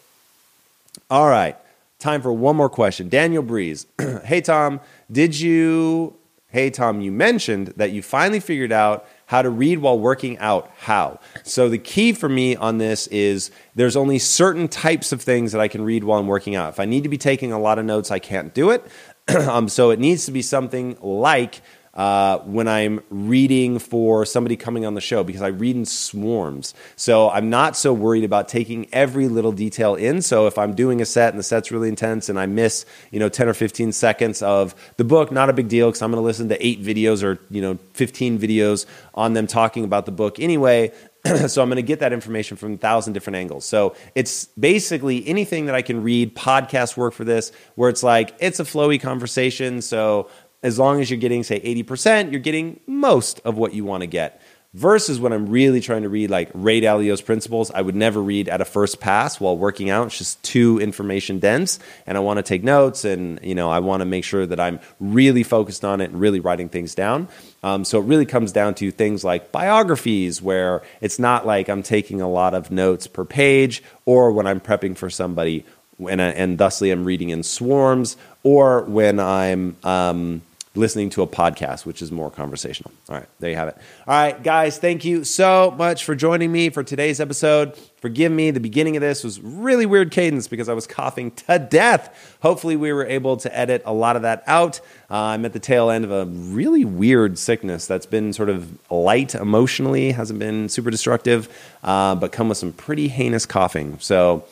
[1.09, 1.55] All right.
[1.99, 3.09] Time for one more question.
[3.09, 3.85] Daniel Breeze.
[4.25, 4.79] hey, Tom,
[5.11, 6.15] did you.
[6.49, 10.71] Hey, Tom, you mentioned that you finally figured out how to read while working out.
[10.77, 11.19] How?
[11.43, 15.61] So, the key for me on this is there's only certain types of things that
[15.61, 16.69] I can read while I'm working out.
[16.69, 18.85] If I need to be taking a lot of notes, I can't do it.
[19.27, 21.61] um, so, it needs to be something like
[21.95, 26.73] uh, when I'm reading for somebody coming on the show because I read in swarms.
[26.95, 30.21] So I'm not so worried about taking every little detail in.
[30.21, 33.19] So if I'm doing a set and the set's really intense and I miss, you
[33.19, 36.21] know, 10 or 15 seconds of the book, not a big deal because I'm going
[36.21, 40.11] to listen to eight videos or, you know, 15 videos on them talking about the
[40.11, 40.91] book anyway.
[41.47, 43.65] so I'm going to get that information from a thousand different angles.
[43.65, 46.35] So it's basically anything that I can read.
[46.35, 49.81] Podcast work for this, where it's like it's a flowy conversation.
[49.81, 50.29] So
[50.65, 54.07] as long as you're getting, say, 80%, you're getting most of what you want to
[54.07, 54.41] get.
[54.73, 58.49] Versus when I'm really trying to read like Ray Dalio's principles, I would never read
[58.49, 60.07] at a first pass while working out.
[60.07, 63.79] It's just too information dense, and I want to take notes, and you know I
[63.79, 67.29] want to make sure that I'm really focused on it and really writing things down.
[67.63, 71.81] Um, so it really comes down to things like biographies, where it's not like I'm
[71.81, 75.63] taking a lot of notes per page, or when I'm prepping for somebody,
[75.99, 80.41] and, and thusly I'm reading in swarms, or when I'm um,
[80.75, 82.91] listening to a podcast, which is more conversational.
[83.09, 83.77] All right, there you have it.
[84.07, 87.77] All right, guys, thank you so much for joining me for today's episode.
[88.01, 91.57] Forgive me, the beginning of this was really weird cadence because I was coughing to
[91.57, 92.37] death.
[92.41, 94.79] Hopefully, we were able to edit a lot of that out.
[95.09, 98.77] Uh, I'm at the tail end of a really weird sickness that's been sort of
[98.91, 101.49] light emotionally, hasn't been super destructive,
[101.83, 103.97] uh, but come with some pretty heinous coughing.
[103.99, 104.43] So,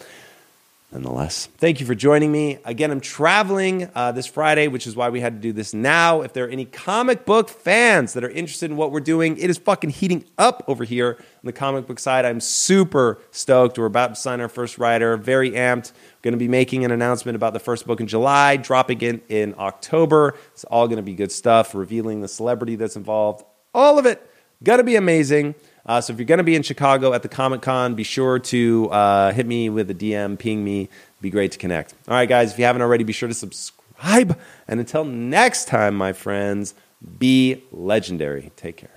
[0.93, 1.47] nonetheless.
[1.57, 2.59] Thank you for joining me.
[2.65, 6.21] Again, I'm traveling uh, this Friday, which is why we had to do this now.
[6.21, 9.49] If there are any comic book fans that are interested in what we're doing, it
[9.49, 12.25] is fucking heating up over here on the comic book side.
[12.25, 13.77] I'm super stoked.
[13.77, 15.91] We're about to sign our first writer, very amped.
[16.21, 19.55] Going to be making an announcement about the first book in July, dropping it in
[19.57, 20.35] October.
[20.53, 23.43] It's all going to be good stuff, revealing the celebrity that's involved.
[23.73, 24.29] All of it.
[24.63, 25.55] To be amazing.
[25.85, 28.39] Uh, so if you're going to be in Chicago at the Comic Con, be sure
[28.39, 30.89] to uh, hit me with a DM, ping me.
[31.21, 31.93] Be great to connect.
[32.07, 34.39] All right, guys, if you haven't already, be sure to subscribe.
[34.67, 36.73] And until next time, my friends,
[37.17, 38.51] be legendary.
[38.55, 38.92] Take care.